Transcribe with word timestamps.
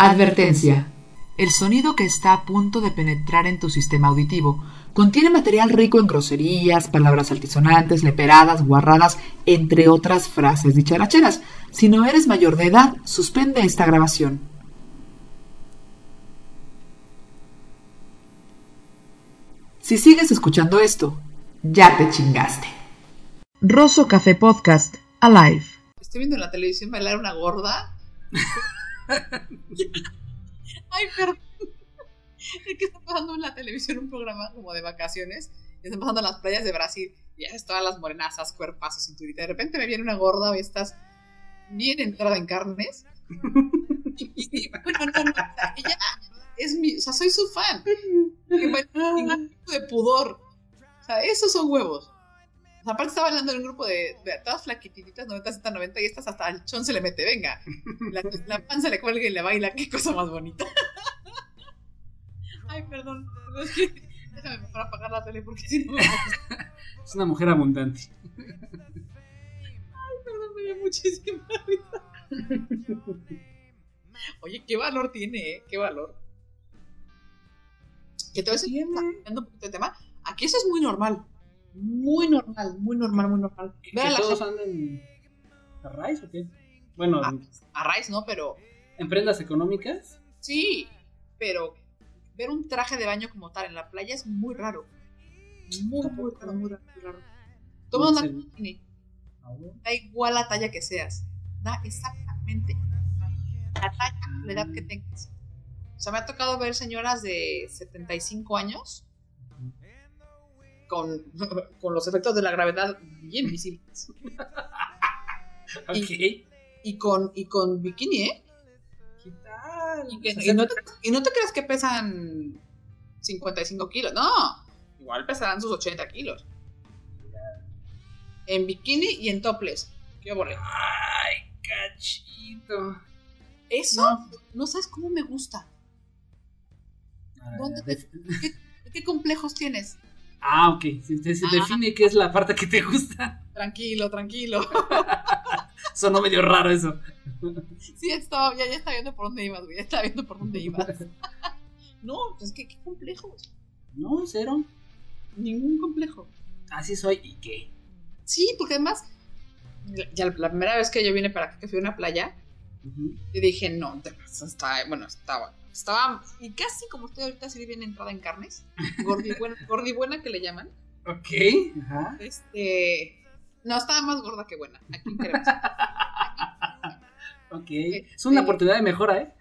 Advertencia. 0.00 0.86
El 1.38 1.50
sonido 1.50 1.96
que 1.96 2.04
está 2.04 2.32
a 2.32 2.44
punto 2.44 2.80
de 2.80 2.92
penetrar 2.92 3.48
en 3.48 3.58
tu 3.58 3.68
sistema 3.68 4.06
auditivo 4.06 4.64
contiene 4.92 5.28
material 5.28 5.70
rico 5.70 5.98
en 5.98 6.06
groserías, 6.06 6.88
palabras 6.88 7.32
altisonantes, 7.32 8.04
leperadas, 8.04 8.64
guarradas, 8.64 9.18
entre 9.44 9.88
otras 9.88 10.28
frases 10.28 10.76
dicharacheras. 10.76 11.40
Si 11.72 11.88
no 11.88 12.04
eres 12.04 12.28
mayor 12.28 12.56
de 12.56 12.66
edad, 12.66 12.94
suspende 13.04 13.62
esta 13.62 13.86
grabación. 13.86 14.38
Si 19.80 19.98
sigues 19.98 20.30
escuchando 20.30 20.78
esto, 20.78 21.18
ya 21.64 21.96
te 21.96 22.08
chingaste. 22.10 22.68
Rosso 23.60 24.06
Café 24.06 24.36
Podcast, 24.36 24.94
Alive. 25.18 25.66
Estoy 26.00 26.20
viendo 26.20 26.36
en 26.36 26.42
la 26.42 26.52
televisión 26.52 26.92
bailar 26.92 27.18
una 27.18 27.32
gorda. 27.32 27.96
Ay, 30.90 31.06
perdón. 31.16 31.38
Es 32.38 32.78
que 32.78 32.84
está 32.84 33.00
pasando 33.00 33.34
en 33.34 33.40
la 33.40 33.54
televisión 33.54 33.98
un 33.98 34.10
programa 34.10 34.52
como 34.54 34.72
de 34.72 34.82
vacaciones. 34.82 35.50
Y 35.82 35.86
están 35.86 36.00
pasando 36.00 36.20
en 36.20 36.26
las 36.26 36.40
playas 36.40 36.64
de 36.64 36.72
Brasil. 36.72 37.14
Y 37.36 37.44
ya 37.44 37.64
todas 37.64 37.82
las 37.82 37.98
morenazas, 37.98 38.52
cuerpazos, 38.52 39.06
cinturita. 39.06 39.42
De 39.42 39.48
repente 39.48 39.78
me 39.78 39.86
viene 39.86 40.02
una 40.02 40.14
gorda 40.14 40.56
y 40.56 40.60
estás 40.60 40.94
bien 41.70 42.00
entrada 42.00 42.36
en 42.36 42.46
carnes. 42.46 43.06
y, 44.18 44.70
bueno, 44.70 45.06
no, 45.14 45.24
no, 45.24 45.32
ella 45.76 45.98
es 46.56 46.74
mi, 46.74 46.96
o 46.96 47.00
sea, 47.00 47.12
soy 47.12 47.30
su 47.30 47.46
fan. 47.48 47.84
Ningún 48.48 49.48
tipo 49.48 49.72
de 49.72 49.80
pudor. 49.88 50.40
O 51.00 51.04
sea, 51.04 51.22
esos 51.22 51.52
son 51.52 51.70
huevos. 51.70 52.10
Aparte 52.88 53.08
estaba 53.08 53.28
hablando 53.28 53.52
en 53.52 53.58
un 53.58 53.64
grupo 53.64 53.86
de, 53.86 54.16
de 54.24 54.32
todas 54.44 54.64
flaquititas, 54.64 55.26
90, 55.26 55.52
70, 55.52 55.70
90, 55.70 56.00
y 56.00 56.04
estas 56.04 56.26
hasta 56.26 56.46
al 56.46 56.64
chon 56.64 56.84
se 56.84 56.92
le 56.92 57.00
mete, 57.00 57.24
venga. 57.24 57.60
La, 58.12 58.22
la 58.46 58.66
panza 58.66 58.88
le 58.88 59.00
cuelga 59.00 59.26
y 59.26 59.30
le 59.30 59.42
baila, 59.42 59.74
qué 59.74 59.88
cosa 59.88 60.12
más 60.12 60.30
bonita. 60.30 60.64
Ay, 62.68 62.84
perdón. 62.88 63.26
Es 63.62 63.74
que, 63.74 63.92
déjame 64.34 64.58
mejor 64.58 64.80
apagar 64.82 65.10
la 65.10 65.24
tele 65.24 65.42
porque 65.42 65.62
si 65.66 65.84
no 65.84 65.92
me 65.92 66.02
Es 67.04 67.14
una 67.14 67.24
mujer 67.24 67.48
abundante. 67.48 68.02
Ay, 68.38 70.16
perdón, 70.24 70.54
me 70.54 70.62
dio 70.62 70.76
muchísima 70.76 71.46
risa. 71.66 72.02
Oye, 74.40 74.64
qué 74.66 74.76
valor 74.76 75.10
tiene, 75.12 75.38
¿eh? 75.38 75.64
Qué 75.68 75.78
valor. 75.78 76.14
Que 78.34 78.48
a 78.48 78.58
seguir 78.58 78.84
hablando 78.84 79.40
un 79.40 79.46
poquito 79.46 79.66
de 79.66 79.72
tema. 79.72 79.96
Aquí 80.24 80.44
eso 80.44 80.58
es 80.58 80.66
muy 80.68 80.80
normal. 80.80 81.24
Muy 81.74 82.28
normal, 82.28 82.76
muy 82.78 82.96
normal, 82.96 83.28
muy 83.30 83.40
normal. 83.40 83.74
¿Que 83.82 83.90
Ver 83.94 84.06
a 84.06 84.10
la 84.10 84.16
todos 84.18 84.38
gente- 84.40 84.62
andan 84.62 85.02
a 85.84 85.88
raíz 85.96 86.22
o 86.22 86.30
qué? 86.30 86.46
Bueno, 86.96 87.20
a 87.72 87.84
raíz, 87.84 88.10
¿no? 88.10 88.24
Pero 88.26 88.56
en 88.98 89.08
prendas 89.08 89.40
económicas. 89.40 90.20
sí, 90.40 90.88
pero 91.38 91.74
ver 92.36 92.50
un 92.50 92.66
traje 92.68 92.96
de 92.96 93.06
baño 93.06 93.28
como 93.30 93.50
tal 93.52 93.66
en 93.66 93.74
la 93.74 93.90
playa 93.90 94.14
es 94.14 94.26
muy 94.26 94.54
raro. 94.54 94.84
Muy, 95.84 96.10
muy 96.10 96.32
raro, 96.40 96.52
muy 96.54 96.70
raro. 96.70 96.82
muy 96.94 97.02
raro. 97.02 97.18
Con 97.90 98.36
bikini. 98.36 98.82
Da 99.84 99.92
igual 99.94 100.34
la 100.34 100.48
talla 100.48 100.70
que 100.70 100.82
seas. 100.82 101.24
Da 101.62 101.80
exactamente 101.84 102.74
la 103.74 103.92
talla, 103.96 104.20
la 104.44 104.52
edad 104.52 104.66
que 104.72 104.82
tengas. 104.82 105.30
O 105.96 106.00
sea, 106.00 106.12
me 106.12 106.18
ha 106.18 106.26
tocado 106.26 106.58
ver 106.58 106.74
señoras 106.74 107.22
de 107.22 107.66
75 107.70 108.56
años 108.56 109.04
con, 110.88 111.22
con 111.80 111.94
los 111.94 112.08
efectos 112.08 112.34
de 112.34 112.42
la 112.42 112.50
gravedad 112.50 112.98
bien 113.22 113.50
visibles. 113.50 114.08
Ok. 115.86 116.10
Y 116.82 116.96
con, 116.96 117.30
y 117.34 117.44
con 117.44 117.82
bikini, 117.82 118.22
¿eh? 118.22 118.42
¿Qué 119.22 119.30
tal? 119.32 120.06
Y, 120.10 120.18
que- 120.20 120.54
no 120.54 120.66
te, 120.66 120.74
y 121.02 121.10
no 121.10 121.22
te 121.22 121.30
creas 121.30 121.52
que 121.52 121.62
pesan 121.62 122.58
55 123.20 123.86
kilos, 123.90 124.14
no. 124.14 124.30
Igual 124.98 125.26
pesarán 125.26 125.60
sus 125.60 125.70
80 125.72 126.08
kilos. 126.08 126.46
En 128.46 128.66
bikini 128.66 129.08
y 129.20 129.28
en 129.28 129.42
topless. 129.42 129.90
¿Qué 130.22 130.32
borré? 130.32 130.56
Ay, 130.56 131.52
cachito. 131.62 132.96
Eso, 133.68 134.18
no. 134.54 134.66
sabes 134.66 134.86
cómo 134.86 135.10
me 135.10 135.20
gusta. 135.22 135.66
¿Dónde 137.58 137.82
te- 137.82 138.08
¿Qué, 138.40 138.90
qué 138.90 139.04
complejos 139.04 139.52
tienes? 139.52 139.98
Ah, 140.40 140.70
ok. 140.70 140.82
Se, 141.02 141.18
se- 141.18 141.34
se 141.34 141.46
define 141.52 141.94
qué 141.94 142.04
es 142.04 142.14
la 142.14 142.32
parte 142.32 142.54
que 142.54 142.66
te 142.66 142.80
gusta. 142.82 143.42
Tranquilo, 143.54 144.08
tranquilo. 144.10 144.60
Sonó 145.94 146.20
medio 146.20 146.42
raro 146.42 146.70
eso. 146.70 147.00
Sí, 147.78 148.10
estaba, 148.10 148.54
ya, 148.56 148.66
ya 148.66 148.76
estaba 148.76 148.94
viendo 148.94 149.14
por 149.14 149.26
dónde 149.26 149.44
ibas, 149.44 149.64
güey. 149.64 149.76
Ya 149.76 149.82
estaba 149.82 150.02
viendo 150.04 150.24
por 150.26 150.38
dónde 150.38 150.58
ibas. 150.60 150.86
No, 152.00 152.16
pues 152.38 152.52
que 152.52 152.68
qué 152.68 152.76
complejos. 152.84 153.50
No, 153.96 154.24
cero. 154.24 154.62
Ningún 155.36 155.78
complejo. 155.78 156.28
Así 156.70 156.94
soy. 156.94 157.18
¿Y 157.24 157.34
qué? 157.40 157.68
Sí, 158.24 158.54
porque 158.56 158.74
además, 158.74 159.02
ya 160.14 160.26
la 160.36 160.48
primera 160.50 160.76
vez 160.76 160.90
que 160.90 161.04
yo 161.04 161.12
vine 161.12 161.28
para 161.28 161.46
acá, 161.46 161.58
que 161.58 161.66
fui 161.66 161.78
a 161.78 161.80
una 161.80 161.96
playa, 161.96 162.36
y 163.32 163.40
dije, 163.40 163.70
no, 163.70 164.00
te 164.00 164.14
está, 164.26 164.86
bueno, 164.86 165.06
estaba, 165.06 165.52
estaba, 165.78 166.22
y 166.40 166.52
casi 166.52 166.88
como 166.88 167.06
estoy 167.06 167.24
ahorita 167.24 167.46
así 167.46 167.64
bien 167.66 167.82
entrada 167.82 168.10
en 168.10 168.18
carnes, 168.20 168.66
gordibuena, 169.04 169.56
gordibuena 169.68 170.22
que 170.22 170.30
le 170.30 170.40
llaman, 170.40 170.68
Ok. 171.06 171.28
Ajá. 171.82 172.16
este, 172.20 173.24
no, 173.64 173.76
estaba 173.76 174.02
más 174.02 174.20
gorda 174.20 174.46
que 174.46 174.56
buena, 174.56 174.80
aquí 174.92 175.16
queremos. 175.16 175.46
Ok. 177.50 177.70
Es 177.70 178.26
una 178.26 178.40
sí. 178.40 178.44
oportunidad 178.44 178.76
de 178.76 178.82
mejora, 178.82 179.22
¿eh? 179.22 179.34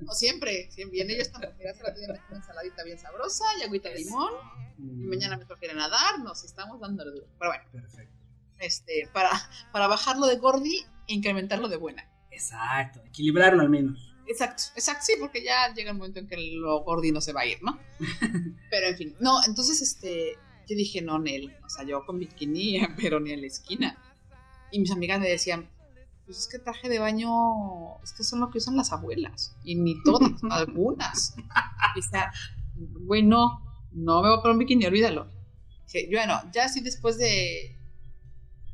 No, 0.00 0.12
siempre, 0.14 0.70
siempre, 0.70 0.96
y 0.96 1.00
en 1.02 1.10
ello 1.10 1.20
estamos, 1.20 1.48
mira, 1.58 1.74
se 1.74 1.82
la 1.82 1.92
tienen 1.92 2.16
una 2.30 2.38
ensaladita 2.38 2.82
bien 2.84 2.98
sabrosa, 2.98 3.44
y 3.58 3.64
agüita 3.64 3.90
de 3.90 3.96
limón, 3.96 4.32
y 4.78 5.04
mañana 5.04 5.36
me 5.36 5.44
a 5.44 5.74
nadar, 5.74 6.20
nos 6.20 6.42
estamos 6.42 6.80
dando 6.80 7.04
duro, 7.04 7.26
pero 7.38 7.50
bueno, 7.50 7.64
Perfecto. 7.70 8.14
este, 8.60 9.10
para, 9.12 9.30
para 9.72 9.88
bajarlo 9.88 10.26
de 10.26 10.36
gordi 10.36 10.86
e 11.06 11.12
incrementarlo 11.12 11.68
de 11.68 11.76
buena. 11.76 12.10
Exacto. 12.30 13.02
Equilibrarlo 13.04 13.60
al 13.60 13.68
menos. 13.68 14.13
Exacto, 14.26 14.64
exacto, 14.74 15.04
sí, 15.06 15.12
porque 15.20 15.44
ya 15.44 15.72
llega 15.74 15.90
el 15.90 15.96
momento 15.96 16.18
en 16.18 16.26
que 16.26 16.36
lo 16.36 16.82
gordi 16.82 17.12
no 17.12 17.20
se 17.20 17.32
va 17.32 17.42
a 17.42 17.46
ir, 17.46 17.62
¿no? 17.62 17.78
Pero 18.70 18.88
en 18.88 18.96
fin, 18.96 19.16
no, 19.20 19.38
entonces 19.46 19.82
este, 19.82 20.38
yo 20.66 20.76
dije, 20.76 21.02
no, 21.02 21.18
Nel, 21.18 21.54
o 21.64 21.68
sea, 21.68 21.84
yo 21.84 22.04
con 22.06 22.18
bikini, 22.18 22.80
pero 22.96 23.20
ni 23.20 23.32
en 23.32 23.42
la 23.42 23.46
esquina. 23.46 23.98
Y 24.70 24.80
mis 24.80 24.90
amigas 24.90 25.20
me 25.20 25.28
decían, 25.28 25.70
pues 26.24 26.38
es 26.38 26.48
que 26.48 26.58
traje 26.58 26.88
de 26.88 26.98
baño, 26.98 28.00
es 28.02 28.12
que 28.12 28.24
son 28.24 28.40
lo 28.40 28.50
que 28.50 28.58
usan 28.58 28.76
las 28.76 28.92
abuelas, 28.92 29.56
y 29.62 29.74
ni 29.74 30.02
todas, 30.02 30.32
algunas. 30.50 31.34
Y 31.96 32.02
sea, 32.02 32.32
güey, 32.74 33.22
no, 33.22 33.62
no 33.92 34.22
me 34.22 34.28
voy 34.28 34.38
a 34.38 34.42
poner 34.42 34.54
un 34.54 34.58
bikini, 34.58 34.86
olvídalo. 34.86 35.28
Dije, 35.86 36.08
bueno, 36.10 36.40
ya 36.52 36.64
así 36.64 36.80
después 36.80 37.18
de 37.18 37.76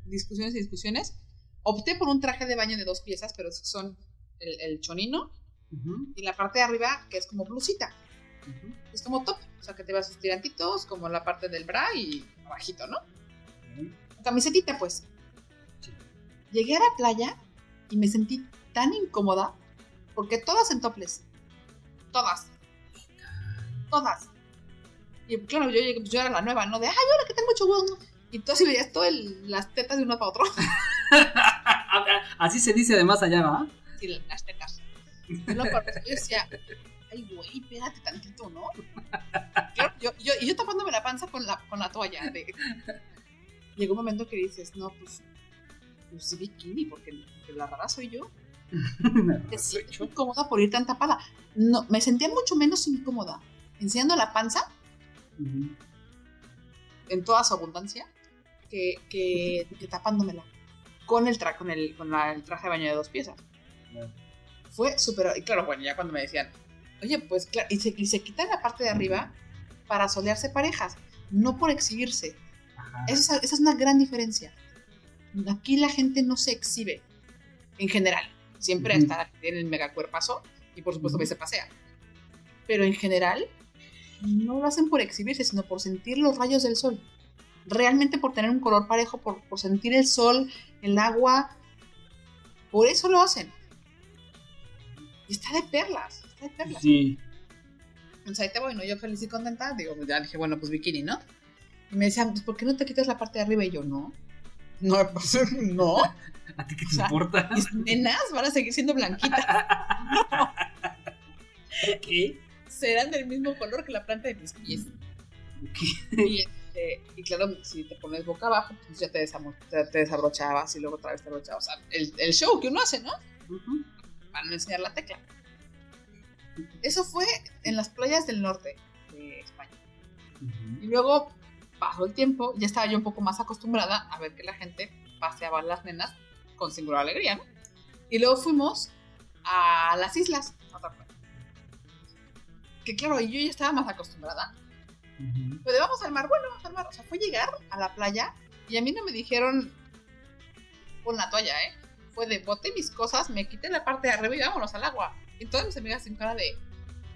discusiones 0.07 0.55
y 0.55 0.59
discusiones, 0.59 1.17
opté 1.63 1.97
por 1.97 2.09
un 2.09 2.21
traje 2.21 2.47
de 2.47 2.57
baño 2.57 2.77
de 2.77 2.85
dos 2.85 3.01
piezas, 3.01 3.35
pero 3.37 3.51
son 3.53 3.99
el, 4.39 4.61
el 4.61 4.81
chonino 4.81 5.31
Ujú, 5.73 6.13
y 6.17 6.23
la 6.23 6.35
parte 6.35 6.59
de 6.59 6.65
arriba 6.65 7.07
que 7.09 7.19
es 7.19 7.27
como 7.27 7.45
blusita, 7.45 7.93
ujú. 8.43 8.75
es 8.93 9.03
como 9.03 9.23
top, 9.23 9.37
o 9.59 9.63
sea 9.63 9.75
que 9.75 9.85
te 9.85 9.93
vas 9.93 10.09
sus 10.09 10.19
tirantitos, 10.19 10.87
como 10.87 11.09
la 11.09 11.23
parte 11.23 11.49
del 11.49 11.65
bra 11.65 11.95
y 11.95 12.29
abajito, 12.45 12.87
¿no? 12.87 12.99
Ok. 12.99 14.25
Camisetita 14.25 14.79
pues. 14.79 15.05
Sí. 15.81 15.93
Llegué 16.53 16.77
a 16.77 16.81
la 16.81 16.97
playa 16.97 17.37
y 17.89 17.97
me 17.97 18.09
sentí 18.09 18.47
tan 18.73 18.93
incómoda 18.93 19.55
porque 20.15 20.39
todas 20.39 20.71
en 20.71 20.81
topless, 20.81 21.23
todas, 22.13 22.49
todas. 23.91 24.29
Y 25.29 25.39
claro, 25.43 25.67
yo 25.67 25.81
llegué, 25.81 26.01
pues 26.01 26.11
yo 26.11 26.21
era 26.21 26.31
la 26.31 26.43
nueva, 26.43 26.67
¿no? 26.67 26.81
De, 26.81 26.89
ay, 26.89 26.95
hola, 26.95 27.27
que 27.27 27.35
tengo 27.35 27.49
mucho 27.49 27.67
huevo. 27.67 27.99
Y 28.33 28.41
tú 28.41 28.53
así 28.53 28.65
veías 28.65 28.93
todas 28.93 29.13
las 29.13 29.73
tetas 29.75 29.99
de 29.99 30.05
uno 30.05 30.19
para 30.19 30.31
otro. 30.31 30.45
Así 32.39 32.59
se 32.59 32.73
dice 32.73 32.95
además 32.95 33.23
allá, 33.23 33.43
¿va? 33.43 33.67
Sí, 33.99 34.09
las 34.09 34.45
tetas. 34.45 34.80
Y 35.31 35.55
luego 35.55 35.71
cuando 35.71 35.93
yo 36.05 36.11
decía, 36.11 36.49
ay, 37.13 37.29
güey, 37.35 37.61
espérate 37.61 38.01
tantito, 38.01 38.51
¿no? 38.51 38.63
Claro, 39.75 39.95
yo, 40.01 40.13
yo, 40.19 40.33
y 40.41 40.47
yo 40.49 40.57
tapándome 40.57 40.91
la 40.91 41.03
panza 41.03 41.27
con 41.29 41.45
la, 41.47 41.59
con 41.69 41.79
la 41.79 41.91
toalla. 41.91 42.31
de- 42.31 42.53
Llegó 43.77 43.93
un 43.95 43.99
momento 43.99 44.29
que 44.29 44.37
dices, 44.37 44.75
no, 44.77 44.91
pues, 44.91 45.23
pues 46.11 46.25
sí, 46.25 46.37
bikini, 46.37 46.85
porque, 46.87 47.13
porque 47.39 47.53
la 47.53 47.67
rara 47.67 47.89
soy 47.89 48.09
yo. 48.11 48.31
Te 49.51 49.59
sientes 49.59 50.01
incómoda 50.01 50.49
por 50.49 50.61
ir 50.61 50.71
tan 50.71 50.87
tapada. 50.87 51.19
No, 51.55 51.85
me 51.89 52.01
sentía 52.01 52.29
mucho 52.29 52.55
menos 52.57 52.87
incómoda 52.89 53.41
enseñando 53.81 54.15
la 54.17 54.33
panza 54.33 54.71
Ujú. 55.39 55.75
en 57.09 57.25
toda 57.25 57.43
su 57.45 57.55
abundancia 57.55 58.07
que, 58.69 58.97
que, 59.09 59.67
que 59.79 59.89
tapándomela 59.89 60.45
con 61.07 61.27
el, 61.27 61.39
tra 61.39 61.57
con, 61.57 61.71
el, 61.71 61.97
con 61.97 62.11
la- 62.11 62.33
el 62.35 62.45
traje 62.45 62.65
de 62.65 62.69
baño 62.69 62.85
de 62.85 62.95
dos 62.95 63.09
piezas. 63.09 63.35
Fue 64.71 64.99
súper. 64.99 65.33
Y 65.37 65.43
claro, 65.43 65.67
bueno, 65.67 65.83
ya 65.83 65.95
cuando 65.95 66.13
me 66.13 66.23
decían, 66.23 66.49
oye, 67.03 67.19
pues 67.19 67.47
claro, 67.47 67.69
y 67.71 67.79
se, 67.79 67.95
y 67.97 68.07
se 68.07 68.21
quitan 68.21 68.49
la 68.49 68.63
parte 68.63 68.85
de 68.85 68.91
arriba 68.91 69.33
para 69.87 70.09
solearse 70.09 70.51
parejas, 70.51 70.97
no 71.31 71.59
por 71.59 71.71
exhibirse. 71.71 72.37
Esa 73.09 73.37
es, 73.37 73.45
esa 73.45 73.55
es 73.55 73.61
una 73.61 73.75
gran 73.75 73.99
diferencia. 73.99 74.53
Aquí 75.49 75.77
la 75.77 75.89
gente 75.89 76.23
no 76.23 76.37
se 76.37 76.53
exhibe, 76.53 77.03
en 77.79 77.89
general. 77.89 78.25
Siempre 78.59 78.95
Ujú. 78.95 79.03
está 79.03 79.31
en 79.43 79.57
el 79.57 79.65
megacuerpazo, 79.67 80.43
Y 80.77 80.83
por 80.83 80.95
supuesto 80.95 81.19
que 81.19 81.27
se 81.27 81.35
pasea. 81.35 81.69
Pero 82.67 82.85
en 82.85 82.95
general, 82.95 83.47
no 84.23 84.61
lo 84.61 84.67
hacen 84.67 84.89
por 84.89 85.01
exhibirse, 85.01 85.45
sino 85.45 85.63
por 85.65 85.81
sentir 85.81 86.19
los 86.19 86.37
rayos 86.39 86.63
del 86.63 86.77
sol. 86.77 87.01
Realmente 87.67 88.19
por 88.19 88.33
tener 88.33 88.51
un 88.51 88.61
color 88.61 88.87
parejo, 88.87 89.19
por, 89.19 89.43
por 89.49 89.59
sentir 89.59 89.95
el 89.95 90.07
sol, 90.07 90.51
el 90.83 90.99
agua. 90.99 91.57
Por 92.71 92.87
eso 92.87 93.09
lo 93.09 93.21
hacen. 93.21 93.53
Y 95.31 95.35
está 95.35 95.53
de 95.53 95.63
perlas, 95.63 96.25
está 96.25 96.45
de 96.45 96.51
perlas. 96.51 96.83
Sí. 96.83 97.17
O 98.29 98.35
sea, 98.35 98.47
ahí 98.47 98.53
te 98.53 98.59
voy, 98.59 98.75
¿no? 98.75 98.83
Yo 98.83 98.97
feliz 98.97 99.23
y 99.23 99.29
contenta. 99.29 99.75
Digo, 99.75 99.95
pues 99.95 100.09
ya 100.09 100.19
dije, 100.19 100.37
bueno, 100.37 100.59
pues 100.59 100.73
bikini, 100.73 101.05
¿no? 101.05 101.21
Y 101.93 101.95
me 101.95 102.07
decían, 102.07 102.33
pues, 102.33 102.43
¿por 102.43 102.57
qué 102.57 102.65
no 102.65 102.77
te 102.77 102.85
quitas 102.85 103.07
la 103.07 103.17
parte 103.17 103.39
de 103.39 103.45
arriba? 103.45 103.65
Y 103.65 103.71
yo, 103.71 103.85
no. 103.85 104.13
No, 104.81 104.97
pues, 105.13 105.53
no. 105.53 106.03
¿A 106.57 106.67
ti 106.67 106.75
qué 106.75 106.85
O 106.85 106.89
te 106.89 106.95
sea, 106.97 107.05
importa? 107.05 107.49
Mis 107.55 107.73
nenas 107.73 108.25
van 108.33 108.47
a 108.47 108.51
seguir 108.51 108.73
siendo 108.73 108.93
blanquitas. 108.93 109.47
¿Qué? 112.03 112.41
Serán 112.69 113.13
del 113.13 113.27
mismo 113.27 113.57
color 113.57 113.85
que 113.85 113.93
la 113.93 114.05
planta 114.05 114.27
de 114.27 114.35
mis 114.35 114.53
pies. 114.53 114.87
¿Qué? 116.11 116.25
Y, 116.25 116.41
este, 116.41 117.03
y 117.15 117.23
claro, 117.23 117.55
si 117.63 117.85
te 117.85 117.95
pones 117.95 118.27
boca 118.27 118.49
abajo, 118.49 118.75
pues 118.89 118.99
ya 118.99 119.13
te, 119.13 119.25
te, 119.71 119.99
desabrochabas 120.01 120.75
y 120.75 120.81
luego 120.81 120.97
otra 120.97 121.13
vez 121.13 121.23
te 121.23 121.29
abrochabas. 121.29 121.69
O 121.69 121.71
sea, 121.71 121.81
el, 121.91 122.13
el 122.19 122.33
show 122.33 122.59
que 122.59 122.67
uno 122.67 122.81
hace, 122.81 122.99
¿no? 122.99 123.13
Ujú. 123.49 123.85
Para 124.33 124.45
no 124.45 124.53
enseñar 124.53 124.81
la 124.81 124.95
tecla. 124.95 125.19
Eso 126.83 127.05
fue 127.05 127.27
en 127.63 127.77
las 127.77 127.89
playas 127.89 128.27
del 128.27 128.43
norte 128.43 128.77
de 129.13 129.41
España. 129.41 129.71
Y 130.81 130.87
luego 130.87 131.33
pasó 131.79 132.07
el 132.07 132.15
tiempo, 132.15 132.55
ya 132.57 132.67
estaba 132.67 132.87
yo 132.87 132.97
un 132.99 133.05
poco 133.05 133.21
más 133.21 133.41
acostumbrada 133.41 134.09
a 134.11 134.19
ver 134.19 134.35
que 134.35 134.43
la 134.43 134.55
gente 134.55 134.93
paseaba 135.19 135.61
a 135.61 135.63
las 135.63 135.85
nenas 135.85 136.13
con 136.57 136.71
singular 136.71 137.03
alegría, 137.03 137.37
¿no? 137.37 137.45
Y 138.11 138.19
luego 138.19 138.37
fuimos 138.37 138.91
a 139.45 139.97
las 139.97 140.17
islas. 140.17 140.55
Que 142.85 142.97
claro, 142.97 143.21
yo 143.21 143.41
ya 143.41 143.51
estaba 143.51 143.73
más 143.73 143.89
acostumbrada. 143.89 144.55
Ujú. 145.19 145.61
Pero 145.65 145.75
de 145.75 145.81
vamos 145.81 146.03
al 146.03 146.13
mar, 146.13 146.29
bueno, 146.29 146.49
vamos 146.51 146.65
al 146.65 146.73
mar. 146.73 146.87
O 146.89 146.93
sea, 146.93 147.05
fue 147.05 147.19
llegar 147.19 147.51
a 147.71 147.79
la 147.79 147.95
playa 147.95 148.35
y 148.69 148.77
a 148.77 148.83
mí 148.83 148.93
no 148.93 149.05
me 149.05 149.13
dijeron 149.13 149.73
pon 151.05 151.17
la 151.17 151.31
toalla, 151.31 151.55
¿eh? 151.63 151.75
Fue 152.13 152.27
de 152.27 152.39
bote 152.41 152.73
mis 152.75 152.91
cosas, 152.91 153.31
me 153.31 153.49
quité 153.49 153.69
la 153.69 153.85
parte 153.85 154.09
de 154.09 154.15
arriba 154.15 154.37
y 154.37 154.41
vámonos 154.41 154.75
al 154.75 154.85
agua. 154.85 155.15
Y 155.39 155.47
todas 155.47 155.67
mis 155.67 155.77
amigas 155.77 156.03
sin 156.05 156.17
cara 156.17 156.35
de, 156.35 156.59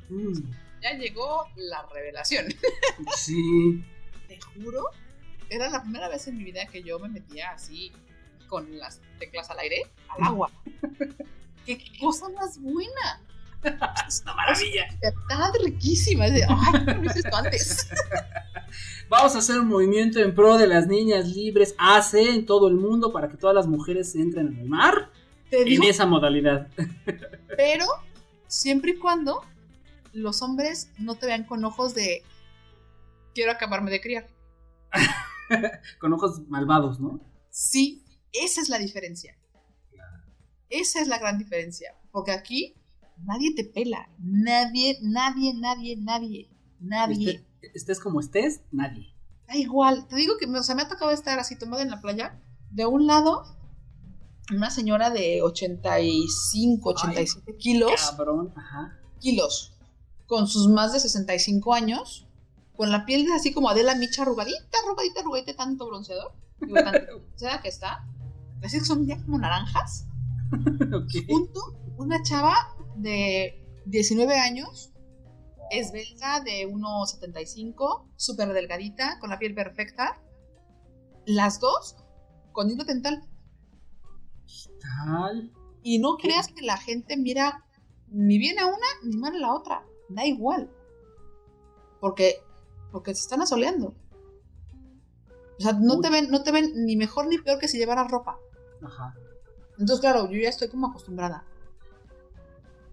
Mm, 0.09 0.53
ya 0.83 0.93
llegó 0.95 1.47
la 1.57 1.87
revelación. 1.93 2.47
Sí. 3.17 3.83
Te 4.29 4.39
juro, 4.41 4.85
era 5.49 5.69
la 5.69 5.83
primera 5.83 6.09
vez 6.09 6.27
en 6.29 6.39
mi 6.39 6.45
vida 6.45 6.67
que 6.67 6.83
yo 6.83 6.99
me 6.99 7.09
metía 7.09 7.51
así 7.51 7.93
con 8.49 8.79
las 8.79 9.01
teclas 9.19 9.51
al 9.51 9.59
aire, 9.61 9.83
al 10.09 10.25
agua. 10.25 10.51
¡Qué 11.67 11.83
cosa 11.99 12.29
más 12.31 12.61
buena! 12.61 13.23
Es 14.09 14.23
una 14.23 14.35
maravilla. 14.35 14.87
Está 15.01 15.53
riquísima. 15.65 16.27
Es 16.27 16.35
de, 16.35 16.45
¡Ay, 16.49 17.01
no 17.01 17.11
esto 17.11 17.37
antes! 17.37 17.89
Vamos 19.09 19.35
a 19.35 19.39
hacer 19.39 19.61
un 19.61 19.69
movimiento 19.69 20.21
en 20.21 20.35
pro 20.35 20.57
de 20.59 20.67
las 20.67 20.87
niñas 20.87 21.29
libres 21.29 21.75
AC 21.79 22.15
en 22.15 22.47
todo 22.47 22.69
el 22.69 22.75
mundo 22.75 23.13
para 23.13 23.29
que 23.29 23.37
todas 23.37 23.55
las 23.55 23.67
mujeres 23.67 24.15
entren 24.15 24.49
en 24.49 24.59
el 24.59 24.69
mar 24.69 25.11
en 25.51 25.65
digo, 25.65 25.85
esa 25.85 26.07
modalidad. 26.07 26.69
pero 27.57 27.87
siempre 28.49 28.93
y 28.93 28.99
cuando 28.99 29.43
los 30.13 30.43
hombres 30.43 30.91
no 30.99 31.17
te 31.17 31.27
vean 31.27 31.45
con 31.45 31.65
ojos 31.65 31.95
de 31.95 32.23
quiero 33.35 33.53
acabarme 33.53 33.91
de 33.91 34.01
criar. 34.01 34.29
Con 35.99 36.13
ojos 36.13 36.41
malvados, 36.49 37.01
¿no? 37.01 37.21
Sí, 37.51 38.05
esa 38.33 38.61
es 38.61 38.69
la 38.69 38.79
diferencia. 38.79 39.37
Esa 40.71 41.01
es 41.01 41.09
la 41.09 41.19
gran 41.19 41.39
diferencia. 41.39 41.95
Porque 42.11 42.33
aquí 42.33 42.75
nadie 43.19 43.55
te 43.55 43.65
pela. 43.65 44.09
Nadie, 44.19 44.99
nadie, 45.03 45.55
nadie, 45.55 45.97
nadie. 45.97 46.51
Nadie. 46.81 47.31
Esté- 47.61 47.71
estés 47.75 48.01
como 48.01 48.21
estés, 48.21 48.61
nadie. 48.73 49.15
Da 49.47 49.57
igual. 49.57 50.07
Te 50.09 50.17
digo 50.17 50.35
que 50.39 50.47
me, 50.47 50.59
o 50.59 50.63
sea, 50.63 50.75
me 50.75 50.83
ha 50.83 50.89
tocado 50.89 51.11
estar 51.11 51.39
así 51.39 51.57
tomada 51.59 51.83
en 51.83 51.91
la 51.91 52.01
playa. 52.01 52.41
De 52.71 52.87
un 52.87 53.07
lado, 53.07 53.45
una 54.55 54.71
señora 54.71 55.11
de 55.11 55.41
85, 55.43 56.91
87 56.91 57.57
kilos. 57.57 57.93
Cabrón, 58.11 58.53
ajá. 58.57 58.99
Kilos. 59.21 59.73
Con 60.27 60.47
sus 60.49 60.69
más 60.69 60.93
de 60.93 61.01
65 61.01 61.75
años. 61.75 62.27
Con 62.77 62.91
la 62.91 63.05
piel 63.07 63.27
así 63.33 63.53
como 63.53 63.69
Adela 63.69 63.95
Micha 63.95 64.23
arrugadita, 64.23 64.59
arrugadita, 64.85 65.21
arrugadita, 65.21 65.55
tanto 65.55 65.87
bronceador. 65.87 66.33
Digo, 66.61 66.75
tanto 66.75 67.19
bronceada 67.21 67.61
que 67.63 67.69
está. 67.69 68.05
Así 68.63 68.79
que 68.79 68.85
son 68.85 69.07
ya 69.07 69.21
como 69.23 69.39
naranjas. 69.39 70.07
Ok. 70.55 71.27
Junto, 71.29 71.61
una 71.97 72.23
chava 72.23 72.55
de 72.95 73.65
19 73.87 74.39
años, 74.39 74.93
esbelta 75.71 76.41
de 76.41 76.69
1,75, 76.69 78.09
súper 78.17 78.53
delgadita, 78.53 79.19
con 79.21 79.31
la 79.31 79.39
piel 79.39 79.55
perfecta. 79.55 80.21
Las 81.27 81.61
dos 81.61 81.97
con 82.53 82.71
hilo 82.71 82.85
dental. 82.85 83.23
Tal. 84.81 85.53
Y 85.83 85.99
no 85.99 86.17
creas 86.17 86.49
que 86.49 86.63
la 86.63 86.77
gente 86.77 87.17
mira 87.17 87.65
ni 88.09 88.39
bien 88.39 88.59
a 88.59 88.67
una 88.67 88.87
ni 89.03 89.17
mal 89.17 89.35
a 89.35 89.39
la 89.39 89.55
otra. 89.55 89.85
Da 90.09 90.25
igual. 90.25 90.71
Porque, 92.01 92.37
porque 92.93 93.15
se 93.15 93.23
están 93.23 93.43
asoleando. 93.43 93.95
O 95.59 95.61
sea, 95.61 95.73
no 95.73 95.95
Uy. 95.95 96.01
te, 96.01 96.11
ven, 96.11 96.31
no 96.31 96.43
te 96.43 96.53
ven 96.53 96.85
ni 96.85 96.97
mejor 96.97 97.27
ni 97.27 97.39
peor 97.39 97.59
que 97.59 97.69
si 97.69 97.79
llevaras 97.79 98.11
ropa. 98.11 98.39
Ajá. 98.83 99.15
Entonces, 99.79 100.01
claro, 100.01 100.31
yo 100.31 100.41
ya 100.41 100.49
estoy 100.49 100.69
como 100.69 100.89
acostumbrada. 100.89 101.47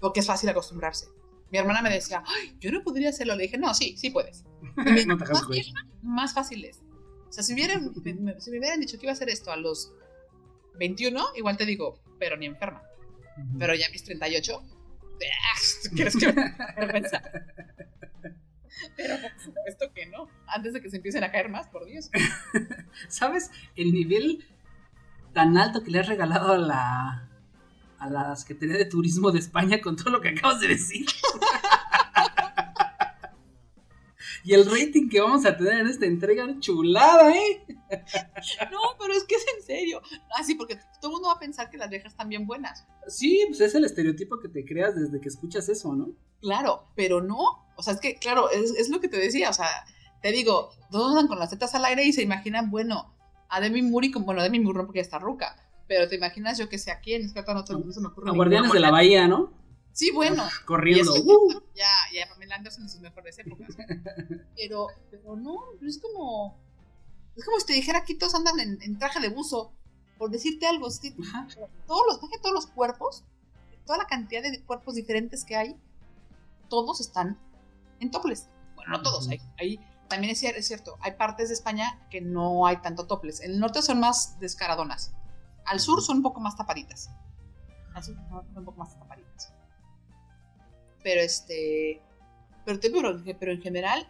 Porque 0.01 0.19
es 0.19 0.27
fácil 0.27 0.50
acostumbrarse. 0.50 1.06
Mi 1.51 1.57
hermana 1.59 1.81
me 1.81 1.89
decía, 1.89 2.24
ay, 2.25 2.57
yo 2.59 2.71
no 2.71 2.81
podría 2.83 3.09
hacerlo. 3.09 3.36
Le 3.36 3.44
dije, 3.44 3.57
no, 3.57 3.74
sí, 3.74 3.95
sí 3.98 4.09
puedes. 4.09 4.44
Y 5.00 5.06
No 5.06 5.18
te 5.18 5.25
más, 5.25 5.45
güey. 5.45 5.74
más 6.01 6.33
fácil 6.33 6.65
es. 6.65 6.81
O 7.30 7.31
sea, 7.31 7.44
si, 7.44 7.53
hubieran, 7.53 7.92
me- 8.19 8.39
si 8.42 8.51
me 8.51 8.59
hubieran 8.59 8.80
dicho 8.81 8.98
que 8.98 9.06
iba 9.06 9.12
a 9.12 9.13
hacer 9.13 9.30
esto 9.30 9.51
a 9.51 9.56
los 9.57 9.94
21, 10.80 11.24
igual 11.38 11.56
te 11.57 11.65
digo, 11.65 12.01
pero 12.19 12.36
ni 12.36 12.45
enferma. 12.48 12.83
Ujú. 13.38 13.57
Pero 13.59 13.75
ya 13.75 13.89
mis 13.92 14.03
38, 14.03 14.62
¡ah! 14.63 15.89
¿quieres 15.95 16.15
que 16.18 16.33
me? 16.33 16.56
Pero 18.97 19.15
por 19.21 19.39
supuesto 19.39 19.94
que 19.94 20.06
no. 20.07 20.27
Antes 20.47 20.74
de 20.74 20.81
que 20.81 20.89
se 20.89 20.97
empiecen 20.97 21.24
a 21.24 21.31
caer 21.31 21.50
más, 21.50 21.68
por 21.68 21.86
Dios. 21.86 22.09
¿Sabes 23.07 23.51
el 23.75 23.94
nivel 23.94 24.44
tan 25.33 25.57
alto 25.57 25.83
que 25.83 25.92
le 25.92 26.00
has 26.00 26.07
regalado 26.07 26.54
a 26.54 26.57
la 26.57 27.30
a 28.01 28.09
la 28.09 28.36
Secretaría 28.36 28.77
de 28.77 28.86
Turismo 28.86 29.31
de 29.31 29.38
España 29.38 29.80
con 29.80 29.95
todo 29.95 30.09
lo 30.09 30.21
que 30.21 30.30
acabas 30.30 30.59
de 30.59 30.69
decir? 30.69 31.06
y 34.44 34.54
el 34.54 34.66
rating 34.66 35.07
que 35.07 35.21
vamos 35.21 35.45
a 35.45 35.56
tener 35.56 35.81
en 35.81 35.87
esta 35.87 36.07
entrega, 36.07 36.47
chulada, 36.59 37.31
¿eh? 37.31 37.64
No, 38.71 38.80
pero 38.99 39.14
es 39.14 39.23
que 39.26 39.35
es 39.35 39.45
en 39.56 39.64
serio. 39.64 40.02
Ah, 40.35 40.44
sí, 40.44 40.56
porque 40.56 40.78
todo 40.99 41.09
el 41.09 41.11
mundo 41.11 41.28
va 41.28 41.35
a 41.35 41.40
pensar 41.40 41.69
que 41.69 41.78
las 41.78 41.92
viejas 41.92 42.14
están 42.14 42.28
bien 42.28 42.47
buenas. 42.47 42.87
Sí, 43.07 43.45
pues 43.47 43.61
es 43.61 43.76
el 43.76 43.85
estereotipo 43.85 44.40
que 44.40 44.49
te 44.49 44.66
creas 44.66 44.95
desde 44.95 45.21
que 45.21 45.30
escuchas 45.30 45.69
eso, 45.69 45.94
¿no? 45.94 46.09
Claro, 46.42 46.87
pero 46.95 47.21
no. 47.21 47.68
O 47.76 47.83
sea, 47.83 47.94
es 47.94 47.99
que, 47.99 48.16
claro, 48.16 48.49
es, 48.49 48.71
es 48.71 48.90
lo 48.90 48.99
que 48.99 49.09
te 49.09 49.18
decía. 49.18 49.52
O 49.52 49.54
sea, 49.54 49.68
te 50.23 50.31
digo, 50.31 50.71
todos 50.90 51.11
andan 51.11 51.28
con 51.28 51.37
las 51.37 51.52
tetas 51.52 51.76
al 51.76 51.85
aire 51.85 52.04
y 52.04 52.14
se 52.14 52.23
imaginan, 52.23 52.71
bueno, 52.71 53.14
a 53.47 53.61
Demi 53.61 53.83
Moore, 53.83 54.09
como, 54.09 54.26
bueno, 54.26 54.42
Demi 54.42 54.59
Moore 54.59 54.80
no 54.80 54.85
porque 54.85 54.99
ya 54.99 55.04
está 55.04 55.19
ruca. 55.19 55.56
Pero 55.92 56.07
te 56.07 56.16
imaginas 56.16 56.57
yo 56.57 56.69
que 56.69 56.78
sé 56.78 56.90
a 56.90 57.02
quién, 57.02 57.21
es 57.26 57.33
que 57.33 57.40
ahorita 57.40 57.54
no, 57.54 57.92
se 57.92 58.00
me 58.00 58.07
ocurre. 58.07 58.30
A. 58.30 58.33
Guardianes 58.33 58.71
de 58.71 58.80
la 58.80 58.92
Bahía, 58.92 59.28
¿no? 59.28 59.52
Sí, 59.92 60.10
bueno. 60.12 60.42
Corriendo. 60.66 61.14
eso 61.14 61.21
¡uh! 61.21 61.62
ya, 61.76 61.86
ya 62.14 62.30
Pamela 62.30 62.56
Anderson 62.56 62.83
en 62.83 62.90
sus 62.90 63.02
mejores 63.02 63.38
épocas. 63.40 63.76
Pero, 64.56 64.88
pero 65.10 65.36
no, 65.36 65.57
es 65.86 66.00
como. 66.00 66.57
Es 67.36 67.44
como 67.44 67.60
si 67.60 67.66
te 67.66 67.74
dijera 67.74 68.00
aquí 68.00 68.16
todos 68.16 68.36
andan 68.36 68.57
en, 68.62 68.81
en 68.81 68.98
traje 69.00 69.19
de 69.19 69.28
buzo. 69.28 69.74
Por 70.18 70.30
decirte 70.31 70.66
algo, 70.66 70.88
es 70.88 70.98
que 71.02 71.12
todos 71.86 72.06
los, 72.07 72.19
todos 72.42 72.54
los 72.54 72.68
cuerpos, 72.68 73.26
toda 73.86 73.98
la 73.98 74.07
cantidad 74.07 74.42
de 74.42 74.64
cuerpos 74.64 74.95
diferentes 74.95 75.44
que 75.44 75.57
hay, 75.57 75.76
todos 76.69 77.02
están 77.02 77.38
en 78.00 78.12
toples. 78.12 78.48
Bueno, 78.78 78.94
no 78.94 79.02
todos, 79.02 79.28
hay, 79.28 79.42
hay- 79.60 79.80
también 80.07 80.31
es 80.31 80.40
cierto, 80.40 80.95
hay 81.02 81.14
partes 81.14 81.50
de 81.50 81.56
España 81.56 82.00
que 82.10 82.21
no 82.21 82.66
hay 82.66 82.78
tanto 82.78 83.07
toples. 83.07 83.42
En 83.42 83.52
el 83.52 83.60
norte 83.60 83.81
son 83.81 84.00
más 84.00 84.40
descaradonas. 84.40 85.14
Al 85.65 85.80
sur 85.80 86.01
son 86.01 86.18
un 86.18 86.23
poco 86.23 86.39
más 86.39 86.56
tapaditas. 86.56 87.09
Al 87.94 88.03
sur 88.03 88.15
son 88.30 88.45
un 88.57 88.65
poco 88.65 88.80
más 88.80 88.97
tapaditas. 88.97 89.53
Pero 91.03 91.21
este. 91.21 92.01
Pero, 92.65 92.80
te- 92.80 92.89
pero, 92.91 93.21
pero 93.39 93.51
en 93.51 93.61
general, 93.61 94.07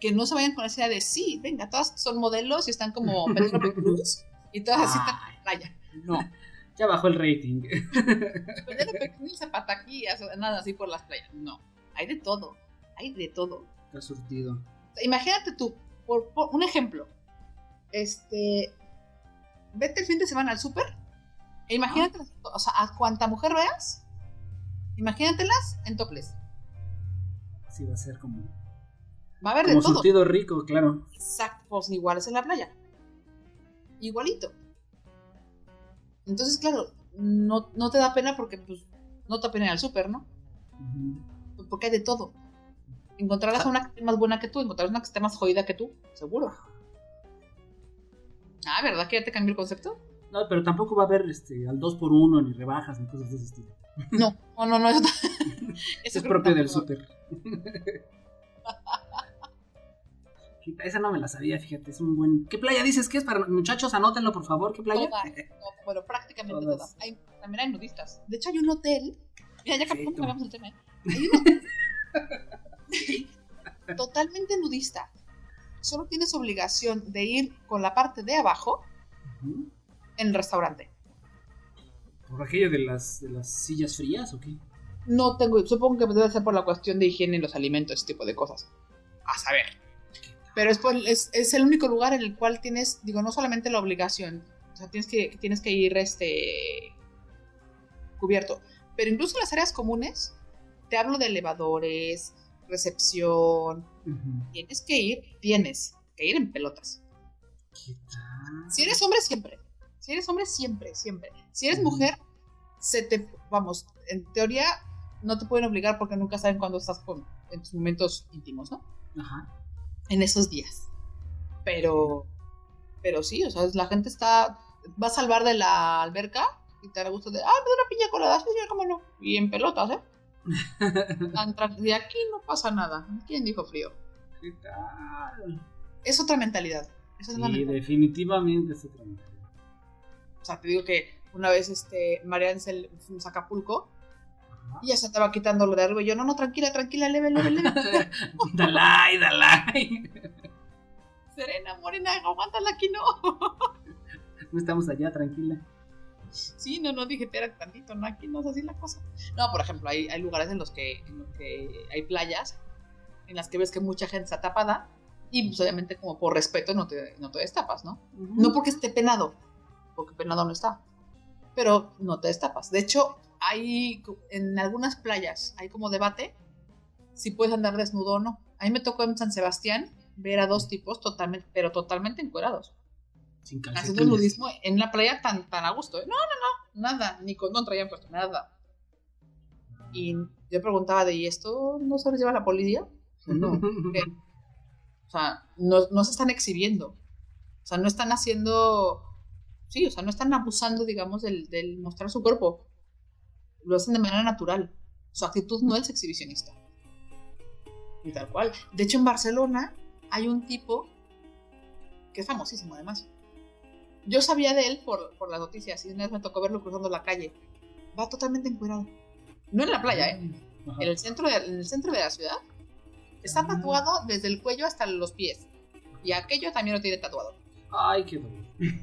que 0.00 0.12
no 0.12 0.26
se 0.26 0.34
vayan 0.34 0.54
con 0.54 0.64
esa 0.64 0.80
idea 0.82 0.88
de 0.94 1.00
sí, 1.00 1.38
venga, 1.42 1.70
todas 1.70 2.00
son 2.00 2.18
modelos 2.18 2.66
y 2.68 2.70
están 2.70 2.92
como 2.92 3.24
Penélope 3.34 3.72
Cruz 3.74 4.24
y 4.52 4.60
todas 4.62 4.80
así 4.82 4.98
están 4.98 5.16
en 5.28 5.34
la 5.36 5.42
playa. 5.42 5.76
No. 6.04 6.18
Ya 6.76 6.86
bajó 6.88 7.06
el 7.06 7.14
rating. 7.14 7.62
Penélope 8.66 9.14
Cruz 9.16 9.38
zapataquillas 9.38 10.20
o 10.22 10.36
nada 10.36 10.58
así 10.58 10.72
por 10.74 10.88
las 10.88 11.02
playas. 11.02 11.32
No. 11.32 11.60
Hay 11.94 12.06
de 12.06 12.16
todo. 12.16 12.56
Hay 12.96 13.12
de 13.12 13.28
todo. 13.28 13.64
Está 13.86 14.00
surtido. 14.00 14.60
Imagínate 15.02 15.52
tú, 15.56 15.74
por, 16.06 16.30
por 16.30 16.50
un 16.54 16.62
ejemplo. 16.64 17.06
Este. 17.92 18.72
Vete 19.74 20.00
el 20.00 20.06
fin 20.06 20.18
de 20.18 20.26
semana 20.26 20.52
al 20.52 20.58
súper. 20.58 20.96
E 21.68 21.74
imagínate, 21.74 22.18
o 22.42 22.58
sea, 22.58 22.72
a 22.76 22.94
cuanta 22.96 23.26
mujer 23.26 23.54
veas, 23.54 24.04
Imagínatelas 24.96 25.78
en 25.86 25.96
toples. 25.96 26.34
Así 27.66 27.84
va 27.84 27.94
a 27.94 27.96
ser 27.96 28.18
como, 28.18 28.42
Va 29.44 29.50
a 29.50 29.52
haber 29.52 29.66
como 29.66 29.76
de 29.76 29.82
todo. 29.82 29.94
surtido 29.94 30.24
rico, 30.24 30.64
claro. 30.64 31.06
Exacto, 31.12 31.64
pues 31.68 31.90
iguales 31.90 32.26
en 32.28 32.34
la 32.34 32.44
playa. 32.44 32.72
Igualito. 34.00 34.52
Entonces, 36.26 36.58
claro, 36.58 36.92
no, 37.16 37.70
no 37.74 37.90
te 37.90 37.98
da 37.98 38.14
pena 38.14 38.36
porque 38.36 38.58
pues 38.58 38.86
no 39.28 39.40
te 39.40 39.48
da 39.48 39.52
pena 39.52 39.64
ir 39.66 39.70
al 39.72 39.78
súper, 39.78 40.08
¿no? 40.08 40.26
Porque 41.68 41.86
hay 41.86 41.92
de 41.92 42.00
todo. 42.00 42.32
Encontrarás 43.18 43.66
a 43.66 43.68
una 43.68 43.82
que 43.82 43.88
esté 43.88 44.04
más 44.04 44.18
buena 44.18 44.38
que 44.38 44.48
tú, 44.48 44.60
encontrarás 44.60 44.90
una 44.90 45.00
que 45.00 45.06
esté 45.06 45.20
más 45.20 45.36
jodida 45.36 45.66
que 45.66 45.74
tú, 45.74 45.92
seguro. 46.14 46.52
Ah, 48.66 48.82
¿verdad 48.82 49.08
que 49.08 49.18
ya 49.18 49.24
te 49.24 49.32
cambió 49.32 49.52
el 49.52 49.56
concepto? 49.56 49.98
No, 50.32 50.40
pero 50.48 50.62
tampoco 50.62 50.96
va 50.96 51.04
a 51.04 51.06
haber 51.06 51.28
este, 51.30 51.68
al 51.68 51.78
2 51.78 51.96
por 51.96 52.12
1 52.12 52.42
ni 52.42 52.52
rebajas 52.52 52.98
ni 53.00 53.06
cosas 53.06 53.30
de 53.30 53.36
ese 53.36 53.44
estilo. 53.46 53.68
No, 54.10 54.36
no, 54.58 54.66
no, 54.66 54.78
no. 54.78 54.88
Eso, 54.90 55.00
Eso 56.04 56.18
es 56.18 56.24
propio 56.24 56.54
del 56.54 56.68
súper. 56.68 57.06
Esa 60.82 60.98
no 60.98 61.12
me 61.12 61.18
la 61.18 61.28
sabía, 61.28 61.58
fíjate, 61.58 61.90
es 61.90 62.00
un 62.00 62.16
buen... 62.16 62.46
¿Qué 62.46 62.56
playa 62.58 62.82
dices 62.82 63.08
que 63.10 63.18
es 63.18 63.24
para 63.24 63.46
muchachos? 63.46 63.92
Anótenlo, 63.92 64.32
por 64.32 64.46
favor, 64.46 64.72
¿qué 64.72 64.82
playa? 64.82 65.08
Todas, 65.10 65.24
no, 65.50 65.84
bueno, 65.84 66.04
prácticamente 66.06 66.64
Todas. 66.64 66.78
todas. 66.78 66.96
Hay- 67.02 67.18
también 67.42 67.60
hay 67.60 67.68
nudistas. 67.72 68.22
De 68.26 68.38
hecho, 68.38 68.48
hay 68.48 68.58
un 68.58 68.70
hotel. 68.70 69.18
Mira, 69.64 69.76
ya 69.76 69.84
que 69.84 70.04
cambiamos 70.04 70.42
el 70.42 70.50
tema. 70.50 70.68
¿eh? 70.68 70.74
Hay 71.06 71.28
un 71.28 71.36
hotel 71.40 71.62
totalmente 73.96 74.56
nudista. 74.58 75.10
Solo 75.84 76.06
tienes 76.06 76.32
obligación 76.34 77.12
de 77.12 77.24
ir 77.24 77.54
con 77.66 77.82
la 77.82 77.92
parte 77.94 78.22
de 78.22 78.36
abajo 78.36 78.80
Ujú. 79.42 79.68
en 80.16 80.28
el 80.28 80.34
restaurante. 80.34 80.88
¿Por 82.30 82.42
aquello 82.42 82.70
de 82.70 82.78
las, 82.78 83.20
de 83.20 83.28
las 83.28 83.50
sillas 83.50 83.94
frías 83.96 84.32
o 84.32 84.40
qué? 84.40 84.56
No 85.06 85.36
tengo, 85.36 85.64
supongo 85.66 85.98
que 85.98 86.14
debe 86.14 86.30
ser 86.30 86.42
por 86.42 86.54
la 86.54 86.64
cuestión 86.64 86.98
de 86.98 87.04
higiene 87.06 87.36
en 87.36 87.42
los 87.42 87.54
alimentos, 87.54 87.96
ese 87.98 88.06
tipo 88.06 88.24
de 88.24 88.34
cosas. 88.34 88.66
A 89.26 89.36
saber. 89.36 89.66
Pero 90.54 90.70
es, 90.70 90.78
por- 90.78 90.96
es, 90.96 91.28
es 91.34 91.52
el 91.52 91.62
único 91.62 91.86
lugar 91.86 92.14
en 92.14 92.22
el 92.22 92.34
cual 92.34 92.62
tienes, 92.62 93.00
digo, 93.02 93.20
no 93.20 93.30
solamente 93.30 93.68
la 93.68 93.78
obligación, 93.78 94.42
o 94.72 94.76
sea, 94.76 94.88
tienes 94.90 95.06
que, 95.06 95.36
tienes 95.38 95.60
que 95.60 95.70
ir 95.70 95.98
este 95.98 96.94
cubierto, 98.18 98.62
pero 98.96 99.10
incluso 99.10 99.36
en 99.36 99.40
las 99.40 99.52
áreas 99.52 99.72
comunes, 99.72 100.34
te 100.88 100.96
hablo 100.96 101.18
de 101.18 101.26
elevadores, 101.26 102.32
recepción, 102.68 103.86
tienes 104.52 104.80
que 104.82 104.96
ir, 104.96 105.38
tienes 105.40 105.94
que 106.16 106.26
ir 106.26 106.36
en 106.36 106.52
pelotas. 106.52 107.02
¿Qué 107.72 107.94
tal? 108.10 108.72
Si 108.72 108.82
eres 108.82 109.00
hombre, 109.02 109.20
siempre. 109.20 109.58
Si 109.98 110.12
eres 110.12 110.28
hombre, 110.28 110.46
siempre, 110.46 110.94
siempre. 110.94 111.30
Si 111.52 111.66
eres 111.66 111.82
mujer, 111.82 112.18
se 112.78 113.02
te, 113.02 113.28
vamos, 113.50 113.86
en 114.08 114.30
teoría 114.32 114.66
no 115.22 115.38
te 115.38 115.46
pueden 115.46 115.66
obligar 115.66 115.98
porque 115.98 116.16
nunca 116.16 116.38
saben 116.38 116.58
cuándo 116.58 116.78
estás 116.78 116.98
con, 117.00 117.26
en 117.50 117.60
tus 117.60 117.74
momentos 117.74 118.26
íntimos, 118.32 118.70
¿no? 118.70 118.82
Ajá. 119.18 119.48
En 120.10 120.22
esos 120.22 120.50
días. 120.50 120.88
Pero, 121.64 122.26
pero 123.02 123.22
sí, 123.22 123.42
o 123.44 123.50
sea, 123.50 123.62
la 123.72 123.86
gente 123.86 124.10
está, 124.10 124.58
va 125.02 125.06
a 125.06 125.10
salvar 125.10 125.44
de 125.44 125.54
la 125.54 126.02
alberca 126.02 126.44
y 126.82 126.90
te 126.90 127.02
da 127.02 127.08
gusto 127.08 127.30
de, 127.30 127.38
ah, 127.40 127.42
me 127.42 127.70
da 127.70 127.82
una 127.82 127.88
piña 127.88 128.10
colada, 128.10 128.38
sí, 128.38 128.46
señor, 128.52 128.68
cómo 128.68 128.84
no. 128.84 129.00
Y 129.20 129.38
en 129.38 129.50
pelotas, 129.50 129.90
¿eh? 129.90 130.00
De 131.78 131.94
aquí 131.94 132.18
no 132.30 132.40
pasa 132.46 132.70
nada. 132.70 133.06
¿Quién 133.26 133.44
dijo 133.44 133.64
frío? 133.64 133.92
¿Qué 134.40 134.52
tal? 134.62 135.60
Es 136.04 136.20
otra 136.20 136.36
mentalidad. 136.36 136.88
Esa 137.18 137.32
es 137.32 137.38
la 137.38 137.46
Sí, 137.46 137.52
mentalidad. 137.52 137.72
definitivamente 137.72 138.72
es 138.74 138.84
otra 138.84 139.04
mentalidad. 139.04 139.48
O 140.40 140.44
sea, 140.44 140.60
te 140.60 140.68
digo 140.68 140.84
que 140.84 141.08
una 141.32 141.50
vez 141.50 141.68
este, 141.68 142.20
María 142.24 142.50
Ansel 142.50 142.90
fuimos 142.98 143.24
a 143.26 143.30
Acapulco 143.30 143.88
Ajá. 144.68 144.80
y 144.82 144.88
ya 144.88 144.96
se 144.96 145.06
estaba 145.06 145.32
quitando 145.32 145.66
lo 145.66 145.74
de 145.74 145.84
arriba. 145.84 146.02
Y 146.02 146.06
yo, 146.06 146.14
no, 146.16 146.24
no, 146.24 146.36
tranquila, 146.36 146.72
tranquila, 146.72 147.08
leve, 147.08 147.30
leve, 147.30 147.50
leve. 147.50 147.70
Dalai, 148.52 149.18
Dalai. 149.18 150.02
Serena, 151.34 151.76
Morena, 151.80 152.10
aguántala 152.24 152.70
aquí, 152.70 152.88
no. 152.90 153.00
No 154.52 154.58
estamos 154.58 154.88
allá, 154.88 155.10
tranquila. 155.10 155.56
Sí, 156.34 156.80
no, 156.80 156.92
no, 156.92 157.06
dije, 157.06 157.24
espera 157.24 157.56
tantito, 157.56 157.94
no, 157.94 158.06
aquí 158.06 158.26
no 158.26 158.40
es 158.40 158.46
así 158.46 158.62
la 158.62 158.74
cosa. 158.74 159.00
No, 159.36 159.50
por 159.52 159.60
ejemplo, 159.60 159.88
hay, 159.88 160.08
hay 160.08 160.20
lugares 160.20 160.50
en 160.50 160.58
los, 160.58 160.70
que, 160.70 160.98
en 161.06 161.18
los 161.20 161.28
que 161.36 161.86
hay 161.92 162.02
playas 162.02 162.56
en 163.26 163.36
las 163.36 163.48
que 163.48 163.58
ves 163.58 163.70
que 163.70 163.80
mucha 163.80 164.06
gente 164.06 164.24
está 164.24 164.40
tapada 164.40 164.88
y 165.30 165.48
pues 165.48 165.60
obviamente 165.60 165.96
como 165.96 166.18
por 166.18 166.34
respeto 166.34 166.74
no 166.74 166.86
te, 166.86 167.16
no 167.18 167.30
te 167.30 167.40
destapas, 167.40 167.84
¿no? 167.84 167.98
No 168.12 168.52
porque 168.52 168.70
esté 168.70 168.90
penado, 168.90 169.34
porque 169.96 170.14
penado 170.14 170.44
no 170.44 170.52
está, 170.52 170.80
pero 171.54 171.92
no 171.98 172.20
te 172.20 172.28
destapas. 172.28 172.70
De 172.70 172.78
hecho, 172.78 173.16
hay 173.40 174.02
en 174.30 174.58
algunas 174.58 174.96
playas 174.96 175.54
hay 175.58 175.68
como 175.68 175.90
debate 175.90 176.34
si 177.14 177.30
puedes 177.30 177.54
andar 177.54 177.76
desnudo 177.76 178.14
o 178.14 178.18
no. 178.18 178.38
A 178.58 178.64
mí 178.64 178.70
me 178.70 178.80
tocó 178.80 179.02
en 179.02 179.18
San 179.18 179.32
Sebastián 179.32 179.90
ver 180.16 180.38
a 180.40 180.46
dos 180.46 180.68
tipos 180.68 181.00
totalmente, 181.00 181.48
pero 181.52 181.72
totalmente 181.72 182.22
encuerados, 182.22 182.72
Sin 183.44 183.60
haciendo 183.60 183.74
calcetines. 183.74 184.08
nudismo 184.08 184.46
en 184.62 184.78
la 184.78 184.90
playa 184.90 185.20
tan, 185.22 185.48
tan 185.50 185.64
a 185.64 185.70
gusto. 185.70 186.00
¿eh? 186.00 186.06
No, 186.06 186.14
no, 186.16 186.80
no, 186.82 186.90
nada, 186.90 187.20
ni 187.22 187.36
con 187.36 187.52
no 187.52 187.64
traían 187.64 187.88
puesto 187.88 188.08
nada. 188.10 188.50
Y 189.92 190.14
yo 190.50 190.60
preguntaba 190.60 191.04
de, 191.04 191.14
¿y 191.14 191.26
esto 191.26 191.78
no 191.80 191.98
se 191.98 192.10
lo 192.10 192.16
lleva 192.16 192.32
la 192.32 192.44
policía? 192.44 192.86
No. 193.26 193.58
¿qué? 193.92 194.02
O 195.06 195.10
sea, 195.10 195.48
no, 195.56 195.88
no 195.90 196.04
se 196.04 196.10
están 196.10 196.28
exhibiendo. 196.28 196.88
O 196.88 197.66
sea, 197.66 197.78
no 197.78 197.88
están 197.88 198.12
haciendo. 198.12 199.02
Sí, 199.68 199.86
o 199.86 199.90
sea, 199.90 200.02
no 200.02 200.10
están 200.10 200.34
abusando, 200.34 200.84
digamos, 200.84 201.22
del, 201.22 201.48
del 201.48 201.78
mostrar 201.78 202.10
su 202.10 202.22
cuerpo. 202.22 202.66
Lo 203.64 203.76
hacen 203.76 203.94
de 203.94 204.00
manera 204.00 204.22
natural. 204.22 204.74
Su 205.12 205.24
actitud 205.24 205.62
no 205.62 205.74
es 205.76 205.88
exhibicionista. 205.88 206.52
Y 208.04 208.12
tal 208.12 208.28
cual. 208.28 208.52
De 208.72 208.82
hecho, 208.82 208.98
en 208.98 209.04
Barcelona 209.04 209.74
hay 210.10 210.28
un 210.28 210.44
tipo 210.44 210.86
que 212.12 212.20
es 212.20 212.26
famosísimo, 212.26 212.74
además. 212.74 213.08
Yo 214.06 214.20
sabía 214.20 214.54
de 214.54 214.66
él 214.66 214.80
por, 214.84 215.12
por 215.18 215.30
las 215.30 215.40
noticias 215.40 215.84
y 215.84 215.90
una 215.90 216.04
vez 216.04 216.12
me 216.12 216.20
tocó 216.20 216.40
verlo 216.40 216.62
cruzando 216.62 216.88
la 216.88 217.02
calle. 217.02 217.32
Va 217.98 218.08
totalmente 218.08 218.48
encuerado. 218.48 218.86
No 219.50 219.62
en 219.62 219.70
la 219.70 219.80
playa, 219.80 220.10
¿eh? 220.10 220.20
Ajá. 220.66 220.82
en 220.82 220.88
el 220.88 220.98
centro 220.98 221.28
de, 221.28 221.36
en 221.36 221.54
el 221.56 221.66
centro 221.66 221.92
de 221.92 222.00
la 222.00 222.10
ciudad. 222.10 222.36
Está 223.22 223.46
tatuado 223.46 224.04
desde 224.06 224.28
el 224.28 224.42
cuello 224.42 224.66
hasta 224.66 224.86
los 224.86 225.12
pies. 225.12 225.46
Y 226.02 226.12
aquello 226.12 226.52
también 226.52 226.76
lo 226.76 226.82
tiene 226.82 226.98
tatuado. 226.98 227.34
Ay, 227.70 228.04
qué. 228.04 228.20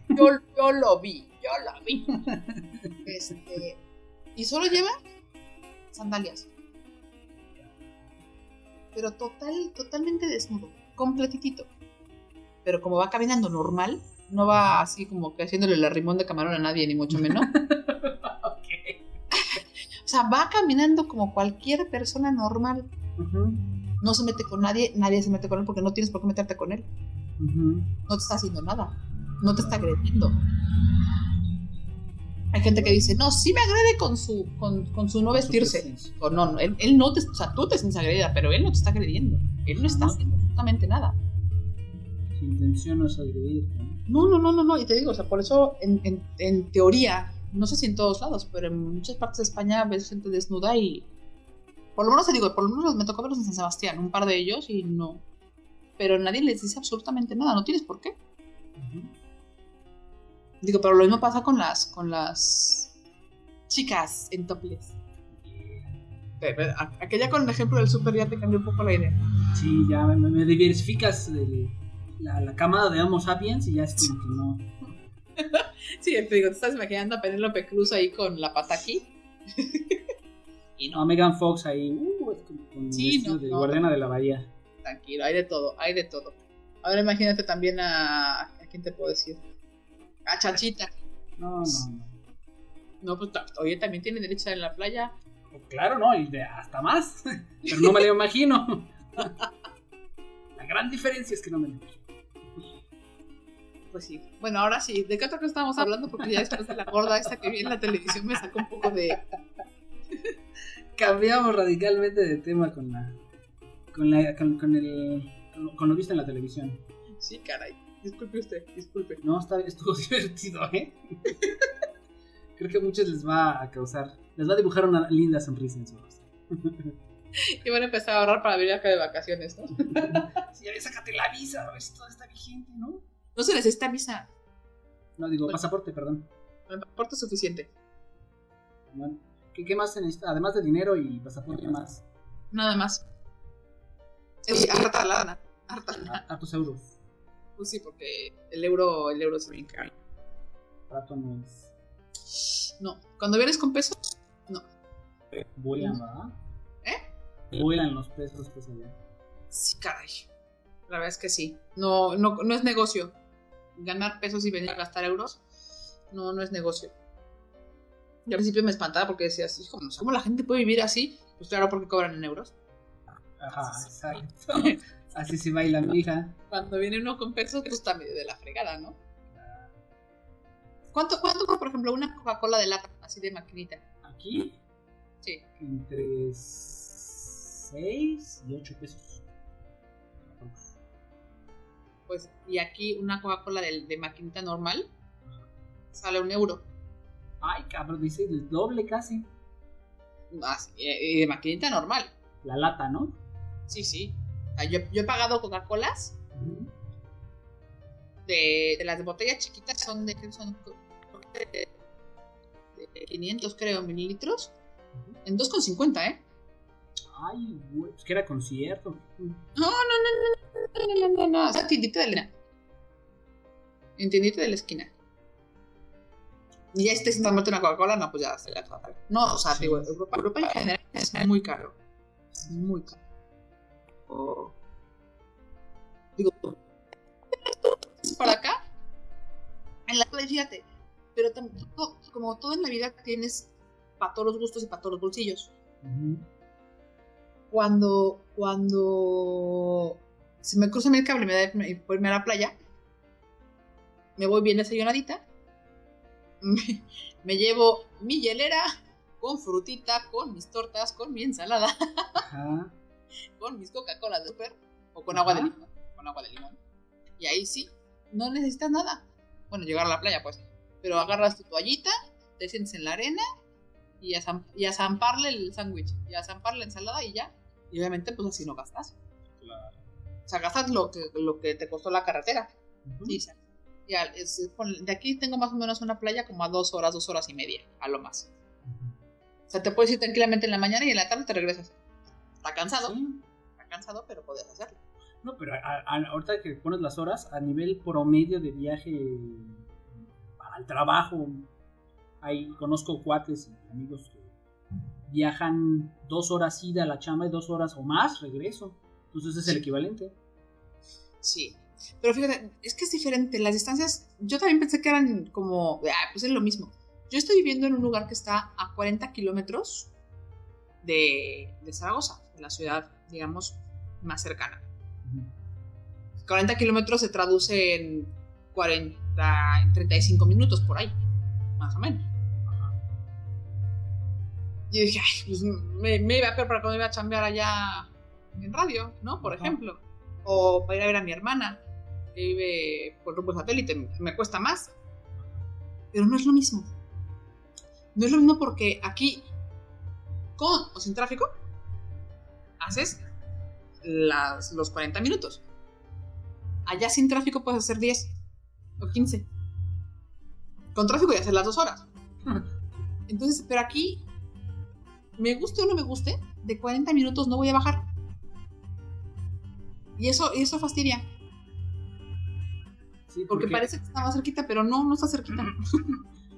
Yo, 0.09 0.25
yo 0.57 0.71
lo 0.71 0.99
vi, 0.99 1.27
yo 1.41 1.49
lo 1.65 1.85
vi. 1.85 2.05
Este, 3.05 3.77
y 4.35 4.45
solo 4.45 4.65
lleva 4.65 4.89
sandalias. 5.91 6.47
Pero 8.95 9.11
total, 9.11 9.71
totalmente 9.75 10.27
desnudo, 10.27 10.69
completitito. 10.95 11.65
Pero 12.63 12.81
como 12.81 12.97
va 12.97 13.09
caminando 13.09 13.49
normal, 13.49 14.01
no 14.31 14.45
va 14.45 14.81
así 14.81 15.05
como 15.05 15.35
que 15.35 15.43
haciéndole 15.43 15.75
el 15.75 15.83
arrimón 15.83 16.17
de 16.17 16.25
camarón 16.25 16.53
a 16.53 16.59
nadie, 16.59 16.87
ni 16.87 16.95
mucho 16.95 17.19
menos. 17.19 17.43
Ok. 18.43 18.67
O 20.03 20.07
sea, 20.07 20.23
va 20.29 20.49
caminando 20.49 21.07
como 21.07 21.33
cualquier 21.33 21.89
persona 21.89 22.31
normal. 22.31 22.89
No 24.01 24.13
se 24.13 24.23
mete 24.23 24.43
con 24.43 24.61
nadie, 24.61 24.91
nadie 24.95 25.21
se 25.21 25.29
mete 25.29 25.47
con 25.47 25.59
él 25.59 25.65
porque 25.65 25.81
no 25.81 25.93
tienes 25.93 26.09
por 26.09 26.21
qué 26.21 26.27
meterte 26.27 26.57
con 26.57 26.71
él. 26.71 26.83
no 27.39 28.09
te 28.09 28.17
está 28.17 28.35
haciendo 28.35 28.61
nada, 28.61 28.97
no 29.41 29.55
te 29.55 29.61
está 29.61 29.75
agrediendo. 29.75 30.31
Hay 32.53 32.61
gente 32.61 32.83
que 32.83 32.91
dice, 32.91 33.15
no, 33.15 33.31
sí 33.31 33.53
me 33.53 33.61
agrede 33.61 33.97
con 33.97 34.17
su, 34.17 34.45
con, 34.57 34.85
con 34.87 35.09
su 35.09 35.21
no 35.21 35.31
vestirse. 35.31 35.95
O 36.19 36.29
no, 36.29 36.51
no, 36.51 36.59
él, 36.59 36.75
él 36.79 36.97
no 36.97 37.13
te, 37.13 37.21
o 37.21 37.33
sea, 37.33 37.53
tú 37.53 37.67
te 37.67 37.77
sientes 37.77 37.97
agredida, 37.97 38.33
pero 38.33 38.51
él 38.51 38.63
no 38.63 38.71
te 38.71 38.77
está 38.79 38.89
agrediendo. 38.89 39.37
Él 39.65 39.81
no 39.81 39.87
está 39.87 40.07
haciendo 40.07 40.35
absolutamente 40.35 40.87
nada. 40.87 41.15
Intención 42.41 42.99
no 42.99 43.07
es 43.07 43.19
agredir. 43.19 43.65
No, 44.07 44.27
¿no? 44.27 44.39
no, 44.39 44.51
no, 44.51 44.63
no, 44.63 44.77
y 44.77 44.85
te 44.85 44.95
digo, 44.95 45.11
o 45.11 45.13
sea, 45.13 45.25
por 45.29 45.39
eso 45.39 45.75
en, 45.81 46.01
en, 46.03 46.21
en 46.39 46.71
teoría, 46.71 47.31
no 47.53 47.67
sé 47.67 47.75
si 47.75 47.85
en 47.85 47.95
todos 47.95 48.21
lados, 48.21 48.49
pero 48.51 48.67
en 48.67 48.95
muchas 48.95 49.15
partes 49.17 49.37
de 49.37 49.43
España 49.43 49.83
ves 49.85 50.09
gente 50.09 50.29
desnuda 50.29 50.75
y, 50.75 51.03
por 51.95 52.05
lo 52.05 52.11
menos 52.11 52.25
te 52.25 52.33
digo, 52.33 52.53
por 52.55 52.69
lo 52.69 52.75
menos 52.75 52.95
me 52.95 53.05
tocó 53.05 53.21
verlos 53.21 53.37
en 53.39 53.45
San 53.45 53.53
Sebastián, 53.53 53.99
un 53.99 54.09
par 54.11 54.25
de 54.25 54.37
ellos 54.37 54.69
y 54.69 54.83
no, 54.83 55.19
pero 55.97 56.17
nadie 56.17 56.41
les 56.41 56.61
dice 56.61 56.77
absolutamente 56.79 57.35
nada, 57.35 57.53
no 57.53 57.63
tienes 57.63 57.83
por 57.83 57.99
qué. 58.01 58.15
Digo, 60.61 60.79
pero 60.79 60.93
lo 60.95 61.03
mismo 61.03 61.19
pasa 61.19 61.41
con 61.41 61.57
las, 61.57 61.87
con 61.87 62.09
las 62.09 62.93
chicas 63.67 64.27
en 64.31 64.45
a- 66.77 66.91
Aquella 67.01 67.29
con 67.29 67.43
el 67.43 67.49
ejemplo 67.49 67.77
del 67.77 67.87
super 67.87 68.13
ya 68.15 68.25
te 68.27 68.39
cambió 68.39 68.59
un 68.59 68.65
poco 68.65 68.83
la 68.83 68.93
idea. 68.93 69.11
Sí, 69.55 69.85
ya 69.89 70.05
me, 70.05 70.15
me 70.15 70.45
diversificas 70.45 71.27
el- 71.29 71.69
la, 72.21 72.41
la 72.41 72.55
camada 72.55 72.89
de 72.89 73.01
Homo 73.01 73.19
sapiens 73.19 73.67
y 73.67 73.73
ya 73.75 73.83
es 73.83 73.95
como 74.07 74.19
que 74.21 74.27
no. 74.35 74.57
Sí, 75.99 76.13
te 76.27 76.35
digo, 76.35 76.49
te 76.49 76.53
estás 76.55 76.73
imaginando 76.75 77.15
a 77.17 77.21
Penélope 77.21 77.65
Cruz 77.65 77.91
ahí 77.91 78.11
con 78.11 78.39
la 78.39 78.53
pata 78.53 78.75
aquí. 78.75 79.03
y 80.77 80.89
No, 80.89 80.99
no, 80.99 81.05
Megan 81.05 81.37
Fox 81.37 81.65
ahí, 81.65 81.91
uh, 81.91 82.37
con 82.73 82.93
Sí, 82.93 83.23
no, 83.25 83.37
de 83.37 83.49
no. 83.49 83.57
guardiana 83.57 83.89
de 83.89 83.97
la 83.97 84.07
bahía. 84.07 84.47
tranquilo, 84.81 85.23
hay 85.25 85.33
de 85.33 85.43
todo, 85.43 85.75
hay 85.79 85.93
de 85.93 86.03
todo. 86.03 86.33
Ahora 86.83 87.01
imagínate 87.01 87.43
también 87.43 87.79
a. 87.79 88.41
¿A 88.41 88.65
quién 88.69 88.81
te 88.83 88.91
puedo 88.91 89.09
decir? 89.09 89.37
A 90.25 90.37
Chanchita. 90.39 90.89
No, 91.37 91.61
no, 91.61 91.65
no. 91.91 92.11
No, 93.01 93.17
pues 93.17 93.31
oye, 93.59 93.77
también 93.77 94.03
tiene 94.03 94.19
derecho 94.19 94.35
a 94.35 94.37
estar 94.37 94.53
en 94.53 94.61
la 94.61 94.73
playa. 94.73 95.11
Claro, 95.69 95.97
no, 95.99 96.15
y 96.15 96.27
de 96.27 96.43
hasta 96.43 96.81
más. 96.81 97.23
Pero 97.63 97.79
no 97.81 97.91
me 97.91 98.01
lo 98.05 98.13
imagino. 98.13 98.87
Gran 100.71 100.89
diferencia 100.89 101.33
es 101.33 101.41
que 101.41 101.51
no 101.51 101.59
me 101.59 101.67
lo 101.67 101.73
imagino. 101.75 102.01
Pues 103.91 104.05
sí. 104.05 104.21
Bueno, 104.39 104.59
ahora 104.59 104.79
sí. 104.79 105.03
¿De 105.03 105.17
qué 105.17 105.25
otra 105.25 105.37
cosa 105.37 105.47
estábamos 105.47 105.77
hablando? 105.77 106.07
Porque 106.07 106.31
ya 106.31 106.39
después 106.39 106.65
de 106.65 106.75
la 106.75 106.85
gorda 106.85 107.17
esta 107.17 107.35
que 107.35 107.49
vi 107.49 107.59
en 107.59 107.67
la 107.67 107.77
televisión 107.77 108.25
me 108.25 108.37
sacó 108.37 108.59
un 108.59 108.69
poco 108.69 108.89
de... 108.89 109.19
Cambiamos 110.95 111.53
radicalmente 111.53 112.21
de 112.21 112.37
tema 112.37 112.71
con 112.71 112.89
la. 112.89 113.11
con 113.93 114.11
la. 114.11 114.33
con, 114.35 114.57
con 114.57 114.75
el. 114.77 115.29
con, 115.53 115.75
con 115.75 115.89
lo 115.89 115.95
visto 115.95 116.13
en 116.13 116.17
la 116.17 116.25
televisión. 116.25 116.79
Sí, 117.17 117.39
caray. 117.39 117.75
Disculpe 118.01 118.39
usted, 118.39 118.65
disculpe. 118.75 119.17
No, 119.23 119.39
está, 119.39 119.59
estuvo 119.59 119.93
divertido, 120.09 120.61
¿eh? 120.71 120.93
Creo 122.57 122.69
que 122.69 122.77
a 122.77 122.81
muchos 122.81 123.09
les 123.09 123.27
va 123.27 123.61
a 123.61 123.71
causar. 123.71 124.13
Les 124.37 124.47
va 124.47 124.53
a 124.53 124.57
dibujar 124.57 124.87
una 124.87 125.09
linda 125.09 125.39
sonrisa 125.39 125.79
en 125.79 125.87
su 125.87 125.97
rostro. 125.97 126.25
Y 127.65 127.69
van 127.69 127.81
a 127.81 127.85
empezar 127.85 128.15
a 128.15 128.19
ahorrar 128.21 128.41
para 128.41 128.57
venir 128.57 128.73
acá 128.73 128.89
de 128.89 128.97
vacaciones, 128.97 129.57
¿no? 129.57 129.65
Sí, 130.53 130.65
ya 130.65 130.81
sácate 130.81 131.13
la 131.13 131.29
visa, 131.31 131.67
a 131.67 131.71
ver 131.71 131.81
si 131.81 131.93
todo 131.93 132.07
está 132.07 132.27
vigente, 132.27 132.71
¿no? 132.75 133.01
No 133.35 133.43
se 133.43 133.53
necesita 133.53 133.89
visa. 133.89 134.27
No, 135.17 135.29
digo, 135.29 135.45
Bueno. 135.45 135.55
pasaporte, 135.55 135.91
perdón. 135.91 136.27
El 136.69 136.79
pasaporte 136.79 137.15
es 137.15 137.19
suficiente. 137.21 137.71
Bueno, 138.93 139.17
¿Qué, 139.53 139.65
¿Qué 139.65 139.75
más 139.75 139.93
se 139.93 140.01
necesita? 140.01 140.29
Además 140.31 140.53
de 140.55 140.61
dinero 140.61 140.95
y 140.95 141.19
pasaporte, 141.19 141.63
¿qué 141.63 141.69
más? 141.69 142.03
Nada 142.51 142.75
más. 142.75 143.05
Es 144.47 144.69
harta 144.69 145.05
lana. 145.05 145.39
Harta 145.67 145.97
lana. 145.97 146.39
Tus 146.39 146.53
euros. 146.53 146.97
Pues 147.57 147.69
sí, 147.69 147.79
porque 147.79 148.33
el 148.51 148.63
euro, 148.63 149.11
el 149.11 149.21
euro 149.21 149.37
es 149.37 149.49
bien 149.49 149.65
caro. 149.65 149.91
Trato 150.89 151.15
no 151.15 151.43
es. 151.43 152.77
No, 152.81 152.99
cuando 153.19 153.37
vienes 153.37 153.57
con 153.57 153.71
pesos, 153.71 153.97
Vuelan, 155.57 155.93
¿verdad? 155.99 156.33
Vuelan 157.59 157.93
los 157.93 158.09
pesos, 158.09 158.49
pues 158.49 158.67
allá. 158.69 158.93
sí, 159.49 159.77
caray. 159.79 160.09
La 160.89 160.97
verdad 160.97 161.07
es 161.09 161.17
que 161.17 161.29
sí. 161.29 161.57
No, 161.75 162.15
no, 162.17 162.35
no 162.43 162.53
es 162.55 162.63
negocio. 162.63 163.11
Ganar 163.77 164.19
pesos 164.19 164.45
y 164.45 164.51
venir 164.51 164.69
a 164.69 164.75
gastar 164.75 165.03
euros, 165.05 165.41
no, 166.11 166.33
no 166.33 166.41
es 166.41 166.51
negocio. 166.51 166.91
Yo 168.25 168.35
al 168.35 168.37
principio 168.37 168.63
me 168.63 168.71
espantaba 168.71 169.07
porque 169.07 169.23
decías, 169.25 169.59
hijo, 169.59 169.79
no 169.81 169.89
sé 169.89 169.99
cómo 169.99 170.11
la 170.11 170.21
gente 170.21 170.43
puede 170.43 170.59
vivir 170.59 170.81
así. 170.81 171.19
Pues 171.37 171.49
claro, 171.49 171.69
porque 171.69 171.87
cobran 171.87 172.13
en 172.15 172.23
euros. 172.23 172.53
Ajá, 173.39 173.71
exacto. 173.83 174.53
Así 175.15 175.37
se 175.37 175.51
baila 175.51 175.81
mi 175.81 175.99
hija. 175.99 176.33
Cuando 176.49 176.77
viene 176.77 176.99
uno 176.99 177.17
con 177.17 177.33
pesos, 177.33 177.61
pues 177.63 177.73
está 177.73 177.95
medio 177.95 178.13
de 178.13 178.23
la 178.25 178.35
fregada, 178.37 178.77
¿no? 178.77 178.95
¿Cuánto, 180.93 181.19
cuánto 181.21 181.45
por 181.45 181.67
ejemplo, 181.67 181.93
una 181.93 182.13
Coca-Cola 182.15 182.57
de 182.59 182.67
lata, 182.67 182.89
así 183.01 183.19
de 183.21 183.31
maquinita? 183.31 183.77
Aquí, 184.03 184.53
Sí. 185.21 185.39
entre 185.59 186.33
6 187.71 188.43
y 188.47 188.55
8 188.55 188.75
pesos. 188.79 189.23
Pues, 192.07 192.29
y 192.47 192.57
aquí 192.57 192.97
una 192.97 193.21
Coca-Cola 193.21 193.61
de, 193.61 193.85
de 193.87 193.97
maquinita 193.97 194.41
normal 194.41 194.89
sale 195.91 196.19
un 196.19 196.31
euro. 196.31 196.63
Ay, 197.39 197.63
cabrón, 197.69 198.01
dice 198.01 198.23
el 198.23 198.49
doble 198.49 198.85
casi. 198.85 199.25
Y 200.77 201.19
de 201.21 201.27
maquinita 201.27 201.69
normal. 201.69 202.03
La 202.43 202.57
lata, 202.57 202.89
¿no? 202.89 203.11
Sí, 203.67 203.83
sí. 203.83 204.13
O 204.53 204.57
sea, 204.57 204.69
yo, 204.69 204.79
yo 204.91 205.01
he 205.01 205.05
pagado 205.05 205.41
Coca-Colas 205.41 206.17
de, 208.27 208.75
de 208.77 208.83
las 208.83 208.97
de 208.97 209.03
botella 209.03 209.37
chiquitas, 209.37 209.81
son 209.81 210.05
de, 210.05 210.15
son 210.31 210.55
de, 211.33 211.67
de 212.93 213.05
500, 213.05 213.55
creo, 213.55 213.81
mililitros. 213.81 214.51
En 215.25 215.37
2,50, 215.37 216.07
¿eh? 216.07 216.21
ay, 217.21 217.61
güey, 217.71 217.91
pues 217.91 218.03
que 218.03 218.13
era 218.13 218.25
concierto. 218.25 218.95
No, 219.19 219.35
no, 219.55 219.65
no, 219.65 219.69
no, 220.63 220.87
no, 220.87 221.07
no, 221.07 221.15
no, 221.15 221.27
no, 221.27 221.49
o 221.49 221.53
sea, 221.53 221.67
tiendita 221.67 222.01
de 222.01 222.15
la 222.15 222.29
En 223.97 224.09
tiendita 224.09 224.41
de 224.41 224.49
la 224.49 224.55
esquina. 224.55 224.91
Y 226.73 226.85
ya 226.85 226.93
estés 226.93 227.21
tomando 227.21 227.49
una 227.49 227.59
Coca-Cola, 227.59 227.97
no, 227.97 228.09
pues 228.11 228.23
ya 228.23 228.37
se 228.37 228.51
la 228.51 228.63
trata. 228.63 228.95
No, 229.09 229.33
o 229.33 229.37
sea, 229.37 229.53
sí. 229.55 229.63
digo, 229.63 229.77
Europa, 229.77 230.17
Europa 230.17 230.39
en 230.39 230.49
general 230.49 230.79
es 230.93 231.27
muy 231.27 231.41
caro. 231.41 231.73
Es 232.31 232.49
muy 232.49 232.81
caro. 232.81 233.01
Oh. 234.07 234.53
Digo, 236.17 236.31
por 238.17 238.29
acá, 238.29 238.63
en 239.87 239.99
la 239.99 240.05
fíjate, 240.05 240.63
pero 241.15 241.31
tampoco, 241.31 241.99
como 242.13 242.37
todo 242.37 242.53
en 242.53 242.61
la 242.61 242.69
vida, 242.69 242.93
tienes 243.03 243.49
para 243.97 244.13
todos 244.13 244.27
los 244.27 244.39
gustos 244.39 244.63
y 244.63 244.67
para 244.67 244.81
todos 244.81 244.93
los 244.93 245.01
bolsillos. 245.01 245.51
Uh 245.83 246.15
cuando, 247.51 248.23
cuando 248.35 249.97
se 250.41 250.57
me 250.57 250.69
cruza 250.71 250.89
el 250.95 251.03
cable 251.03 251.23
y 251.23 251.27
me 251.27 251.33
da 251.33 251.51
por 251.85 251.95
irme 251.95 252.07
a 252.07 252.11
la 252.11 252.23
playa, 252.23 252.57
me 254.17 254.25
voy 254.25 254.41
bien 254.41 254.57
desayunadita, 254.57 255.25
me, 256.41 256.83
me 257.23 257.37
llevo 257.37 257.85
mi 258.01 258.21
hielera 258.21 258.63
con 259.19 259.39
frutita, 259.39 260.09
con 260.11 260.33
mis 260.33 260.49
tortas, 260.49 260.93
con 260.93 261.13
mi 261.13 261.23
ensalada, 261.23 261.67
Ajá. 262.15 262.71
con 263.39 263.59
mis 263.59 263.71
Coca-Cola 263.71 264.19
de 264.21 264.27
super 264.29 264.55
o 264.93 265.03
con 265.03 265.17
agua 265.17 265.33
de 265.35 265.41
Ajá. 265.41 265.49
limón, 265.49 265.69
con 265.95 266.07
agua 266.07 266.23
de 266.23 266.29
limón. 266.29 266.57
Y 267.19 267.27
ahí 267.27 267.45
sí, 267.45 267.69
no 268.11 268.31
necesitas 268.31 268.71
nada. 268.71 269.05
Bueno, 269.49 269.65
llegar 269.65 269.85
a 269.85 269.89
la 269.89 269.99
playa, 270.01 270.23
pues. 270.23 270.39
Pero 270.81 270.97
agarras 270.99 271.37
tu 271.37 271.43
toallita, 271.43 271.91
te 272.39 272.49
sientes 272.49 272.73
en 272.73 272.83
la 272.85 272.93
arena 272.93 273.21
y 274.01 274.15
a, 274.15 274.21
zam- 274.23 274.45
y 274.55 274.65
a 274.65 274.73
zamparle 274.73 275.29
el 275.29 275.53
sándwich, 275.53 275.93
y 276.09 276.15
a 276.15 276.23
zamparle 276.23 276.59
la 276.59 276.65
ensalada 276.65 277.03
y 277.03 277.13
ya. 277.13 277.31
Y 277.71 277.79
obviamente, 277.79 278.13
pues 278.13 278.27
así 278.29 278.45
no 278.45 278.55
gastas. 278.55 278.95
Claro. 279.39 279.77
O 280.25 280.27
sea, 280.27 280.39
gastas 280.39 280.69
lo 280.69 280.91
que, 280.91 280.99
lo 281.15 281.39
que 281.39 281.55
te 281.55 281.69
costó 281.69 281.89
la 281.89 282.03
carretera. 282.03 282.49
Sí. 283.05 283.19
Ya, 283.87 284.03
es- 284.03 284.49
pon- 284.55 284.85
de 284.85 284.91
aquí 284.91 285.17
tengo 285.17 285.37
más 285.37 285.51
o 285.51 285.55
menos 285.55 285.81
una 285.81 285.99
playa 285.99 286.25
como 286.25 286.43
a 286.43 286.49
dos 286.49 286.73
horas, 286.73 286.93
dos 286.93 287.09
horas 287.09 287.27
y 287.29 287.33
media, 287.33 287.61
a 287.79 287.89
lo 287.89 287.99
más. 287.99 288.31
O 289.47 289.49
sea, 289.49 289.61
te 289.61 289.71
puedes 289.71 289.91
ir 289.91 289.99
tranquilamente 289.99 290.45
en 290.45 290.51
la 290.51 290.57
mañana 290.57 290.85
y 290.85 290.91
en 290.91 290.95
la 290.95 291.09
tarde 291.09 291.25
te 291.25 291.33
regresas. 291.33 291.73
Está 292.33 292.53
cansado, 292.53 292.93
Sí. 292.93 293.19
está 293.51 293.65
cansado, 293.67 294.05
pero 294.07 294.23
puedes 294.23 294.45
hacerlo. 294.49 294.77
No, 295.23 295.37
pero 295.37 295.53
a- 295.53 295.83
a- 295.85 296.07
ahorita 296.11 296.41
que 296.41 296.55
pones 296.55 296.79
las 296.81 296.97
horas, 296.97 297.31
a 297.33 297.39
nivel 297.41 297.77
promedio 297.83 298.39
de 298.39 298.51
viaje 298.51 298.97
para 300.37 300.57
el 300.57 300.65
trabajo, 300.65 301.27
ahí 302.21 302.49
conozco 302.57 303.03
cuates 303.03 303.49
y 303.49 303.71
amigos 303.71 304.09
que 304.09 304.19
viajan 305.11 305.93
dos 306.07 306.31
horas 306.31 306.63
ida 306.63 306.83
a 306.83 306.85
la 306.85 306.99
chamba 306.99 307.27
y 307.27 307.29
dos 307.29 307.49
horas 307.49 307.75
o 307.75 307.83
más 307.83 308.21
regreso. 308.21 308.75
Entonces 309.07 309.37
es 309.37 309.47
el 309.49 309.57
equivalente. 309.57 310.11
Sí. 311.19 311.55
Pero 312.01 312.13
fíjate, 312.13 312.51
es 312.61 312.73
que 312.75 312.85
es 312.85 312.91
diferente. 312.91 313.39
Las 313.39 313.53
distancias, 313.53 314.09
yo 314.19 314.37
también 314.37 314.59
pensé 314.59 314.81
que 314.81 314.89
eran 314.89 315.27
como, 315.27 315.81
ah, 315.85 316.09
pues 316.13 316.23
es 316.23 316.31
lo 316.31 316.41
mismo. 316.41 316.71
Yo 317.09 317.17
estoy 317.17 317.37
viviendo 317.37 317.67
en 317.67 317.73
un 317.73 317.81
lugar 317.81 318.07
que 318.07 318.13
está 318.13 318.53
a 318.57 318.73
40 318.75 319.11
kilómetros 319.11 319.91
de, 320.83 321.53
de 321.61 321.73
Zaragoza, 321.73 322.21
de 322.35 322.41
la 322.41 322.49
ciudad, 322.49 322.91
digamos, 323.09 323.55
más 324.01 324.21
cercana. 324.21 324.61
40 326.27 326.55
kilómetros 326.55 327.01
se 327.01 327.09
traduce 327.09 327.75
en 327.75 328.07
40, 328.53 329.61
en 329.63 329.73
35 329.73 330.25
minutos 330.25 330.61
por 330.61 330.77
ahí, 330.77 330.91
más 331.57 331.75
o 331.75 331.79
menos. 331.79 332.10
Y 334.71 334.79
yo 334.79 334.85
dije, 334.85 334.99
ay, 334.99 335.23
pues 335.27 335.43
me, 335.43 335.99
me 335.99 336.17
iba 336.17 336.29
a 336.29 336.35
peor 336.35 336.47
para 336.47 336.61
cuando 336.61 336.77
iba 336.77 336.85
a 336.85 336.91
chambear 336.91 337.23
allá 337.23 337.89
en 338.39 338.53
radio, 338.53 338.93
¿no? 339.01 339.21
Por 339.21 339.33
ejemplo. 339.33 339.79
O 340.23 340.65
para 340.65 340.77
ir 340.77 340.83
a 340.83 340.87
ver 340.87 340.95
a 340.95 341.03
mi 341.03 341.11
hermana, 341.11 341.59
que 342.15 342.21
vive 342.21 342.97
por 343.03 343.15
rumbo 343.15 343.33
satélite, 343.33 343.75
me, 343.75 343.89
me 343.99 344.15
cuesta 344.15 344.39
más. 344.39 344.71
Pero 345.91 346.05
no 346.05 346.15
es 346.15 346.25
lo 346.25 346.31
mismo. 346.31 346.63
No 347.95 348.05
es 348.05 348.11
lo 348.11 348.17
mismo 348.17 348.39
porque 348.39 348.79
aquí, 348.83 349.21
con 350.37 350.61
o 350.73 350.79
sin 350.79 350.95
tráfico, 350.95 351.29
haces 352.59 353.01
las, 353.83 354.53
los 354.53 354.69
40 354.69 355.01
minutos. 355.01 355.43
Allá 356.65 356.89
sin 356.89 357.09
tráfico 357.09 357.43
puedes 357.43 357.63
hacer 357.63 357.79
10 357.79 358.09
o 358.79 358.87
15. 358.87 359.25
Con 360.73 360.87
tráfico 360.87 361.11
ya 361.13 361.19
haces 361.19 361.33
las 361.33 361.45
dos 361.45 361.57
horas. 361.57 361.85
Entonces, 363.07 363.43
pero 363.47 363.59
aquí, 363.59 364.05
me 365.21 365.35
guste 365.35 365.61
o 365.61 365.65
no 365.65 365.75
me 365.75 365.83
guste, 365.83 366.19
de 366.43 366.59
40 366.59 366.93
minutos 366.93 367.27
no 367.27 367.37
voy 367.37 367.49
a 367.49 367.53
bajar. 367.53 367.85
Y 369.97 370.09
eso, 370.09 370.33
eso 370.33 370.57
fastidia, 370.59 371.03
Sí, 373.11 373.25
porque 373.27 373.47
parece 373.49 373.77
que 373.77 373.83
está 373.83 374.01
más 374.01 374.13
cerquita, 374.13 374.45
pero 374.47 374.63
no, 374.63 374.85
no 374.85 374.93
está 374.93 375.07
cerquita. 375.07 375.43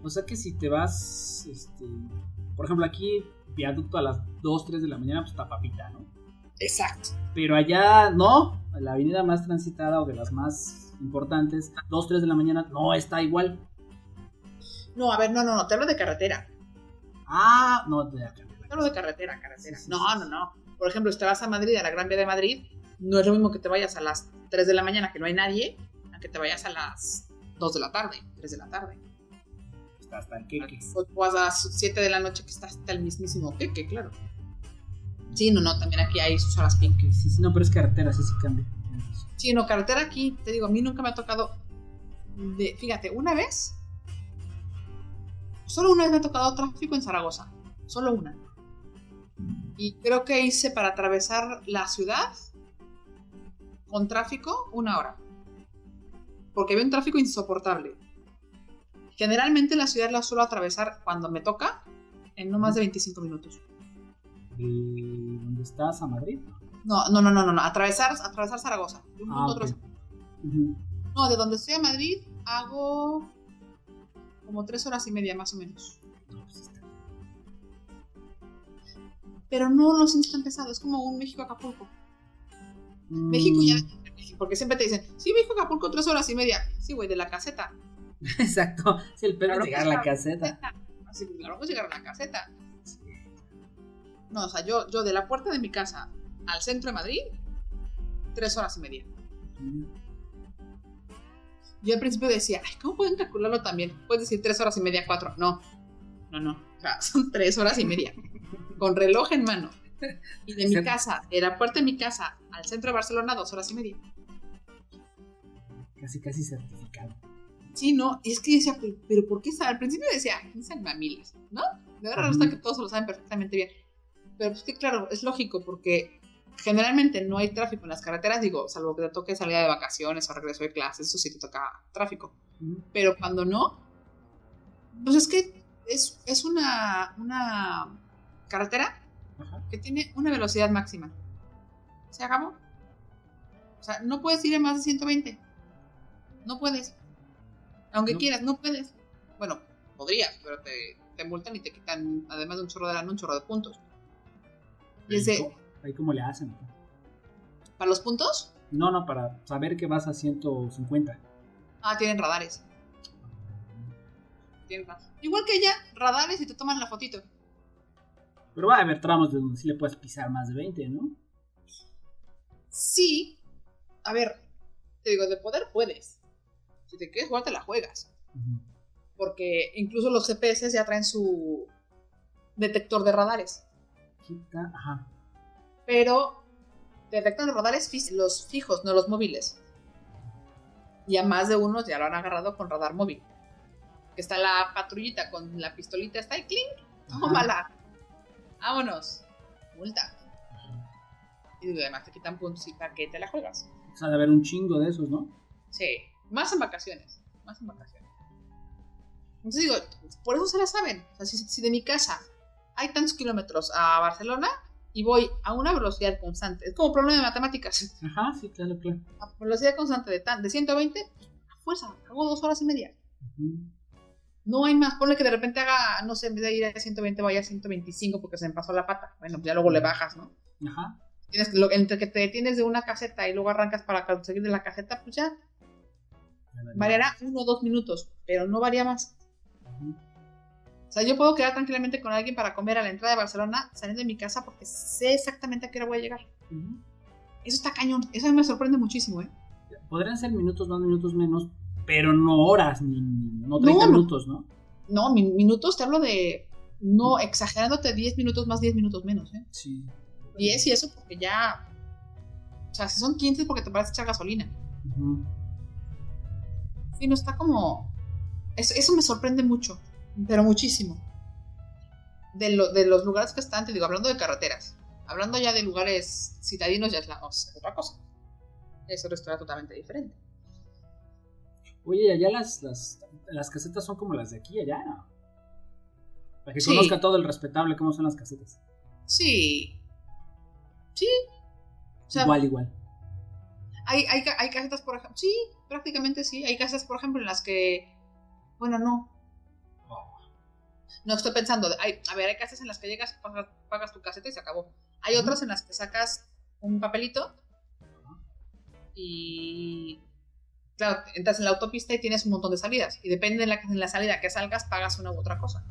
O 0.02 0.10
sea 0.10 0.26
que 0.26 0.36
si 0.36 0.58
te 0.58 0.68
vas, 0.68 1.48
este, 1.50 1.86
por 2.58 2.66
ejemplo, 2.66 2.86
aquí, 2.86 3.24
viaducto 3.56 3.98
a 3.98 4.02
las 4.02 4.22
2, 4.42 4.66
3 4.66 4.82
de 4.82 4.88
la 4.90 4.98
mañana, 4.98 5.22
pues 5.22 5.32
está 5.32 5.48
papita, 5.48 5.92
¿no? 5.92 6.06
Exacto. 6.60 7.12
Pero 7.34 7.56
allá 7.56 8.10
no, 8.10 8.60
la 8.78 8.94
avenida 8.94 9.24
más 9.24 9.46
transitada 9.46 10.02
o 10.02 10.06
de 10.06 10.16
las 10.16 10.34
más 10.34 10.94
importantes, 11.00 11.72
2, 11.90 12.08
3 12.08 12.22
de 12.22 12.28
la 12.28 12.36
mañana, 12.36 12.68
no 12.72 12.94
está 12.94 13.22
igual. 13.22 13.60
No, 14.96 15.14
a 15.14 15.18
ver, 15.18 15.32
no, 15.32 15.44
no, 15.44 15.56
no, 15.56 15.68
te 15.68 15.76
hablo 15.76 15.86
de 15.86 15.96
carretera. 15.96 16.50
Ah, 17.26 17.86
no, 17.88 18.04
de 18.04 18.26
acá. 18.26 18.43
Hablo 18.74 18.86
de 18.86 18.92
carretera, 18.92 19.40
carretera. 19.40 19.78
No, 19.88 20.16
no, 20.16 20.26
no. 20.26 20.54
Por 20.80 20.90
ejemplo, 20.90 21.12
si 21.12 21.20
te 21.20 21.26
vas 21.26 21.44
a 21.44 21.48
Madrid, 21.48 21.76
a 21.76 21.84
la 21.84 21.92
Gran 21.92 22.10
Vía 22.10 22.18
de 22.18 22.26
Madrid, 22.26 22.66
no 22.98 23.20
es 23.20 23.28
lo 23.28 23.34
mismo 23.34 23.52
que 23.52 23.60
te 23.60 23.70
vayas 23.70 23.96
a 23.98 24.02
las 24.02 24.32
3 24.50 24.66
de 24.66 24.74
la 24.74 24.82
mañana, 24.82 25.14
que 25.14 25.20
no 25.20 25.28
hay 25.28 25.34
nadie, 25.36 25.78
a 26.12 26.20
que 26.20 26.28
te 26.28 26.40
vayas 26.40 26.66
a 26.66 26.72
las 26.72 27.28
2 27.60 27.74
de 27.76 27.80
la 27.80 27.92
tarde, 27.92 28.24
3 28.36 28.52
de 28.52 28.58
la 28.58 28.68
tarde. 28.70 28.98
Está 30.00 30.18
hasta 30.18 30.38
el 30.38 30.48
queque. 30.48 30.80
O 31.14 31.24
a 31.24 31.32
las 31.32 31.78
7 31.78 32.02
de 32.02 32.10
la 32.10 32.20
noche, 32.20 32.44
que 32.44 32.50
está 32.50 32.66
hasta 32.66 32.92
el 32.92 33.04
mismísimo 33.04 33.56
queque, 33.56 33.86
claro. 33.86 34.10
Sí, 35.36 35.52
no, 35.52 35.62
no, 35.62 35.78
también 35.78 36.02
aquí 36.02 36.20
hay 36.20 36.40
sus 36.40 36.58
horas 36.58 36.76
pink. 36.78 37.00
Sí, 37.00 37.30
sí, 37.30 37.42
no, 37.42 37.54
pero 37.54 37.64
es 37.64 37.70
carretera, 37.70 38.12
sí, 38.12 38.24
sí 38.24 38.34
cambia. 38.42 38.66
Sí, 39.36 39.54
no, 39.54 39.68
carretera 39.68 40.02
aquí, 40.02 40.36
te 40.44 40.52
digo, 40.52 40.66
a 40.66 40.70
mí 40.70 40.82
nunca 40.82 41.04
me 41.04 41.10
ha 41.10 41.14
tocado. 41.14 41.58
De, 42.58 42.76
fíjate, 42.80 43.12
una 43.12 43.36
vez. 43.36 43.76
Solo 45.68 45.92
una 45.92 46.06
vez 46.06 46.12
me 46.12 46.18
ha 46.18 46.22
tocado 46.22 46.56
tráfico 46.56 46.96
en 46.96 47.04
Zaragoza. 47.04 47.52
Solo 47.86 48.14
una. 48.14 48.36
Y 49.78 49.94
creo 49.96 50.24
que 50.24 50.42
hice 50.42 50.72
para 50.72 50.90
atravesar 50.90 51.62
la 51.66 51.88
ciudad 51.88 52.34
con 53.90 54.08
tráfico 54.08 54.70
una 54.72 54.98
hora. 54.98 55.16
Porque 56.54 56.74
había 56.74 56.86
un 56.86 56.92
tráfico 56.92 57.18
insoportable. 57.18 57.96
Generalmente 59.16 59.76
la 59.76 59.88
ciudad 59.88 60.10
la 60.12 60.22
suelo 60.22 60.44
atravesar 60.44 61.00
cuando 61.04 61.30
me 61.30 61.42
toca 61.42 61.84
en 62.36 62.50
no 62.50 62.60
más 62.60 62.76
de 62.76 62.82
25 62.82 63.22
minutos. 63.22 63.60
¿De 64.58 64.64
dónde 65.44 65.64
estás 65.64 66.02
a 66.02 66.08
Madrid? 66.08 66.40
No, 66.84 67.10
no, 67.10 67.22
no, 67.22 67.32
no, 67.32 67.46
no, 67.46 67.54
no. 67.54 67.62
Atravesar, 67.62 68.12
atravesar 68.24 68.60
Zaragoza. 68.60 69.02
De 69.18 69.24
un 69.24 69.30
punto 69.30 69.36
Ah, 69.36 69.48
otro. 69.48 69.68
No, 71.16 71.30
de 71.30 71.36
donde 71.36 71.56
estoy 71.56 71.76
a 71.76 71.80
Madrid 71.80 72.18
hago 72.46 73.30
como 74.46 74.66
tres 74.66 74.86
horas 74.86 75.08
y 75.08 75.12
media 75.12 75.36
más 75.36 75.54
o 75.54 75.58
menos. 75.58 76.00
No, 76.32 76.44
pues 76.46 76.70
Pero 79.54 79.70
no 79.70 79.96
lo 79.96 80.08
siento 80.08 80.32
tan 80.32 80.42
pesado, 80.42 80.72
es 80.72 80.80
como 80.80 81.04
un 81.04 81.20
México-Acapulco. 81.20 81.88
México 83.08 83.60
ya... 83.62 83.76
Mm, 83.76 84.38
Porque 84.40 84.56
siempre 84.56 84.80
te 84.80 84.86
dicen, 84.86 85.06
sí, 85.18 85.32
México-Acapulco 85.32 85.92
tres 85.92 86.08
horas 86.08 86.28
y 86.32 86.34
media. 86.34 86.68
Sí, 86.80 86.94
güey, 86.94 87.08
de 87.08 87.16
la 87.16 87.28
caseta. 87.28 87.72
Exacto. 88.40 88.98
Sí, 89.16 89.28
el 89.28 89.38
llegar 89.38 89.62
a 89.62 89.86
la 89.86 90.02
pues, 90.02 90.06
caseta. 90.06 90.60
Así 91.06 91.28
que 91.28 91.36
claro, 91.36 91.60
pues 91.60 91.70
llegar 91.70 91.86
a 91.86 91.90
la 91.96 92.04
caseta. 92.04 92.50
No, 94.32 94.46
o 94.46 94.50
sea, 94.50 94.66
yo, 94.66 94.90
yo 94.90 95.04
de 95.04 95.14
la 95.14 95.28
puerta 95.28 95.52
de 95.52 95.60
mi 95.60 95.70
casa 95.70 96.10
al 96.48 96.62
centro 96.64 96.90
de 96.90 96.96
Madrid, 96.96 97.22
tres 98.34 98.58
horas 98.58 98.76
y 98.78 98.80
media. 98.80 99.06
Yo 101.84 101.94
al 101.94 102.00
principio 102.00 102.28
decía, 102.28 102.60
ay, 102.66 102.74
¿cómo 102.82 102.96
pueden 102.96 103.18
calcularlo 103.18 103.62
también? 103.62 103.92
Puedes 104.08 104.24
decir 104.24 104.42
tres 104.42 104.60
horas 104.60 104.76
y 104.78 104.82
media, 104.82 105.06
cuatro. 105.06 105.36
No, 105.38 105.62
no, 106.32 106.40
no. 106.40 106.54
O 106.54 106.82
sea, 106.82 107.00
son 107.04 107.32
tres 107.32 107.56
horas 107.60 107.78
y 107.78 107.86
media. 107.86 108.16
Con 108.78 108.96
reloj 108.96 109.32
en 109.32 109.44
mano. 109.44 109.70
Y 110.46 110.54
de 110.54 110.68
mi 110.68 110.76
Sí. 110.76 110.84
casa, 110.84 111.22
de 111.30 111.40
la 111.40 111.58
puerta 111.58 111.80
de 111.80 111.86
mi 111.86 111.96
casa 111.98 112.38
al 112.52 112.66
centro 112.66 112.90
de 112.90 112.96
Barcelona, 112.96 113.36
dos 113.36 113.54
horas 113.54 113.72
y 113.72 113.76
media. 113.76 113.96
Casi, 116.00 116.20
casi 116.20 116.44
certificado. 116.44 117.16
Sí, 117.74 117.94
no, 117.94 118.20
y 118.24 118.34
es 118.34 118.40
que 118.42 118.56
decía, 118.56 118.78
pero, 118.80 118.96
pero 119.08 119.28
¿por 119.28 119.42
qué? 119.42 119.52
Al 119.62 119.78
principio 119.80 120.06
decía, 120.14 120.36
¿quién 120.52 120.64
sabe 120.64 120.82
mamiles? 120.82 121.34
¿No? 121.52 121.62
De 122.02 122.10
verdad 122.10 122.28
resulta 122.28 122.50
que 122.50 122.58
todos 122.58 122.78
lo 122.78 122.90
saben 122.90 123.06
perfectamente 123.06 123.56
bien. 123.56 123.70
Pero 124.38 124.52
pues 124.52 124.64
que 124.64 124.76
claro, 124.76 125.08
es 125.10 125.24
lógico 125.24 125.64
porque 125.64 126.20
generalmente 126.62 127.24
no 127.24 127.38
hay 127.38 127.50
tráfico 127.54 127.84
en 127.84 127.90
las 127.90 128.02
carreteras, 128.02 128.42
digo, 128.42 128.68
salvo 128.68 128.96
que 128.96 129.04
te 129.04 129.10
toque 129.10 129.36
salida 129.36 129.62
de 129.62 129.68
vacaciones 129.70 130.30
o 130.30 130.34
regreso 130.34 130.64
de 130.64 130.72
clases, 130.74 131.08
eso 131.08 131.18
sí 131.18 131.32
te 131.32 131.40
toca 131.40 131.62
tráfico. 131.94 132.34
Ujú. 132.62 132.82
Pero 132.92 133.16
cuando 133.18 133.46
no, 133.46 133.80
pues 135.04 135.16
es 135.16 135.28
que 135.28 135.64
es, 135.88 136.20
es 136.26 136.44
una, 136.46 137.16
una 137.18 137.98
carretera 138.58 138.96
Ajá. 139.40 139.64
que 139.72 139.80
tiene 139.80 140.12
una 140.16 140.30
velocidad 140.30 140.70
máxima. 140.70 141.10
¿Se 142.12 142.24
acabó? 142.24 142.54
O 143.80 143.84
sea, 143.84 144.00
no 144.02 144.22
puedes 144.22 144.46
ir 144.46 144.56
a 144.56 144.60
más 144.60 144.78
de 144.78 144.84
120. 144.84 145.40
No 146.46 146.60
puedes. 146.60 146.94
Aunque 147.92 148.14
No. 148.14 148.20
quieras, 148.20 148.42
no 148.44 148.58
puedes. 148.58 148.94
Bueno, 149.40 149.60
podrías, 149.98 150.40
pero 150.44 150.62
te, 150.62 150.98
te 151.18 151.24
multan 151.26 151.56
y 151.56 151.62
te 151.62 151.72
quitan, 151.72 152.26
además 152.30 152.58
de 152.58 152.64
un 152.64 152.70
chorro 152.70 152.88
de 152.88 152.94
lana, 152.94 153.10
un 153.10 153.18
chorro 153.18 153.34
de 153.34 153.42
puntos. 153.42 153.80
Y 155.10 155.16
es 155.16 155.26
de, 155.26 155.52
Ahí 155.84 155.94
como 155.96 156.14
le 156.14 156.22
hacen. 156.22 156.56
¿para 157.78 157.90
los 157.90 158.00
puntos? 158.02 158.54
No, 158.72 158.92
no, 158.92 159.06
para 159.08 159.40
saber 159.46 159.76
que 159.76 159.88
vas 159.88 160.08
a 160.08 160.14
150. 160.14 161.18
Ah, 161.82 161.98
tienen 161.98 162.18
radares. 162.20 162.64
Tienen 164.68 164.88
ra- 164.88 165.00
Igual 165.22 165.44
que 165.46 165.56
ella, 165.56 165.72
radares 165.96 166.40
y 166.40 166.46
te 166.46 166.54
toman 166.54 166.80
la 166.80 166.88
fotito. 166.88 167.22
Pero 168.56 168.68
va 168.68 168.78
a 168.78 168.82
haber 168.82 169.02
tramos 169.02 169.32
de 169.32 169.40
donde 169.40 169.58
sí 169.58 169.68
le 169.68 169.76
puedes 169.76 169.96
pisar 169.96 170.30
más 170.30 170.48
de 170.48 170.56
20, 170.56 170.90
¿no? 170.90 171.10
Sí. 172.70 173.40
A 174.04 174.14
ver, 174.14 174.42
te 175.04 175.12
digo, 175.12 175.28
de 175.28 175.38
poder 175.38 175.64
puedes. 175.72 176.20
Si 176.86 176.98
te 176.98 177.10
quieres 177.10 177.30
jugar, 177.30 177.44
te 177.44 177.52
la 177.52 177.62
juegas. 177.62 178.12
Porque 179.18 179.72
incluso 179.76 180.10
los 180.10 180.28
GPS 180.28 180.72
ya 180.72 180.86
traen 180.86 181.04
su 181.04 181.68
detector 182.56 183.04
de 183.04 183.12
radares. 183.12 183.64
Quita, 184.26 184.72
ajá. 184.74 185.08
Pero 185.86 186.44
detectan 187.12 187.48
los 187.48 187.56
radares 187.56 188.12
los 188.12 188.48
fijos, 188.48 188.84
no 188.84 188.94
los 188.94 189.10
móviles. 189.10 189.60
Y 191.08 191.18
a 191.18 191.24
más 191.24 191.50
de 191.50 191.56
unos 191.56 191.86
ya 191.86 192.00
lo 192.00 192.06
han 192.06 192.16
agarrado 192.16 192.56
con 192.56 192.70
radar 192.70 192.94
móvil. 192.94 193.22
Que 194.16 194.22
está 194.22 194.38
la 194.38 194.72
patrullita 194.74 195.30
con 195.30 195.60
la 195.60 195.76
pistolita, 195.76 196.20
está 196.20 196.36
ahí, 196.36 196.44
clink, 196.44 196.80
Ajá. 197.10 197.72
Vámonos. 198.64 199.26
Multa. 199.78 200.18
Y 201.62 201.72
además 201.80 202.06
te 202.06 202.12
quitan 202.12 202.40
puntos 202.40 202.66
y 202.68 202.74
para 202.74 202.94
qué 202.94 203.08
te 203.08 203.20
la 203.20 203.28
juegas. 203.28 203.70
O 203.94 203.98
sea, 203.98 204.08
de 204.08 204.16
haber 204.16 204.30
un 204.30 204.42
chingo 204.42 204.80
de 204.80 204.90
esos, 204.90 205.10
¿no? 205.10 205.28
Sí, 205.70 205.98
más 206.30 206.52
en 206.54 206.60
vacaciones. 206.60 207.22
Más 207.44 207.60
en 207.60 207.68
vacaciones. 207.68 208.10
Entonces 209.38 209.62
digo, 209.62 209.76
por 210.24 210.36
eso 210.36 210.48
se 210.48 210.58
la 210.58 210.66
saben. 210.66 211.06
O 211.14 211.16
sea, 211.18 211.26
si, 211.26 211.38
si 211.38 211.62
de 211.62 211.70
mi 211.70 211.84
casa 211.84 212.22
hay 212.76 212.94
tantos 212.94 213.14
kilómetros 213.14 213.72
a 213.76 214.00
Barcelona 214.00 214.48
y 214.94 215.04
voy 215.04 215.30
a 215.44 215.54
una 215.54 215.74
velocidad 215.74 216.20
constante, 216.22 216.66
es 216.66 216.74
como 216.74 216.94
problema 216.94 217.18
de 217.18 217.24
matemáticas. 217.24 217.96
Ajá, 218.02 218.34
sí, 218.40 218.50
claro, 218.50 218.80
claro. 218.80 219.00
A 219.20 219.30
velocidad 219.40 219.76
constante 219.76 220.12
de, 220.12 220.22
tan, 220.22 220.42
de 220.42 220.50
120, 220.50 221.02
a 221.02 221.58
fuerza, 221.58 221.94
hago 222.10 222.30
dos 222.30 222.42
horas 222.44 222.62
y 222.62 222.66
media. 222.66 222.96
Ujú. 223.38 223.58
No 224.46 224.66
hay 224.66 224.76
más. 224.76 224.96
Ponle 224.96 225.16
que 225.16 225.24
de 225.24 225.32
repente 225.32 225.60
haga, 225.60 226.02
no 226.06 226.16
sé, 226.16 226.28
en 226.28 226.36
vez 226.36 226.44
de 226.44 226.54
ir 226.54 226.66
a 226.66 226.80
120, 226.80 227.22
vaya 227.22 227.40
a 227.40 227.44
125 227.44 228.22
porque 228.22 228.38
se 228.38 228.48
me 228.48 228.54
pasó 228.54 228.74
la 228.74 228.86
pata. 228.86 229.16
Bueno, 229.20 229.40
ya 229.42 229.54
luego 229.54 229.70
le 229.72 229.80
bajas, 229.80 230.18
¿no? 230.18 230.32
Ajá. 230.68 230.98
Tienes, 231.30 231.54
lo, 231.54 231.72
entre 231.72 231.98
que 231.98 232.08
te 232.08 232.20
detienes 232.20 232.58
de 232.58 232.64
una 232.64 232.84
caseta 232.84 233.28
y 233.28 233.34
luego 233.34 233.50
arrancas 233.50 233.84
para 233.84 234.06
conseguir 234.06 234.44
de 234.44 234.50
la 234.50 234.64
caseta, 234.64 235.02
pues 235.04 235.16
ya 235.16 235.34
variará 236.76 237.16
uno 237.22 237.42
o 237.42 237.46
dos 237.46 237.64
minutos, 237.64 238.12
pero 238.28 238.48
no 238.48 238.60
varía 238.60 238.84
más. 238.84 239.16
O 240.88 240.92
sea, 240.92 241.04
yo 241.04 241.18
puedo 241.18 241.34
quedar 241.34 241.54
tranquilamente 241.54 242.02
con 242.02 242.14
alguien 242.14 242.36
para 242.36 242.54
comer 242.54 242.78
a 242.78 242.84
la 242.84 242.90
entrada 242.90 243.16
de 243.16 243.18
Barcelona 243.18 243.72
saliendo 243.74 244.02
de 244.02 244.06
mi 244.06 244.16
casa 244.16 244.46
porque 244.46 244.66
sé 244.66 245.14
exactamente 245.16 245.66
a 245.66 245.72
qué 245.72 245.80
hora 245.80 245.88
voy 245.88 245.98
a 245.98 246.02
llegar. 246.02 246.20
Eso 247.44 247.58
está 247.58 247.74
cañón. 247.74 248.02
Eso 248.14 248.28
a 248.28 248.30
mí 248.30 248.36
me 248.36 248.44
sorprende 248.44 248.78
muchísimo, 248.78 249.22
¿eh? 249.22 249.30
Podrían 249.90 250.18
ser 250.18 250.32
minutos 250.32 250.68
más, 250.68 250.80
minutos 250.80 251.14
menos, 251.16 251.50
pero 251.86 252.14
no 252.14 252.38
horas, 252.46 252.82
ni 252.82 253.00
no 253.02 253.60
30 253.60 253.86
No, 253.86 253.92
no. 253.92 253.98
minutos, 253.98 254.28
¿no? 254.28 254.46
No, 254.90 255.14
mi- 255.14 255.32
minutos 255.32 255.78
te 255.78 255.84
hablo 255.84 256.00
de. 256.00 256.48
No, 256.82 257.20
exagerándote 257.20 257.94
10 257.94 258.18
minutos 258.18 258.46
más, 258.48 258.60
10 258.62 258.76
minutos 258.76 259.06
menos, 259.06 259.34
¿eh? 259.34 259.46
Sí. 259.52 259.84
10 260.38 260.68
y 260.68 260.72
eso 260.72 260.90
porque 260.94 261.18
ya. 261.18 261.68
O 262.72 262.76
sea, 262.76 262.88
si 262.90 263.00
son 263.00 263.16
15 263.16 263.46
porque 263.46 263.62
te 263.62 263.72
parece 263.72 263.92
echar 263.92 264.06
gasolina. 264.06 264.50
Sí, 267.00 267.08
no 267.08 267.14
está 267.16 267.36
como. 267.38 267.92
Eso, 268.56 268.74
eso 268.78 268.96
me 268.96 269.02
sorprende 269.02 269.44
mucho, 269.44 269.80
pero 270.28 270.44
muchísimo. 270.44 270.98
De, 272.36 272.56
lo- 272.56 272.72
de 272.74 272.86
los 272.86 273.06
lugares 273.06 273.32
que 273.34 273.40
están, 273.42 273.66
te 273.66 273.74
digo, 273.74 273.86
hablando 273.86 274.10
de 274.10 274.18
carreteras. 274.18 274.76
Hablando 275.06 275.38
ya 275.38 275.54
de 275.54 275.64
lugares 275.64 276.38
citadinos, 276.42 276.92
ya 276.92 277.00
es 277.00 277.08
la, 277.08 277.24
o 277.24 277.32
sea, 277.32 277.54
otra 277.56 277.74
cosa. 277.76 277.96
Es 278.88 279.04
historia 279.06 279.38
totalmente 279.38 279.74
diferente. 279.74 280.16
Oye, 281.86 282.12
allá 282.14 282.30
las, 282.32 282.62
las, 282.64 283.00
las 283.28 283.50
casetas 283.50 283.86
son 283.86 283.96
como 283.98 284.14
las 284.14 284.32
de 284.32 284.38
aquí, 284.38 284.60
allá, 284.60 284.84
¿no? 284.86 285.08
Para 286.46 286.54
que 286.54 286.62
Sí. 286.62 286.70
conozca 286.76 287.00
todo 287.00 287.18
el 287.18 287.24
respetable 287.24 287.76
cómo 287.76 287.92
son 287.94 288.06
las 288.06 288.16
casetas. 288.16 288.60
Sí. 289.06 289.80
Sí. 290.94 291.08
O 292.08 292.10
sea, 292.10 292.24
igual, 292.24 292.44
igual. 292.46 292.74
Hay, 293.86 294.06
hay, 294.06 294.24
hay 294.38 294.50
casetas, 294.50 294.82
por 294.82 294.96
ejemplo. 294.98 295.18
Sí, 295.18 295.34
prácticamente 295.68 296.24
sí. 296.24 296.46
Hay 296.46 296.58
casas, 296.58 296.86
por 296.86 296.98
ejemplo, 296.98 297.20
en 297.22 297.26
las 297.28 297.42
que. 297.42 297.90
Bueno, 298.60 298.80
no. 298.80 299.10
No 301.06 301.16
estoy 301.16 301.34
pensando. 301.34 301.68
Hay, 301.82 302.00
a 302.10 302.16
ver, 302.16 302.30
hay 302.30 302.38
casas 302.38 302.62
en 302.62 302.68
las 302.68 302.80
que 302.80 302.88
llegas, 302.88 303.14
pagas, 303.22 303.48
pagas 303.70 303.92
tu 303.92 304.02
caseta 304.02 304.30
y 304.30 304.32
se 304.32 304.40
acabó. 304.40 304.72
Hay 305.02 305.16
otras 305.18 305.42
en 305.42 305.50
las 305.50 305.64
que 305.64 305.74
sacas 305.74 306.30
un 306.62 306.80
papelito 306.80 307.36
y. 308.96 310.02
Claro, 310.78 311.02
entras 311.16 311.38
en 311.40 311.46
la 311.46 311.52
autopista 311.52 311.94
y 311.94 312.00
tienes 312.00 312.26
un 312.26 312.32
montón 312.32 312.52
de 312.52 312.58
salidas. 312.58 313.00
Y 313.04 313.10
depende 313.10 313.38
de 313.40 313.48
la, 313.48 313.56
en 313.56 313.80
la 313.80 313.88
salida 313.88 314.20
que 314.20 314.30
salgas, 314.30 314.66
pagas 314.66 314.98
una 315.00 315.12
u 315.12 315.20
otra 315.20 315.38
cosa. 315.38 315.64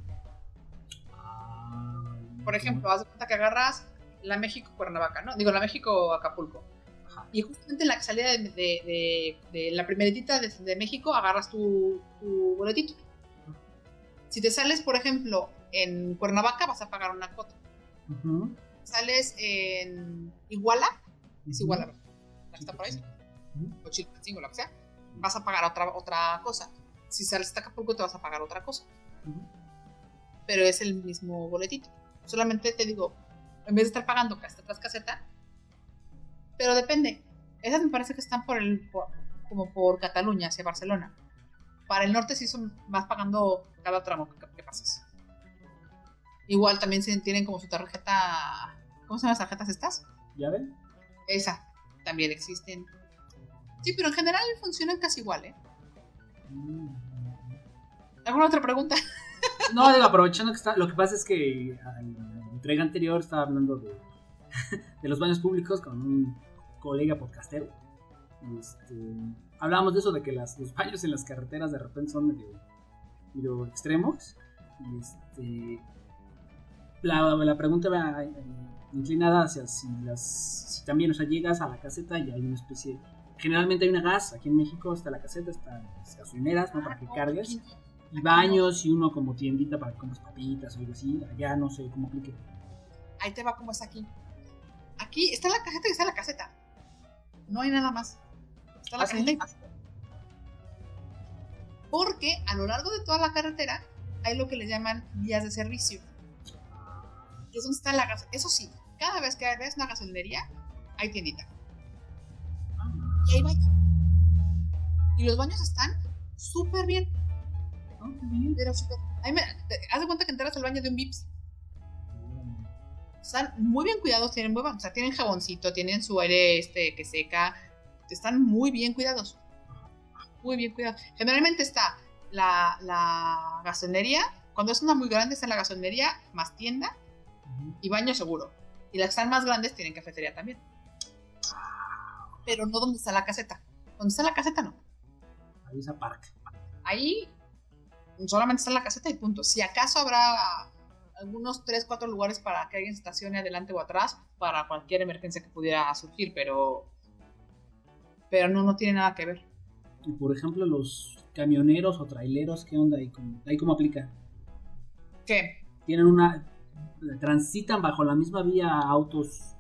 Ah, 1.15 2.17
Por 2.45 2.55
ejemplo, 2.55 2.91
haz 2.91 3.01
de 3.01 3.07
cuenta 3.07 3.27
que 3.27 3.35
agarras 3.35 3.85
la 4.23 4.37
México-Cuernavaca, 4.39 5.23
¿no? 5.23 5.37
Digo, 5.37 5.51
la 5.51 5.61
México-Acapulco. 5.61 6.63
Y 7.33 7.43
justamente 7.43 7.85
en 7.85 7.89
la 7.89 8.01
salida 8.03 8.31
de, 8.33 8.39
de, 8.39 8.51
de- 8.53 9.37
de 9.53 9.71
la 9.73 9.87
primeritita 9.87 10.41
de, 10.41 10.49
de 10.49 10.77
México 10.77 11.15
agarras 11.15 11.51
tu, 11.51 12.01
tu 12.21 12.57
boletito. 12.57 12.95
Si 14.29 14.41
te 14.41 14.51
sales, 14.51 14.81
por 14.83 14.97
ejemplo, 14.97 15.51
en 15.73 16.15
Cuernavaca, 16.15 16.67
vas 16.67 16.81
a 16.81 16.89
pagar 16.89 17.11
una 17.11 17.31
cuota. 17.35 17.55
Ujú, 18.09 18.55
Sales 18.85 19.35
en 19.39 20.33
Iguala, 20.49 20.87
es. 21.49 21.61
Iguala, 21.61 21.87
¿verdad? 21.87 22.01
Está 22.59 22.73
por 22.73 22.87
ahí, 22.87 22.93
o 23.85 23.89
Chilpancingo, 23.91 24.41
lo 24.41 24.49
que 24.49 24.55
sea, 24.55 24.71
vas 25.17 25.37
a 25.37 25.45
pagar 25.45 25.65
otra, 25.65 25.93
otra 25.95 26.41
cosa. 26.43 26.71
Si 27.09 27.25
sales 27.25 27.49
hasta 27.49 27.61
Acapulco, 27.61 27.95
te 27.97 28.03
vas 28.03 28.15
a 28.15 28.23
pagar 28.23 28.41
otra 28.43 28.63
cosa. 28.65 28.85
Ujú. 29.27 29.41
Pero 30.47 30.65
es 30.65 30.81
el 30.81 30.95
mismo 30.95 31.49
boletito. 31.49 31.89
Solamente 32.25 32.73
te 32.73 32.85
digo, 32.87 33.15
en 33.67 33.75
vez 33.75 33.85
de 33.85 33.89
estar 33.89 34.07
pagando 34.07 34.39
caseta 34.41 34.63
tras 34.65 34.79
caseta, 34.79 35.23
pero 36.59 36.75
depende. 36.75 37.23
Esas 37.63 37.83
me 37.83 37.91
parece 37.91 38.15
que 38.15 38.21
están 38.21 38.45
por 38.45 38.59
el, 38.59 38.81
por- 38.91 39.09
como 39.49 39.73
por 39.73 39.99
Cataluña, 40.01 40.49
hacia 40.49 40.65
Barcelona. 40.65 41.15
Para 41.87 42.05
el 42.05 42.13
norte 42.13 42.35
sí 42.35 42.47
son, 42.47 42.73
vas 42.89 43.07
pagando 43.07 43.67
cada 43.83 44.03
tramo 44.03 44.29
que, 44.29 44.39
que 44.57 44.63
pases. 44.63 45.03
Igual 46.49 46.79
también 46.79 47.03
tienen 47.23 47.45
como 47.45 47.59
su 47.59 47.69
tarjeta, 47.69 48.77
¿cómo 49.07 49.19
se 49.19 49.25
llaman 49.27 49.33
las 49.33 49.39
tarjetas 49.39 49.69
estas? 49.69 50.03
¿Ya 50.37 50.51
ven? 50.51 50.75
Esa, 51.29 51.65
también 52.05 52.31
existen. 52.33 52.85
Sí, 53.83 53.93
pero 53.95 54.09
en 54.09 54.15
general 54.15 54.43
funcionan 54.61 54.99
casi 54.99 55.21
igual, 55.21 55.45
¿eh? 55.45 55.55
Mm. 56.51 56.89
¿Alguna 58.25 58.47
otra 58.47 58.61
pregunta? 58.61 58.97
No, 59.75 59.87
aprovechando 59.87 60.53
que 60.53 60.57
está. 60.57 60.77
Lo 60.77 60.87
que 60.87 60.95
pasa 60.95 61.15
es 61.15 61.25
que 61.25 61.71
en 61.71 62.15
la 62.15 62.51
entrega 62.53 62.83
anterior 62.83 63.21
estaba 63.21 63.43
hablando 63.43 63.77
de, 65.03 65.09
los 65.09 65.19
baños 65.19 65.41
públicos 65.41 65.81
con 65.81 66.01
un 66.01 66.37
colega 66.81 67.19
podcastero. 67.19 67.69
Este, 68.59 68.95
hablábamos 69.59 69.95
de 69.95 70.01
eso, 70.01 70.13
de 70.13 70.23
que 70.23 70.33
las, 70.33 70.59
los 70.59 70.75
baños 70.75 71.03
en 71.05 71.11
las 71.11 71.25
carreteras 71.25 71.73
de 71.73 71.79
repente 71.79 72.13
son 72.13 72.29
medio, 72.29 72.47
medio 73.35 73.67
extremos. 73.67 74.37
Este, 75.01 75.81
la, 77.03 77.35
la 77.35 77.57
pregunta 77.57 77.89
va 77.89 78.23
eh, 78.23 78.31
inclinada 78.93 79.43
hacia 79.43 79.67
si, 79.67 79.89
las, 80.03 80.23
si 80.69 80.85
también, 80.85 81.11
o 81.11 81.15
sea, 81.15 81.27
llegas 81.27 81.61
a 81.61 81.69
la 81.69 81.79
caseta 81.79 82.19
y 82.19 82.31
hay 82.31 82.41
una 82.45 82.55
especie. 82.55 82.99
Generalmente 83.43 83.85
hay 83.85 83.91
una 83.91 84.03
gas, 84.03 84.33
aquí 84.33 84.49
en 84.49 84.57
México 84.57 84.95
está 84.95 85.11
la 85.11 85.21
caseta, 85.21 85.51
están 85.51 85.83
las 85.99 86.17
gasolineras, 86.17 86.73
¿no? 86.73 86.85
Para 86.85 86.97
que 86.97 87.09
cargues 87.09 87.59
y 88.13 88.21
baños 88.21 88.87
y 88.87 88.93
uno 88.93 89.11
como 89.11 89.35
tiendita 89.35 89.81
para 89.81 89.91
que 89.91 89.99
compres 89.99 90.21
papitas 90.21 90.77
o 90.77 90.79
algo 90.79 90.93
así. 90.93 91.21
Allá 91.29 91.57
no 91.57 91.69
sé 91.69 91.91
cómo 91.91 92.07
aplique. 92.07 92.33
Ahí 93.21 93.33
te 93.33 93.43
va 93.43 93.57
como 93.57 93.73
es 93.73 93.83
aquí. 93.83 94.07
Aquí 94.99 95.33
está 95.33 95.49
la 95.49 95.61
caseta 95.65 95.89
y 95.89 95.91
está 95.91 96.05
la 96.05 96.15
caseta. 96.15 96.53
No 97.49 97.63
hay 97.63 97.71
nada 97.71 97.91
más. 97.91 98.17
Está 98.85 98.99
la 98.99 99.03
¿Ah, 99.03 99.07
sí? 99.09 99.15
caseta 99.15 99.31
y 99.33 99.37
más. 99.37 99.57
Porque 101.91 102.45
a 102.47 102.55
lo 102.55 102.69
largo 102.69 102.91
de 102.93 103.05
toda 103.05 103.19
la 103.19 103.33
carretera 103.33 103.83
hay 104.23 104.39
lo 104.39 104.47
que 104.47 104.55
le 104.55 104.69
llaman 104.69 105.05
vías 105.15 105.43
de 105.43 105.51
servicio. 105.51 106.01
Que 107.51 107.59
es 107.59 107.65
donde 107.65 107.77
está 107.77 107.93
la 107.93 108.07
gas. 108.07 108.29
Eso 108.31 108.49
sí, 108.49 108.71
cada 109.01 109.21
vez 109.21 109.35
que 109.35 109.47
ves 109.59 109.75
una 109.77 109.89
gasolinería, 109.89 110.49
hay 110.97 111.11
tiendita. 111.11 111.49
Y 113.29 113.37
hay 113.37 113.43
baño. 113.43 113.69
Y 115.19 115.25
los 115.25 115.37
baños 115.37 115.61
están 115.61 115.91
súper 116.37 116.87
bien. 116.87 117.09
Pero 118.57 118.75
súper. 118.75 118.99
me- 119.33 119.41
te- 119.69 119.79
Haz 119.93 120.01
de 120.01 120.07
cuenta 120.07 120.25
que 120.25 120.33
entras 120.33 120.57
al 120.57 120.63
baño 120.63 120.83
de 120.83 120.89
un 120.89 120.97
Vips. 120.97 121.27
Están 123.21 123.55
muy 123.59 123.85
bien 123.85 123.99
cuidados, 124.01 124.33
tienen 124.33 124.53
muy, 124.53 124.63
o 124.63 124.81
sea, 124.81 124.93
tienen 124.93 125.13
jaboncito, 125.13 125.73
tienen 125.73 126.03
su 126.03 126.19
aire 126.19 126.59
este 126.59 126.95
que 126.97 127.05
seca, 127.05 127.55
están 128.11 128.43
muy 128.43 128.71
bien 128.73 128.95
cuidados. 128.95 129.39
Muy 130.43 130.57
bien 130.57 130.75
cuidados. 130.75 131.01
Generalmente 131.17 131.63
está 131.63 131.97
la, 132.33 132.77
la 132.81 133.63
gasolinería, 133.65 134.23
cuando 134.55 134.73
es 134.73 134.83
una 134.83 134.95
muy 134.95 135.09
grande 135.09 135.35
está 135.35 135.47
la 135.47 135.55
gasolinería 135.57 136.09
más 136.33 136.57
tienda 136.57 136.97
Ujú. 137.47 137.77
y 137.81 137.89
baño 137.89 138.13
seguro. 138.15 138.53
Y 138.93 138.99
las 138.99 139.07
que 139.07 139.11
están 139.11 139.31
más 139.31 139.45
grandes 139.45 139.75
tienen 139.75 139.95
cafetería 139.95 140.35
también. 140.35 140.59
Pero 142.45 142.67
no 142.67 142.81
donde 142.81 142.99
está 142.99 143.13
la 143.13 143.25
caseta. 143.25 143.63
Donde 143.99 144.09
está 144.09 144.23
la 144.23 144.35
caseta 144.35 144.63
no. 144.63 144.75
Ahí 145.65 145.79
esa 145.79 145.99
parque. 145.99 146.29
Ahí 146.85 147.29
solamente 148.27 148.61
está 148.61 148.71
la 148.71 148.83
caseta 148.83 149.11
y 149.11 149.15
punto. 149.15 149.45
Si 149.45 149.61
acaso 149.61 149.99
habrá 149.99 150.71
algunos 151.21 151.65
3, 151.65 151.85
4 151.87 152.09
lugares 152.09 152.41
para 152.41 152.69
que 152.69 152.77
alguien 152.77 152.95
se 152.95 153.01
estacione 153.01 153.39
adelante 153.39 153.73
o 153.73 153.81
atrás 153.81 154.19
para 154.39 154.67
cualquier 154.67 155.03
emergencia 155.03 155.43
que 155.43 155.49
pudiera 155.49 155.95
surgir, 155.95 156.33
pero 156.35 156.87
pero 158.31 158.49
no, 158.49 158.63
no 158.63 158.77
tiene 158.77 158.95
nada 158.95 159.15
que 159.15 159.27
ver. 159.27 159.45
Y 160.07 160.13
por 160.13 160.35
ejemplo, 160.35 160.65
los 160.65 161.23
camioneros 161.35 162.01
o 162.01 162.07
traileros, 162.07 162.65
¿qué 162.65 162.79
onda 162.79 162.97
ahí? 162.97 163.09
¿Cómo, 163.11 163.43
ahí 163.47 163.57
cómo 163.59 163.75
aplica? 163.75 164.11
¿Qué? 165.27 165.65
¿Tienen 165.87 166.07
una. 166.07 166.47
transitan 167.21 167.83
bajo 167.83 168.05
la 168.05 168.15
misma 168.15 168.43
vía 168.43 168.71
autos 168.71 169.52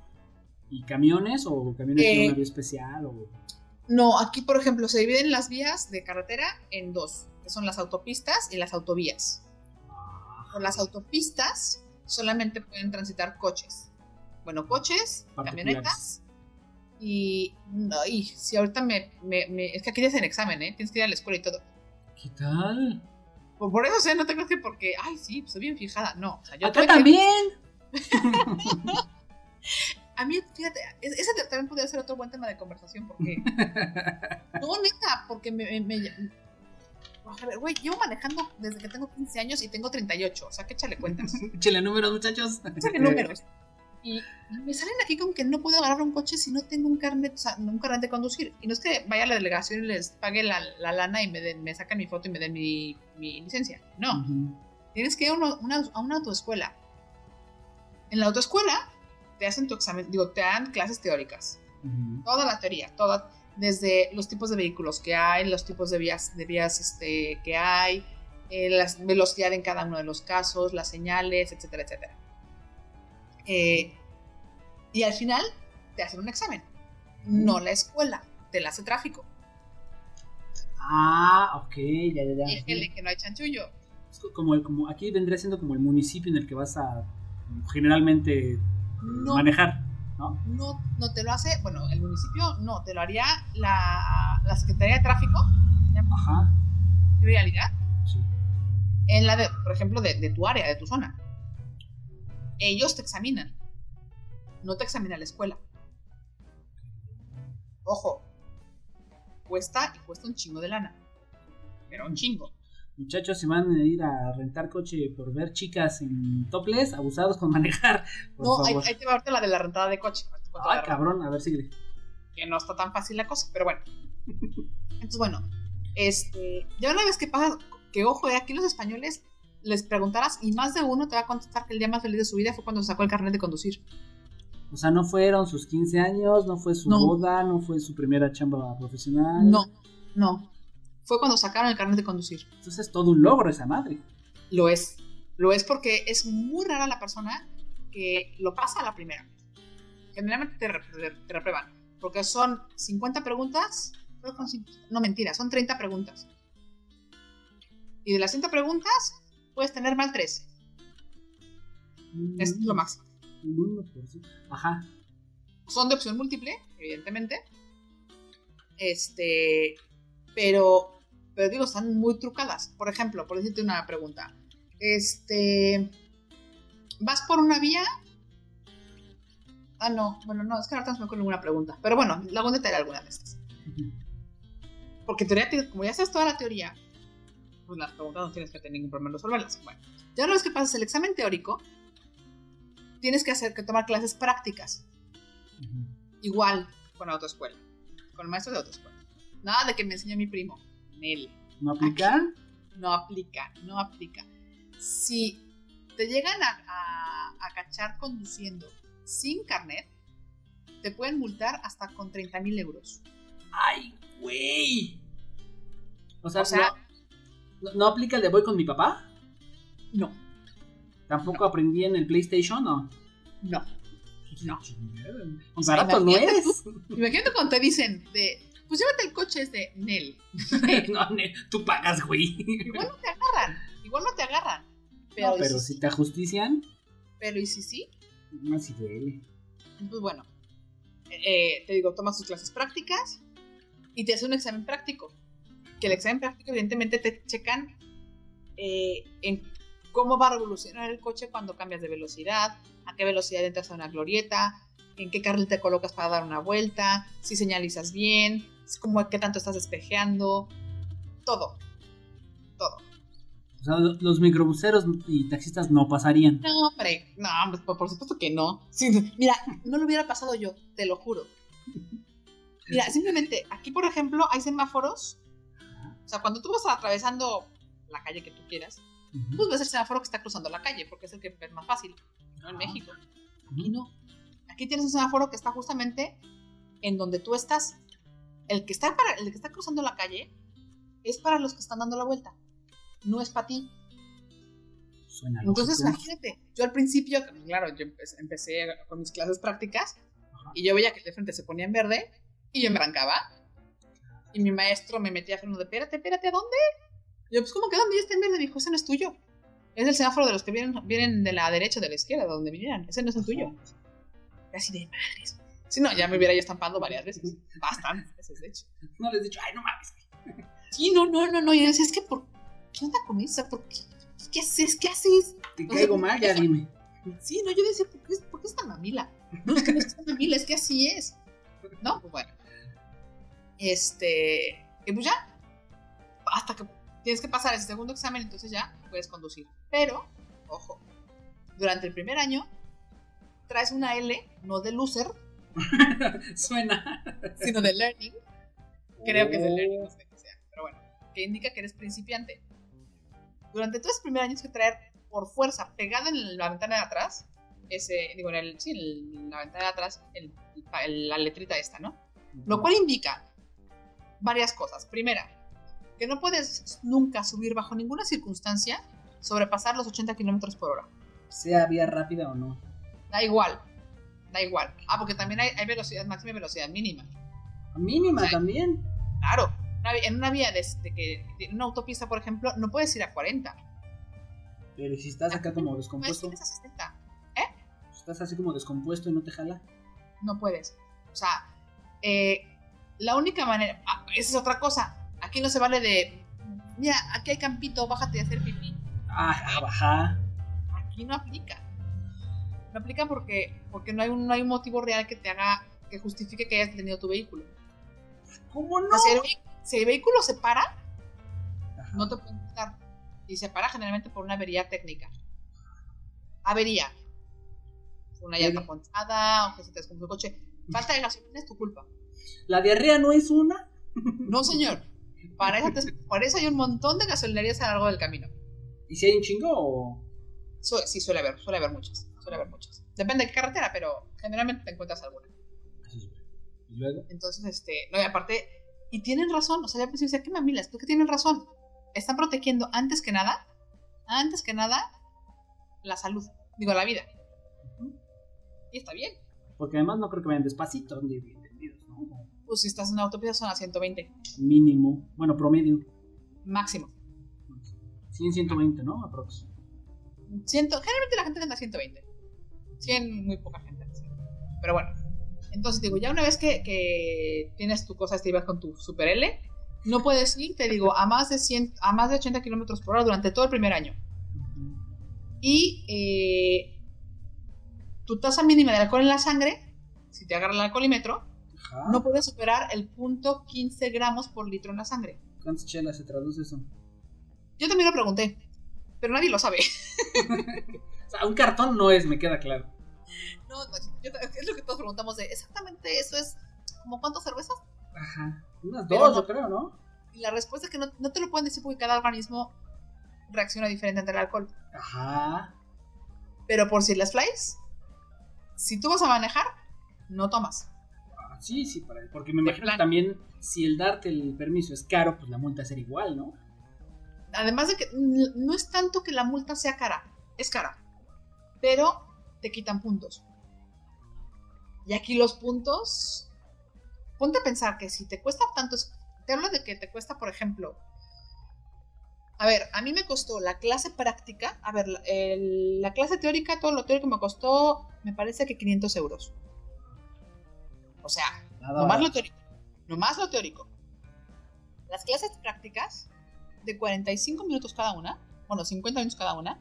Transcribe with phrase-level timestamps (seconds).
[0.73, 2.09] y camiones o camiones Eh.
[2.09, 3.07] tienen una vía especial?
[3.07, 3.29] O...
[3.89, 7.79] No, aquí por ejemplo se dividen las vías de carretera en dos, que son las
[7.79, 9.43] autopistas y las autovías.
[10.53, 13.91] Por las autopistas solamente pueden transitar coches.
[14.45, 16.23] Bueno, coches, camionetas.
[16.99, 20.73] Y, no, y si ahorita me, me- me- Es que aquí te hacen examen, ¿eh?
[20.77, 21.59] Tienes que ir a la escuela y todo.
[22.21, 23.03] ¿Qué tal?
[23.59, 24.93] Por, por eso, o sea, no te creas que porque.
[25.03, 26.15] Ay, sí, estoy bien fijada.
[26.15, 27.45] No, o sea, yo Acá tuve que- también.
[30.23, 33.37] A mí, fíjate, es- ese también podría ser otro buen tema de conversación porque.
[34.61, 35.65] no, neta, porque me.
[35.81, 36.31] me- me-
[37.41, 40.47] a ver, güey, llevo manejando desde que tengo 15 años y tengo 38.
[40.47, 41.33] O sea, que échale cuentas.
[41.55, 42.61] Échale números, muchachos.
[42.77, 43.43] Échale números.
[44.05, 46.97] Y, me salen aquí con que no puedo agarrar un coche si no tengo un
[46.97, 48.53] carnet, o sea, un carnet de conducir.
[48.61, 51.29] Y no es que vaya a la delegación y les pague la, la lana y
[51.31, 53.81] me, den, me sacan mi foto y me den mi, mi licencia.
[53.99, 54.19] No.
[54.21, 54.57] Ujú.
[54.93, 56.75] Tienes que ir a una, una- a una autoescuela.
[58.11, 58.91] En la autoescuela
[59.39, 61.59] te hacen tu examen, digo, te dan clases teóricas.
[61.85, 62.23] Ujú.
[62.25, 66.37] Toda la teoría, toda, desde los tipos de vehículos que hay, los tipos de vías,
[66.37, 68.05] de vías este, que hay,
[68.51, 72.17] eh, la velocidad en cada uno de los casos, las señales, etcétera, etcétera.
[73.47, 73.93] Eh,
[74.93, 75.43] y al final
[75.97, 76.63] te hacen un examen.
[77.25, 79.25] No la escuela, te la hace tráfico.
[80.79, 81.75] Ah, ok,
[82.15, 82.45] ya, ya, ya.
[82.47, 83.71] Déjele que no hay chanchullo.
[84.35, 87.05] Como, el- como aquí vendría siendo como el municipio en el que vas a
[87.73, 88.59] generalmente
[89.03, 89.81] No, manejar,
[90.19, 90.41] ¿no?
[90.47, 94.97] no, no te lo hace, bueno, el municipio no, te lo haría la, la Secretaría
[94.97, 95.39] de Tráfico,
[96.13, 96.51] Ajá.
[97.21, 97.71] de vialidad,
[98.07, 98.21] Sí.
[99.09, 101.19] en la de, por ejemplo, de, de tu área, de tu zona.
[102.59, 103.53] Ellos te examinan.
[104.63, 105.59] No te examina la escuela.
[107.85, 108.23] Ojo.
[109.45, 110.95] Cuesta y cuesta un chingo de lana.
[111.91, 112.53] Pero un chingo.
[112.99, 117.51] Muchachos, si van a ir a rentar coche por ver chicas en topless, abusados con
[117.51, 118.05] manejar,
[118.37, 118.89] por no, ahí, favor.
[118.89, 120.27] ahí te va ahorita la de la rentada de coche.
[120.69, 121.71] Ay, de- cabrón, a ver, sigue.
[122.37, 123.81] Que no está tan fácil la cosa, pero bueno.
[124.91, 125.41] Entonces, bueno,
[125.95, 127.59] este, ya una vez que pasa,
[127.93, 129.25] que ojo, eh, aquí los españoles
[129.63, 132.19] les preguntaras y más de uno te va a contestar que el día más feliz
[132.19, 133.83] de su vida fue cuando sacó el carnet de conducir.
[134.73, 136.99] O sea, no fueron sus 15 años, no fue su No.
[137.07, 139.51] boda, no fue su primera chamba profesional.
[139.51, 139.65] No,
[140.15, 140.51] no.
[141.05, 142.41] Fue cuando sacaron el carnet de conducir.
[142.51, 143.99] Entonces es todo un logro esa madre.
[144.51, 144.97] Lo es.
[145.37, 147.49] Lo es porque es muy rara la persona
[147.91, 149.27] que lo pasa a la primera.
[150.15, 150.69] Generalmente te,
[151.01, 151.73] te- te reprueban.
[152.01, 153.93] Porque son 50 preguntas.
[154.21, 156.29] creo que son 50, No, mentira, son 30 preguntas.
[158.05, 159.15] Y de las 30 preguntas,
[159.55, 160.47] puedes tener mal 3.
[162.39, 163.05] Es lo máximo.
[163.45, 164.23] 1%.
[164.51, 164.87] Ajá.
[165.69, 167.41] Son de opción múltiple, evidentemente.
[168.77, 169.75] Este.
[170.35, 170.89] Pero.
[171.35, 172.69] Pero digo, están muy trucadas.
[172.77, 174.35] Por ejemplo, por decirte una pregunta.
[174.79, 175.91] Este.
[177.01, 177.83] ¿Vas por una vía?
[179.79, 180.21] Ah, no.
[180.27, 181.79] Bueno, no, es que ahorita no me ocurre ninguna pregunta.
[181.83, 183.39] Pero bueno, la voy a detallar alguna de estas.
[185.07, 186.75] Porque en teoría, te- como ya sabes toda la teoría,
[187.67, 189.61] pues las preguntas no tienes que tener ningún problema en resolverlas.
[189.65, 189.81] Bueno,
[190.15, 191.61] ya una vez que pasas el examen teórico,
[193.01, 194.87] tienes que hacer que tomar clases prácticas.
[196.21, 197.57] Igual con la autoescuela,
[198.15, 198.92] con el maestro de autoescuela.
[199.43, 200.59] Nada de que me enseñó mi primo.
[200.99, 201.31] Nel.
[201.61, 202.35] ¿No aplican?
[202.77, 204.25] No aplica, no aplica.
[204.79, 205.39] Si
[205.97, 208.67] te llegan a, a- a cachar conduciendo
[209.05, 209.89] sin carnet,
[210.83, 213.01] te pueden multar hasta con 30 mil euros.
[213.53, 215.01] ¡Ay, güey!
[216.23, 216.75] O sea, O sea-
[217.61, 219.09] no, no aplica el de voy con mi papá?
[219.93, 220.11] No,
[221.09, 222.65] ¿Tampoco aprendí en el PlayStation?
[222.65, 222.89] No.
[223.43, 223.63] no.
[224.43, 224.59] No.
[225.55, 226.65] O Y barato no es.
[226.89, 230.17] Imagínate cuando te dicen de, pues llévate el coche es de Nel.
[230.89, 232.37] no, ne- tú pagas, güey.
[232.39, 234.65] Igual no te agarran, igual no te agarran.
[235.15, 236.63] Pero, No, ¿y pero si si te ajustician,
[237.19, 237.91] pero ¿y si sí?
[238.41, 239.21] más si duele.
[239.91, 240.25] Pues bueno,
[241.11, 243.21] eh, te digo, tomas tus clases prácticas
[243.95, 245.13] y te hace un examen práctico.
[245.79, 247.77] Que el examen práctico, evidentemente, te checan
[248.57, 249.43] eh, en
[249.93, 252.57] cómo va a revolucionar el coche cuando cambias de velocidad,
[252.87, 254.55] a qué velocidad entras a una glorieta,
[254.97, 258.47] en qué carril te colocas para dar una vuelta, si señalizas bien,
[258.81, 260.49] cómo, qué tanto estás despejeando,
[261.25, 261.57] todo.
[262.59, 262.77] Todo.
[263.61, 266.41] O sea, lo- los microbuseros y taxistas no pasarían.
[266.41, 268.61] No, hombre, no, hombre, por, supuesto que no.
[268.71, 271.23] Sí, mira, no lo hubiera pasado yo, te lo juro.
[272.69, 275.19] Mira, simplemente, aquí por ejemplo hay semáforos.
[276.05, 277.47] O sea, cuando tú vas atravesando
[277.91, 278.81] la calle que tú quieras,
[279.15, 279.37] Ujú.
[279.37, 281.67] pues ves el semáforo que está cruzando la calle, porque es el que es más
[281.67, 281.95] fácil,
[282.41, 282.49] ¿no?
[282.51, 282.59] En Ah.
[282.59, 282.91] México.
[283.53, 283.89] Aquí no.
[284.49, 286.17] Aquí tienes un semáforo que está justamente
[286.83, 287.77] en donde tú estás.
[288.53, 290.31] El que está, para, el que está cruzando la calle
[291.05, 292.35] es para los que están dando la vuelta.
[293.05, 293.71] No es para ti.
[295.09, 295.89] Suena Entonces, lógico.
[296.03, 299.97] imagínate, yo al principio, claro, yo empe- empecé con mis clases prácticas
[300.55, 302.11] y yo veía que el de frente se ponía en verde
[302.53, 303.15] y yo embrancaba.
[304.35, 306.57] Y mi maestro me metía freno de, espérate, espérate, ¿a dónde?
[307.31, 307.97] Y yo, pues, ¿cómo que dónde?
[307.97, 308.35] Ya está en verde.
[308.35, 309.17] Me dijo, ese no es tuyo.
[309.75, 312.25] Es el semáforo de los que vienen, vienen de la derecha o de la izquierda,
[312.25, 312.87] de donde vinieran.
[312.87, 313.55] Ese no es el tuyo.
[314.53, 315.39] Y así de madres.
[315.73, 317.35] Si no, ya me hubiera yo estampado varias veces.
[317.59, 318.67] Bastantes veces, de hecho.
[318.99, 319.95] No les he dicho, ay, no mames.
[320.71, 321.55] Sí, no, no, no, no.
[321.55, 322.27] Y decía, es que, ¿por
[322.75, 323.49] qué onda con eso?
[323.49, 323.79] ¿Por qué?
[324.31, 324.77] ¿Qué haces?
[324.79, 325.35] ¿Qué haces?
[325.57, 326.69] Te caigo mal, ya dime.
[327.23, 329.11] Sí, no, yo decía, ¿por qué, por qué es tan mamila?
[329.47, 331.15] No, es que no es tan mamila, es que así es.
[331.81, 332.35] No, pues bueno.
[333.57, 334.63] Este.
[334.85, 335.27] Y pues ya.
[336.27, 336.65] Hasta que
[337.03, 339.47] tienes que pasar ese segundo examen, entonces ya puedes conducir.
[339.71, 340.07] Pero,
[340.49, 340.83] ojo,
[341.57, 342.47] durante el primer año
[343.49, 345.07] traes una L, no de loser,
[346.37, 347.03] Suena.
[347.43, 348.15] sino de learning.
[349.05, 349.57] Creo que es de Oh.
[349.57, 350.33] learning, no sé qué sea.
[350.51, 350.79] Pero bueno,
[351.15, 352.41] que indica que eres principiante.
[353.53, 354.75] Durante todo ese primer año tienes que traer
[355.11, 357.27] por fuerza, pegado en la ventana de atrás,
[357.69, 360.33] ese, digo, en el, sí, en la ventana de atrás, el-
[360.85, 361.97] el- la letrita esta, ¿no?
[362.47, 363.25] Lo cual indica
[364.21, 364.87] varias cosas.
[364.87, 365.29] Primera,
[365.99, 368.83] que no puedes nunca subir bajo ninguna circunstancia
[369.21, 370.89] sobrepasar los 80 kilómetros por hora.
[371.29, 372.59] Sea vía rápida o no.
[373.11, 373.61] Da igual.
[374.33, 374.75] Da igual.
[374.89, 377.05] Ah, porque también hay, hay velocidad máxima y velocidad mínima.
[377.77, 378.83] Mínima también.
[379.21, 379.53] Claro.
[380.05, 383.13] En una vía de, de que en una autopista, por ejemplo, no puedes ir a
[383.13, 383.55] 40.
[384.77, 386.95] Pero si estás acá como descompuesto, a 60.
[387.93, 389.61] si estás así como descompuesto y no te jala.
[390.23, 390.77] No puedes.
[391.13, 391.47] O sea,
[392.01, 392.47] eh,
[392.99, 393.83] la única manera.
[393.87, 394.97] ah, esa es otra cosa.
[395.21, 396.25] Aquí no se vale de.
[396.79, 398.75] Mira, aquí hay campito, bájate a hacer pipí.
[399.09, 400.19] Ah, baja.
[400.75, 401.62] Aquí no aplica.
[402.73, 405.67] No aplica porque, porque no, hay un, no hay un motivo real que te haga.
[405.91, 407.45] que justifique que hayas detenido tu vehículo.
[408.53, 408.87] ¿Cómo no?
[408.89, 411.93] O sea, si, el, vehi- si el vehículo se para, Ajá.
[411.97, 412.79] no te pueden quitar.
[413.29, 415.11] Y se para generalmente por una avería técnica.
[416.45, 416.91] Avería.
[418.23, 418.67] Una llanta Avería.
[418.67, 420.41] ponchada, o que se te descompuso el coche.
[420.71, 421.85] Falta de gasolina es tu culpa.
[422.47, 423.69] ¿La diarrea no es una?
[423.95, 424.83] No, señor.
[425.37, 428.29] Para eso, te- para eso hay un montón de gasolinerías a lo largo del camino.
[428.89, 430.05] ¿Y si hay un chingo o...?
[430.61, 432.07] Su- sí, suele haber, suele haber muchas.
[432.23, 432.85] Suele haber muchas.
[432.97, 435.27] Depende de qué carretera, pero generalmente te encuentras alguna.
[436.69, 437.05] Y luego...
[437.11, 438.49] Entonces, este, no, y aparte,
[438.91, 440.69] y tienen razón, o sea, ya pues decía, ¿qué mamilas?
[440.69, 441.45] ¿Por qué tienen razón?
[441.95, 443.47] Están protegiendo antes que nada,
[444.07, 444.79] antes que nada,
[445.83, 446.25] la salud,
[446.59, 447.03] digo, la vida.
[448.73, 449.13] Y está bien.
[449.59, 451.97] Porque además no creo que vayan despacito, ni bien entendidos, ¿no?
[452.47, 455.11] Pues si estás en una autopista son a 120, Mínimo.
[455.17, 455.79] Bueno, promedio.
[456.45, 456.91] máximo.
[458.11, 459.05] 100, 120, ¿no?
[459.05, 459.47] Aprox.
[460.47, 462.12] Ciento, generalmente la gente anda a 120.
[462.83, 463.83] 100, muy poca gente.
[463.83, 464.13] anda a 100.
[464.61, 464.89] Pero bueno.
[465.53, 469.09] Entonces digo, ya una vez que, que tienes tu cosa, te vas con tu Super
[469.09, 469.41] L,
[469.85, 472.95] no puedes ir, te digo, a más de 100, a más de 80 kilómetros por
[472.95, 473.95] hora durante todo el primer año.
[475.41, 476.79] Y eh,
[478.07, 479.61] tu tasa mínima de alcohol en la sangre,
[480.11, 481.25] si te agarra el alcoholímetro,
[481.59, 481.91] Ajá.
[481.91, 485.19] no puede superar el punto 15 gramos por litro en la sangre.
[485.43, 486.61] ¿Cuántas chelas se traduce eso?
[487.59, 488.39] Yo también lo pregunté,
[489.01, 489.59] pero nadie lo sabe.
[491.13, 492.67] Sea, un cartón no es, me queda claro.
[493.49, 496.37] No, no, yo- es lo que todos preguntamos de exactamente eso es
[496.83, 497.57] como cuántas cervezas.
[497.95, 498.43] Ajá.
[498.63, 499.21] Unas Pero dos, no.
[499.21, 499.79] yo creo, ¿no?
[500.15, 502.53] Y la respuesta es que no, no te lo pueden decir porque cada organismo
[503.31, 504.49] reacciona diferente ante el alcohol.
[504.75, 505.55] Ajá.
[506.49, 507.57] Pero por si las flies,
[508.57, 509.47] si tú vas a manejar,
[510.09, 510.71] no tomas.
[511.19, 512.79] Ah, sí, sí, para- porque me De imagino que plan.
[512.79, 516.17] también si el darte el permiso es caro, pues la multa va a ser igual,
[516.17, 516.33] ¿no?
[517.35, 520.05] Además de que no es tanto que la multa sea cara,
[520.37, 520.77] es cara,
[521.63, 522.05] pero
[522.43, 523.25] te quitan puntos.
[524.85, 526.29] Y aquí los puntos,
[527.19, 528.77] ponte a pensar que si te cuesta tanto,
[529.27, 530.77] te hablo de que te cuesta, por ejemplo,
[532.39, 536.19] a ver, a mí me costó la clase práctica, a ver, la, el- la clase
[536.19, 539.33] teórica, todo lo teórico me costó, me parece que 500 euros.
[541.05, 541.25] O sea,
[541.61, 541.83] Nada.
[541.83, 542.37] Nomás lo teórico.
[542.89, 543.69] Nomás lo teórico.
[544.91, 546.11] Las clases prácticas,
[546.65, 549.61] de 45 minutos cada una, bueno, 50 minutos cada una,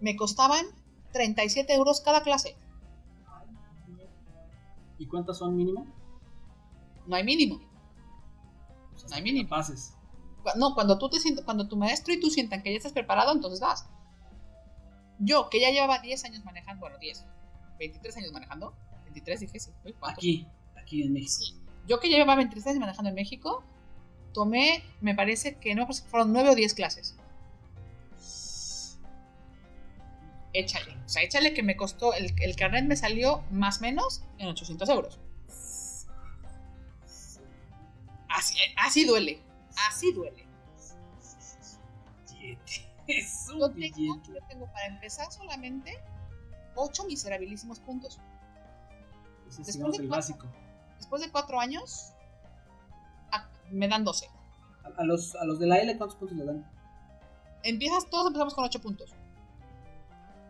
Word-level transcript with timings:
me 0.00 0.16
costaban 0.16 0.66
37 1.12 1.74
euros 1.74 2.00
cada 2.00 2.22
clase. 2.22 2.56
¿Y 4.98 5.06
cuántas 5.06 5.38
son 5.38 5.56
mínimo? 5.56 5.86
No 7.06 7.16
hay 7.16 7.24
mínimo. 7.24 7.60
O 8.94 8.98
sea, 8.98 9.08
No 9.10 9.16
hay 9.16 9.22
mínimo. 9.22 9.48
Pases. 9.48 9.94
No, 10.56 10.74
cuando 10.74 10.98
tú 10.98 11.08
te 11.08 11.18
sientas, 11.20 11.44
cuando 11.44 11.68
tu 11.68 11.76
maestro 11.76 12.12
y 12.12 12.20
tú 12.20 12.30
sientan 12.30 12.62
que 12.62 12.70
ya 12.70 12.76
estás 12.76 12.92
preparado, 12.92 13.32
entonces 13.32 13.60
vas. 13.60 13.86
Yo, 15.18 15.50
que 15.50 15.60
ya 15.60 15.70
llevaba 15.70 15.98
10 15.98 16.24
años 16.24 16.44
manejando, 16.44 16.80
bueno, 16.80 16.98
10, 16.98 17.24
23 17.78 18.16
años 18.18 18.32
manejando, 18.32 18.74
23 19.04 19.40
dije, 19.40 19.60
sí. 19.60 19.70
Aquí, 20.02 20.46
aquí 20.76 21.02
en 21.02 21.12
México. 21.12 21.44
Sí. 21.44 21.54
Yo 21.88 21.98
que 22.00 22.10
ya 22.10 22.16
llevaba 22.16 22.36
23 22.36 22.66
años 22.68 22.80
manejando 22.80 23.08
en 23.08 23.14
México, 23.14 23.64
tomé, 24.32 24.84
me 25.00 25.14
parece 25.14 25.56
que 25.56 25.74
no, 25.74 25.86
fueron 25.86 26.32
9 26.32 26.50
o 26.50 26.54
10 26.54 26.74
clases. 26.74 27.16
Échale. 30.52 30.96
O 31.04 31.08
sea, 31.08 31.22
échale 31.22 31.52
que 31.54 31.62
me 31.62 31.76
costó, 31.76 32.14
el, 32.14 32.34
el 32.40 32.56
carnet 32.56 32.84
me 32.86 32.96
salió 32.96 33.42
más 33.50 33.78
o 33.78 33.82
menos 33.82 34.22
en 34.38 34.48
800 34.48 34.88
euros. 34.88 35.18
Así, 38.28 38.58
así 38.76 39.04
duele. 39.04 39.40
Así 39.88 40.12
duele. 40.12 40.46
Es 43.06 43.46
Yo 43.48 43.54
un 43.54 43.60
tengo, 43.60 43.68
billete. 43.74 44.32
yo 44.32 44.46
tengo 44.48 44.66
para 44.66 44.86
empezar 44.86 45.30
solamente 45.32 45.98
8 46.74 47.04
miserabilísimos 47.04 47.80
puntos. 47.80 48.18
Ese 49.48 49.62
es 49.62 49.66
después 49.68 49.96
de 49.96 50.02
el 50.02 50.08
cuatro- 50.08 50.34
básico. 50.34 50.46
Después 50.98 51.22
de 51.22 51.30
4 51.30 51.58
años, 51.60 52.12
ah, 53.32 53.48
me 53.70 53.88
dan 53.88 54.04
12. 54.04 54.28
A, 54.84 55.00
a 55.00 55.04
los, 55.04 55.34
a 55.36 55.44
los 55.44 55.58
de 55.58 55.66
la 55.66 55.78
L, 55.78 55.96
¿cuántos 55.96 56.18
puntos 56.18 56.36
le 56.36 56.44
dan? 56.44 56.70
empiezas, 57.64 58.08
todos 58.08 58.26
empezamos 58.28 58.54
con 58.54 58.64
8 58.64 58.80
puntos. 58.80 59.14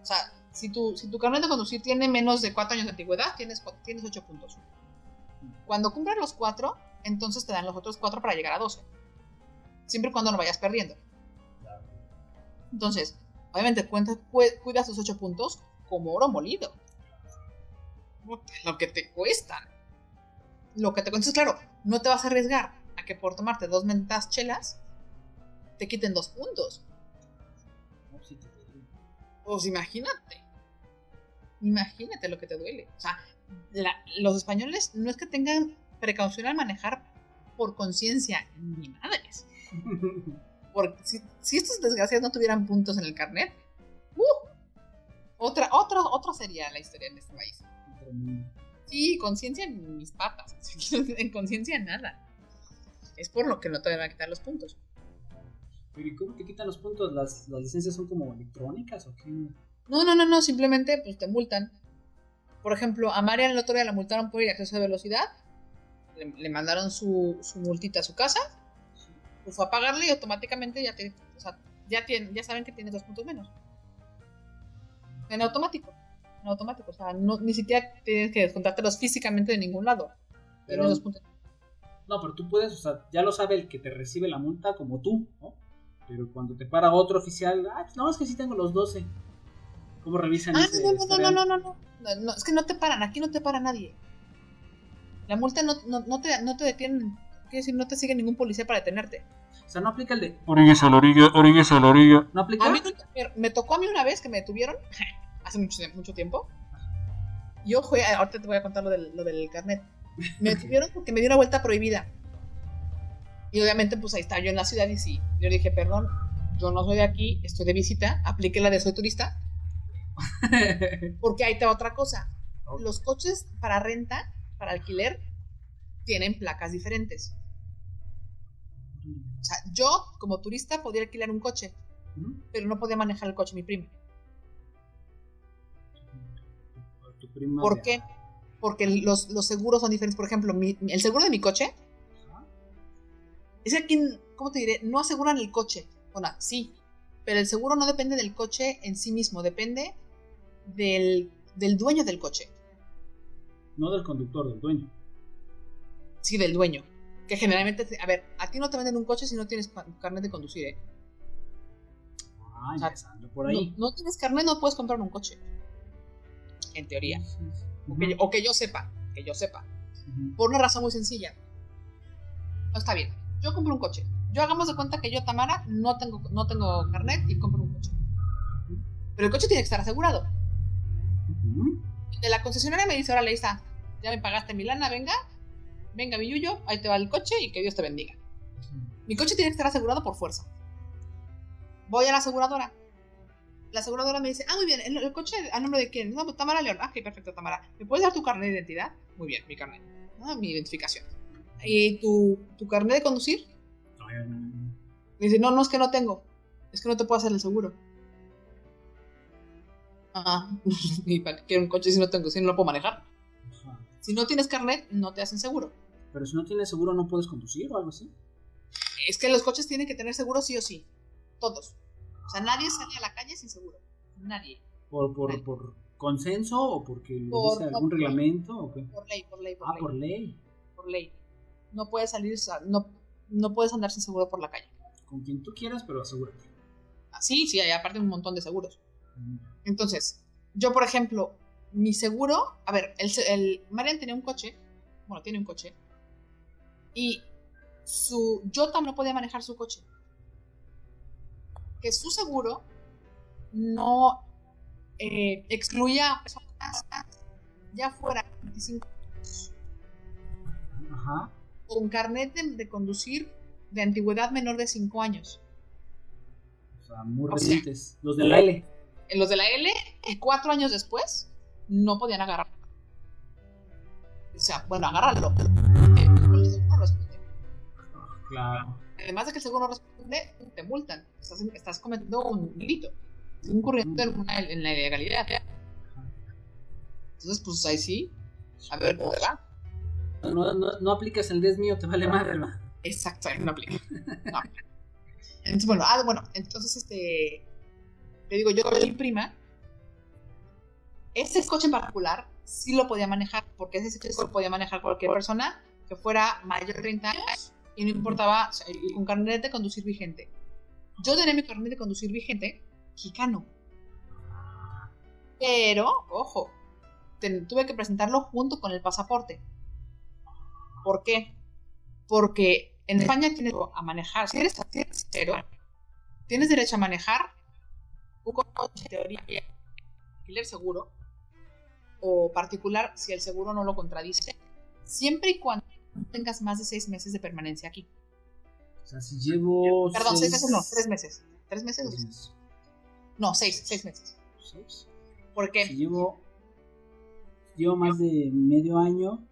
Sea, 0.08 0.32
si 0.52 0.70
tu, 0.70 0.96
si 0.96 1.10
tu 1.10 1.18
carnet 1.18 1.42
de 1.42 1.48
conducir 1.50 1.82
tiene 1.82 2.08
menos 2.08 2.40
de 2.40 2.54
4 2.54 2.72
años 2.72 2.86
de 2.86 2.92
antigüedad, 2.92 3.36
tienes, 3.36 3.62
tienes 3.84 4.02
8 4.04 4.24
puntos. 4.24 4.56
Cuando 5.66 5.92
cumples 5.92 6.16
los 6.16 6.32
4, 6.32 6.74
entonces 7.04 7.44
te 7.44 7.52
dan 7.52 7.66
los 7.66 7.76
otros 7.76 7.98
4 7.98 8.22
para 8.22 8.34
llegar 8.34 8.54
a 8.54 8.58
12. 8.58 8.80
Siempre 9.84 10.08
y 10.08 10.12
cuando 10.12 10.32
no 10.32 10.38
vayas 10.38 10.56
perdiendo. 10.56 10.96
Entonces, 12.72 13.16
obviamente 13.52 13.86
cuenta- 13.86 14.16
cu- 14.32 14.42
cuidas 14.64 14.86
tus 14.86 14.98
8 14.98 15.18
puntos 15.18 15.60
como 15.90 16.12
oro 16.14 16.28
molido. 16.28 16.72
Lo 18.64 18.78
que 18.78 18.86
te 18.86 19.10
cuestan. 19.10 19.62
Lo 20.74 20.94
que 20.94 21.02
te 21.02 21.10
cuesta 21.10 21.28
es 21.28 21.34
claro, 21.34 21.58
no 21.84 22.00
te 22.00 22.08
vas 22.08 22.24
a 22.24 22.28
arriesgar 22.28 22.72
a 22.96 23.04
que 23.04 23.14
por 23.14 23.36
tomarte 23.36 23.68
dos 23.68 23.84
mentas 23.84 24.30
chelas 24.30 24.78
te 25.78 25.86
quiten 25.86 26.14
dos 26.14 26.28
puntos. 26.30 26.82
Pues 29.48 29.64
imagínate. 29.64 30.44
Imagínate 31.62 32.28
lo 32.28 32.36
que 32.38 32.46
te 32.46 32.58
duele. 32.58 32.86
O 32.98 33.00
sea, 33.00 33.18
la- 33.72 33.96
los 34.18 34.36
españoles 34.36 34.90
no 34.94 35.08
es 35.08 35.16
que 35.16 35.24
tengan 35.26 35.74
precaución 36.00 36.46
al 36.46 36.54
manejar 36.54 37.02
por 37.56 37.74
conciencia, 37.74 38.46
ni 38.58 38.90
madres. 38.90 39.46
Porque 40.74 41.00
si, 41.04 41.22
si 41.40 41.56
estos 41.56 41.80
desgraciados 41.80 42.22
no 42.22 42.30
tuvieran 42.30 42.66
puntos 42.66 42.98
en 42.98 43.04
el 43.04 43.14
carnet, 43.14 43.52
¡uh! 44.16 44.22
otra, 45.38 45.70
otra, 45.72 46.02
otra 46.02 46.34
sería 46.34 46.70
la 46.70 46.78
historia 46.78 47.08
en 47.08 47.16
este 47.16 47.32
país. 47.34 47.64
Sí, 48.84 49.16
conciencia 49.16 49.64
en 49.64 49.96
mis 49.96 50.12
patas. 50.12 50.54
En 51.16 51.30
conciencia 51.30 51.78
nada. 51.78 52.22
Es 53.16 53.30
por 53.30 53.46
lo 53.46 53.60
que 53.60 53.70
no 53.70 53.80
te 53.80 53.90
van 53.90 54.02
a 54.02 54.08
quitar 54.10 54.28
los 54.28 54.40
puntos. 54.40 54.76
Pero 55.98 56.10
¿y 56.10 56.14
cómo 56.14 56.34
te 56.34 56.44
quitan 56.44 56.68
los 56.68 56.78
puntos? 56.78 57.12
¿Las, 57.12 57.48
las 57.48 57.60
licencias 57.60 57.96
son 57.96 58.06
como 58.06 58.32
electrónicas 58.32 59.04
o 59.08 59.16
qué? 59.16 59.30
No, 59.88 60.04
no, 60.04 60.14
no, 60.14 60.24
no, 60.26 60.40
simplemente 60.42 61.00
pues 61.04 61.18
te 61.18 61.26
multan. 61.26 61.72
Por 62.62 62.72
ejemplo, 62.72 63.12
a 63.12 63.20
Marian 63.20 63.50
el 63.50 63.58
otro 63.58 63.74
día 63.74 63.84
la 63.84 63.90
multaron 63.90 64.30
por 64.30 64.40
ir 64.40 64.48
a 64.48 64.52
exceso 64.52 64.76
de 64.76 64.82
velocidad. 64.82 65.24
Le, 66.16 66.26
le 66.36 66.50
mandaron 66.50 66.92
su, 66.92 67.36
su 67.42 67.58
multita 67.58 67.98
a 67.98 68.02
su 68.04 68.14
casa. 68.14 68.38
Pues 69.42 69.56
fue 69.56 69.64
a 69.66 69.70
pagarle 69.70 70.06
y 70.06 70.10
automáticamente 70.10 70.84
ya, 70.84 70.94
te, 70.94 71.12
o 71.36 71.40
sea, 71.40 71.58
ya, 71.88 72.06
tiene, 72.06 72.30
ya 72.32 72.44
saben 72.44 72.62
que 72.62 72.70
tiene 72.70 72.92
dos 72.92 73.02
puntos 73.02 73.24
menos. 73.24 73.50
En 75.30 75.42
automático. 75.42 75.92
En 76.42 76.48
automático. 76.48 76.92
O 76.92 76.94
sea, 76.94 77.12
no, 77.12 77.40
ni 77.40 77.54
siquiera 77.54 77.92
tienes 78.04 78.30
que 78.30 78.42
descontártelos 78.42 78.98
físicamente 79.00 79.50
de 79.50 79.58
ningún 79.58 79.84
lado. 79.84 80.10
Pero- 80.64 80.82
Tienes 80.82 80.90
dos 80.90 81.00
puntos. 81.00 81.22
No, 82.06 82.20
pero 82.22 82.34
tú 82.34 82.48
puedes, 82.48 82.72
o 82.72 82.76
sea, 82.76 83.04
ya 83.12 83.20
lo 83.22 83.32
sabe 83.32 83.56
el 83.56 83.68
que 83.68 83.80
te 83.80 83.90
recibe 83.90 84.28
la 84.28 84.38
multa 84.38 84.74
como 84.76 85.00
tú, 85.00 85.26
¿no? 85.42 85.52
Pero 86.08 86.28
cuando 86.32 86.54
te 86.54 86.64
para 86.66 86.92
otro 86.92 87.18
oficial, 87.18 87.68
ah, 87.74 87.82
pues 87.84 87.96
no, 87.96 88.10
es 88.10 88.16
que 88.16 88.26
sí 88.26 88.34
tengo 88.36 88.54
los 88.54 88.72
12. 88.72 89.04
¿Cómo 90.02 90.16
revisan 90.18 90.56
Ah, 90.56 90.64
ese 90.64 90.82
no, 90.82 90.92
no, 90.92 91.06
no, 91.06 91.30
no, 91.30 91.44
no, 91.44 91.56
no, 91.58 91.76
no, 92.00 92.14
no, 92.22 92.32
es 92.34 92.44
que 92.44 92.52
no 92.52 92.64
te 92.64 92.74
paran, 92.74 93.02
aquí 93.02 93.20
no 93.20 93.30
te 93.30 93.40
para 93.40 93.60
nadie. 93.60 93.94
La 95.26 95.36
multa 95.36 95.62
no, 95.62 95.74
no, 95.86 96.00
no 96.00 96.20
te, 96.22 96.40
no 96.42 96.56
te 96.56 96.64
detienen, 96.64 97.16
quiere 97.50 97.58
decir, 97.58 97.74
no 97.74 97.86
te 97.86 97.96
sigue 97.96 98.14
ningún 98.14 98.36
policía 98.36 98.66
para 98.66 98.78
detenerte. 98.78 99.22
O 99.66 99.70
sea, 99.70 99.82
no 99.82 99.90
aplica 99.90 100.14
el 100.14 100.20
de... 100.20 100.38
Oríguese 100.46 100.86
a 100.86 100.90
la 100.90 100.96
orilla, 100.96 101.26
oríguese 101.34 101.74
a 101.74 101.80
la 101.80 101.88
orilla. 101.88 102.26
¿No 102.32 102.40
aplica? 102.40 102.64
A 102.64 102.70
mí 102.70 102.80
nunca- 102.82 103.04
me- 103.36 103.50
tocó 103.50 103.74
a 103.74 103.78
mí 103.78 103.86
una 103.86 104.02
vez 104.04 104.22
que 104.22 104.30
me 104.30 104.38
detuvieron, 104.38 104.76
hace 105.44 105.58
mucho, 105.58 105.82
mucho 105.94 106.14
tiempo. 106.14 106.48
Yo 107.66 107.82
fui, 107.82 108.00
ahorita 108.00 108.40
te 108.40 108.46
voy 108.46 108.56
a 108.56 108.62
contar 108.62 108.82
lo 108.84 108.88
del, 108.88 109.14
lo 109.14 109.24
del 109.24 109.50
carnet. 109.50 109.82
Me 110.40 110.50
detuvieron 110.54 110.88
porque 110.94 111.12
me 111.12 111.20
dio 111.20 111.28
una 111.28 111.36
vuelta 111.36 111.62
prohibida. 111.62 112.06
Y 113.52 113.60
obviamente, 113.60 113.96
pues 113.96 114.14
ahí 114.14 114.20
estaba 114.20 114.42
yo 114.42 114.50
en 114.50 114.56
la 114.56 114.64
ciudad 114.64 114.88
y 114.88 114.98
sí, 114.98 115.18
yo 115.40 115.48
le 115.48 115.56
dije, 115.56 115.70
perdón, 115.70 116.06
yo 116.58 116.70
no 116.70 116.84
soy 116.84 116.96
de 116.96 117.02
aquí, 117.02 117.40
estoy 117.42 117.64
de 117.66 117.72
visita, 117.72 118.20
aplique 118.24 118.60
la 118.60 118.70
de 118.70 118.80
soy 118.80 118.92
turista. 118.94 119.40
Porque 121.20 121.44
ahí 121.44 121.58
te 121.58 121.64
va 121.64 121.72
otra 121.72 121.94
cosa. 121.94 122.30
Los 122.80 123.00
coches 123.00 123.46
para 123.60 123.80
renta, 123.80 124.34
para 124.58 124.72
alquiler, 124.72 125.20
tienen 126.04 126.38
placas 126.38 126.72
diferentes. 126.72 127.34
O 129.40 129.44
sea, 129.44 129.56
yo 129.72 129.88
como 130.18 130.40
turista 130.40 130.82
podía 130.82 131.02
alquilar 131.02 131.30
un 131.30 131.40
coche, 131.40 131.72
pero 132.52 132.66
no 132.66 132.78
podía 132.78 132.96
manejar 132.96 133.28
el 133.28 133.34
coche 133.34 133.54
mi 133.54 133.62
prima. 133.62 133.86
¿Por 137.62 137.80
qué? 137.82 138.02
Porque 138.60 138.86
los, 138.88 139.30
los 139.30 139.46
seguros 139.46 139.80
son 139.80 139.90
diferentes. 139.90 140.16
Por 140.16 140.26
ejemplo, 140.26 140.52
mi- 140.52 140.76
el 140.88 141.00
seguro 141.00 141.24
de 141.24 141.30
mi 141.30 141.40
coche. 141.40 141.74
Es 143.64 143.72
que 143.74 143.78
aquí, 143.84 143.98
¿cómo 144.36 144.50
te 144.52 144.60
diré? 144.60 144.80
No 144.82 145.00
aseguran 145.00 145.38
el 145.38 145.50
coche. 145.50 145.86
Bueno, 146.12 146.28
sí, 146.38 146.72
pero 147.24 147.40
el 147.40 147.46
seguro 147.46 147.76
no 147.76 147.86
depende 147.86 148.16
del 148.16 148.34
coche 148.34 148.78
en 148.82 148.96
sí 148.96 149.12
mismo, 149.12 149.42
depende 149.42 149.94
del, 150.66 151.30
del 151.56 151.76
dueño 151.76 152.04
del 152.04 152.18
coche. 152.18 152.48
No 153.76 153.90
del 153.90 154.02
conductor, 154.02 154.48
del 154.50 154.60
dueño. 154.60 154.90
Sí, 156.22 156.36
del 156.38 156.52
dueño. 156.52 156.84
Que 157.28 157.36
generalmente, 157.36 157.86
a 158.00 158.06
ver, 158.06 158.24
a 158.38 158.50
ti 158.50 158.58
no 158.58 158.70
te 158.70 158.76
venden 158.78 158.96
un 158.96 159.04
coche 159.04 159.26
si 159.26 159.36
no 159.36 159.46
tienes 159.46 159.68
ca- 159.68 159.86
carnet 160.00 160.22
de 160.22 160.30
conducir, 160.30 160.66
¿eh? 160.66 160.78
Ah, 162.54 162.74
O 162.74 162.78
sea, 162.96 163.14
por 163.34 163.46
ahí. 163.46 163.74
No, 163.76 163.88
no 163.88 163.94
tienes 163.94 164.16
carnet, 164.16 164.44
no 164.44 164.58
puedes 164.58 164.74
comprar 164.74 165.00
un 165.00 165.10
coche. 165.10 165.38
En 166.74 166.88
teoría. 166.88 167.20
O 167.88 167.96
que, 167.96 168.10
yo- 168.10 168.16
o 168.18 168.30
que 168.30 168.42
yo 168.42 168.52
sepa, 168.54 168.90
que 169.14 169.22
yo 169.22 169.34
sepa. 169.34 169.64
Por 170.36 170.48
una 170.50 170.58
razón 170.58 170.82
muy 170.82 170.90
sencilla. 170.90 171.34
No 172.72 172.78
está 172.78 172.94
bien. 172.94 173.12
Yo 173.40 173.54
compro 173.54 173.74
un 173.74 173.80
coche. 173.80 174.04
Yo 174.32 174.42
hagamos 174.42 174.68
de 174.68 174.76
cuenta 174.76 175.00
que 175.00 175.10
yo, 175.10 175.24
Tamara, 175.24 175.64
no 175.66 175.96
tengo, 175.98 176.22
no 176.30 176.46
tengo 176.46 176.90
carnet 176.90 177.28
y 177.28 177.38
compro 177.38 177.62
un 177.62 177.74
coche. 177.74 177.90
Pero 179.16 179.26
el 179.26 179.32
coche 179.32 179.48
tiene 179.48 179.62
que 179.62 179.64
estar 179.64 179.80
asegurado. 179.80 180.26
De 182.20 182.28
la 182.28 182.42
concesionaria 182.42 182.86
me 182.86 182.96
dice, 182.96 183.12
órale, 183.12 183.32
está. 183.32 183.62
Ya 184.02 184.10
me 184.10 184.18
pagaste 184.20 184.54
mi 184.54 184.64
lana, 184.64 184.88
venga. 184.90 185.12
Venga, 185.94 186.18
mi 186.18 186.28
yuyo, 186.28 186.60
ahí 186.66 186.80
te 186.80 186.88
va 186.88 186.96
el 186.96 187.08
coche 187.08 187.34
y 187.40 187.50
que 187.52 187.60
Dios 187.60 187.74
te 187.74 187.82
bendiga. 187.82 188.14
Mi 189.06 189.16
coche 189.16 189.34
tiene 189.34 189.50
que 189.50 189.52
estar 189.52 189.66
asegurado 189.66 190.02
por 190.02 190.14
fuerza. 190.14 190.46
Voy 191.88 192.06
a 192.06 192.12
la 192.12 192.18
aseguradora. 192.18 192.72
La 193.72 193.80
aseguradora 193.80 194.20
me 194.20 194.28
dice, 194.28 194.44
ah, 194.48 194.56
muy 194.56 194.66
bien, 194.66 194.80
¿el, 194.84 194.96
el 194.96 195.12
coche 195.12 195.36
a 195.52 195.60
nombre 195.60 195.80
de 195.80 195.90
quién? 195.90 196.14
No, 196.14 196.24
pues, 196.24 196.36
Tamara 196.36 196.62
León. 196.62 196.78
Ah, 196.80 196.92
ok, 196.94 197.02
perfecto, 197.02 197.34
Tamara. 197.34 197.62
¿Me 197.78 197.86
puedes 197.86 198.04
dar 198.04 198.12
tu 198.12 198.22
carnet 198.22 198.50
de 198.50 198.56
identidad? 198.56 198.92
Muy 199.16 199.28
bien, 199.28 199.44
mi 199.48 199.56
carnet. 199.56 199.82
Ah, 200.22 200.34
mi 200.36 200.50
identificación. 200.50 201.04
¿Y 201.64 201.98
tu, 202.00 202.38
tu 202.56 202.66
carnet 202.68 202.96
de 202.98 203.02
conducir? 203.02 203.46
Me 205.18 205.26
dice, 205.26 205.38
no, 205.38 205.50
no 205.50 205.62
es 205.62 205.68
que 205.68 205.78
no 205.78 205.90
tengo. 205.90 206.22
Es 206.72 206.80
que 206.82 206.88
no 206.88 206.96
te 206.96 207.04
puedo 207.04 207.18
hacer 207.18 207.32
el 207.32 207.40
seguro. 207.40 207.72
Ah, 210.14 210.50
¿y 211.06 211.20
para 211.20 211.36
qué 211.38 211.44
quiero 211.46 211.62
un 211.64 211.68
coche 211.68 211.90
si 211.92 211.98
no 212.00 212.08
tengo, 212.10 212.30
si 212.30 212.40
no 212.40 212.48
lo 212.48 212.56
puedo 212.56 212.66
manejar? 212.66 213.04
Ajá. 213.52 213.80
Si 214.00 214.14
no 214.14 214.26
tienes 214.26 214.48
carnet, 214.48 214.86
no 214.90 215.12
te 215.12 215.22
hacen 215.22 215.38
seguro. 215.38 215.72
Pero 216.12 216.26
si 216.26 216.34
no 216.34 216.44
tienes 216.44 216.68
seguro, 216.68 216.94
no 216.94 217.06
puedes 217.06 217.26
conducir 217.26 217.70
o 217.72 217.76
algo 217.76 217.90
así. 217.90 218.10
Es 219.08 219.18
que 219.18 219.28
los 219.28 219.42
coches 219.42 219.66
tienen 219.66 219.86
que 219.86 219.94
tener 219.94 220.14
seguro 220.14 220.40
sí 220.42 220.56
o 220.56 220.62
sí. 220.62 220.84
Todos. 221.40 221.74
O 222.26 222.30
sea, 222.30 222.40
nadie 222.40 222.70
sale 222.70 222.96
a 222.96 223.00
la 223.00 223.14
calle 223.14 223.36
sin 223.36 223.48
seguro. 223.48 223.78
Nadie. 224.18 224.60
¿Por, 224.90 225.12
por, 225.14 225.42
por 225.42 225.74
consenso 225.96 226.60
o 226.60 226.84
porque 226.84 227.26
Por- 227.30 227.58
dice 227.58 227.74
algún 227.74 227.90
reglamento 227.90 228.56
o 228.58 228.72
qué? 228.72 228.82
Por 228.84 229.06
ley, 229.08 229.24
por 229.28 229.40
ley, 229.42 229.56
por 229.56 229.68
Ah, 229.68 229.72
ley. 229.74 229.80
por 229.82 229.94
ley. 229.94 230.36
por 230.74 230.90
ley. 230.90 231.12
No 231.72 231.88
puedes 231.90 232.10
salir, 232.10 232.38
sa- 232.38 232.60
no, 232.64 232.86
no 233.28 233.54
puedes 233.54 233.72
andar 233.72 233.90
sin 233.90 234.02
seguro 234.02 234.28
por 234.30 234.40
la 234.40 234.50
calle. 234.50 234.68
Con 235.06 235.20
quien 235.20 235.42
tú 235.42 235.52
quieras, 235.54 235.84
pero 235.86 236.02
asegúrate. 236.02 236.44
Ah, 237.12 237.20
Sí, 237.20 237.46
sí, 237.46 237.60
hay 237.60 237.70
aparte 237.70 237.98
un 237.98 238.08
montón 238.08 238.34
de 238.34 238.40
seguros. 238.40 238.78
Mm. 239.16 239.36
Entonces, 239.64 240.20
yo, 240.54 240.72
por 240.72 240.82
ejemplo, 240.84 241.34
mi 241.72 241.92
seguro, 241.92 242.56
a 242.66 242.72
ver, 242.72 242.94
el, 242.98 243.10
el 243.28 243.64
Marian 243.70 243.98
tenía 243.98 244.14
un 244.14 244.22
coche, 244.22 244.56
bueno, 245.06 245.22
tiene 245.22 245.38
un 245.38 245.44
coche, 245.44 245.74
y 246.94 247.22
su, 247.84 248.42
yo 248.52 248.70
también 248.70 248.92
no 248.92 248.94
podía 248.94 249.12
manejar 249.14 249.42
su 249.42 249.56
coche. 249.56 249.82
Que 251.80 251.92
su 251.92 252.10
seguro 252.10 252.62
no 253.52 254.20
eh, 254.98 255.44
excluía 255.48 256.12
a 256.12 256.22
personas 256.22 256.84
ya 257.74 257.90
fuera 257.90 258.24
25 258.42 258.86
años, 259.14 259.52
Ajá. 260.92 261.30
Con 261.68 261.88
carnet 261.88 262.34
de, 262.34 262.56
de 262.56 262.68
conducir 262.68 263.30
de 263.70 263.82
antigüedad 263.82 264.30
menor 264.32 264.56
de 264.56 264.66
5 264.66 265.00
años. 265.02 265.40
O 266.80 266.84
sea, 266.84 267.04
muy 267.04 267.30
O 267.30 267.36
sea- 267.38 267.48
recientes. 267.48 267.98
Los 268.02 268.16
de 268.16 268.24
la 268.24 268.38
L. 268.40 268.64
En 269.10 269.18
los 269.20 269.28
de 269.28 269.36
la 269.36 269.46
L, 269.48 269.70
cuatro 270.20 270.50
años 270.52 270.70
después, 270.72 271.30
no 271.68 271.98
podían 271.98 272.20
agarrar. 272.20 272.46
O 274.34 274.38
sea, 274.40 274.64
bueno, 274.68 274.86
agárralo. 274.88 275.28
Eh, 275.96 276.06
con 276.20 276.34
el 276.34 276.46
seguro 276.50 276.66
no 276.68 276.76
responde. 276.80 277.16
Claro. 278.28 278.76
Además 279.02 279.26
de 279.26 279.32
que 279.32 279.38
el 279.38 279.42
seguro 279.42 279.64
no 279.66 279.68
responde, 279.68 280.34
te 280.54 280.62
multan. 280.62 281.06
Estás, 281.20 281.40
estás 281.40 281.78
cometiendo 281.78 282.22
un 282.24 282.58
delito. 282.58 282.88
Estás 283.36 283.54
incurriendo 283.54 284.02
en, 284.02 284.18
una- 284.20 284.38
en 284.40 284.62
la 284.62 284.72
ilegalidad. 284.72 285.26
Entonces, 287.14 287.42
pues 287.44 287.64
ahí 287.66 287.78
sí. 287.78 288.12
A 288.70 288.76
ver, 288.76 288.96
¿dónde 288.98 289.16
va? 289.20 289.40
No, 290.22 290.54
no, 290.54 290.80
no 290.80 290.92
aplicas 290.92 291.30
el 291.30 291.40
des 291.40 291.58
mío, 291.58 291.78
te 291.78 291.86
vale 291.86 292.08
madre, 292.08 292.38
¿verdad? 292.38 292.60
Exacto, 292.82 293.28
no 293.40 293.52
aplica. 293.52 293.74
No. 294.30 294.40
Entonces, 295.44 295.66
bueno, 295.66 295.84
ah, 295.86 296.02
bueno, 296.04 296.22
entonces 296.34 296.76
este. 296.76 297.44
Te 298.28 298.36
digo, 298.36 298.50
yo 298.50 298.62
con 298.64 298.80
mi 298.80 298.92
prima. 298.92 299.34
Ese 301.14 301.44
coche 301.46 301.66
en 301.66 301.72
particular 301.72 302.26
sí 302.44 302.76
lo 302.76 302.86
podía 302.86 303.06
manejar, 303.06 303.44
porque 303.56 303.78
ese 303.78 303.98
coche 303.98 304.14
lo 304.18 304.30
podía 304.30 304.50
manejar 304.50 304.82
cualquier 304.82 305.12
persona 305.12 305.62
que 305.88 305.96
fuera 305.96 306.40
mayor 306.44 306.68
de 306.68 306.74
30 306.74 307.10
años 307.10 307.52
y 307.76 307.84
no 307.84 307.90
importaba, 307.90 308.48
o 308.48 308.52
sea, 308.52 308.66
carnet 309.06 309.42
de 309.42 309.50
conducir 309.50 309.84
vigente. 309.84 310.28
Yo 311.02 311.16
tenía 311.16 311.32
mi 311.32 311.44
carnet 311.44 311.70
de 311.70 311.76
conducir 311.76 312.10
vigente, 312.12 312.62
mexicano. 312.92 313.46
Pero, 315.38 316.04
ojo, 316.10 316.50
tuve 317.20 317.66
que 317.66 317.74
presentarlo 317.74 318.22
junto 318.22 318.60
con 318.60 318.72
el 318.72 318.80
pasaporte. 318.80 319.40
¿Por 320.88 321.02
qué? 321.02 321.34
Porque 322.06 322.74
en 322.86 323.02
España 323.02 323.28
tienes 323.28 323.52
derecho 323.52 323.76
a 323.76 323.82
manejar, 323.82 324.26
si 324.26 324.38
eres 324.38 324.54
cero, 325.10 325.34
tienes 326.26 326.48
derecho 326.48 326.76
a 326.76 326.78
manejar 326.78 327.20
un 328.24 328.32
coche 328.32 328.84
en 328.84 328.88
teoría 328.88 329.20
alquiler 330.20 330.46
seguro 330.46 330.90
o 332.00 332.32
particular 332.32 332.94
si 332.96 333.12
el 333.12 333.20
seguro 333.20 333.52
no 333.52 333.64
lo 333.64 333.74
contradice, 333.74 334.34
siempre 334.84 335.28
y 335.32 335.38
cuando 335.40 335.66
tengas 336.10 336.40
más 336.40 336.58
de 336.58 336.64
seis 336.64 336.88
meses 336.88 337.12
de 337.12 337.20
permanencia 337.20 337.68
aquí. 337.68 337.86
O 338.82 338.86
sea, 338.86 339.02
si 339.02 339.20
llevo. 339.20 339.92
Perdón, 339.92 340.16
seis 340.16 340.32
meses 340.32 340.48
no, 340.48 340.64
tres 340.70 340.88
meses. 340.88 341.22
¿Tres 341.50 341.64
meses? 341.64 341.86
o 341.86 341.90
seis? 341.90 342.32
No, 343.18 343.34
seis, 343.34 343.60
seis 343.62 343.84
meses. 343.84 344.16
Seis. 344.42 344.86
Porque 345.34 345.66
Si 345.66 345.76
llevo. 345.76 346.18
Llevo 347.58 347.76
más 347.76 347.98
de 347.98 348.30
medio 348.32 348.78
año. 348.78 349.28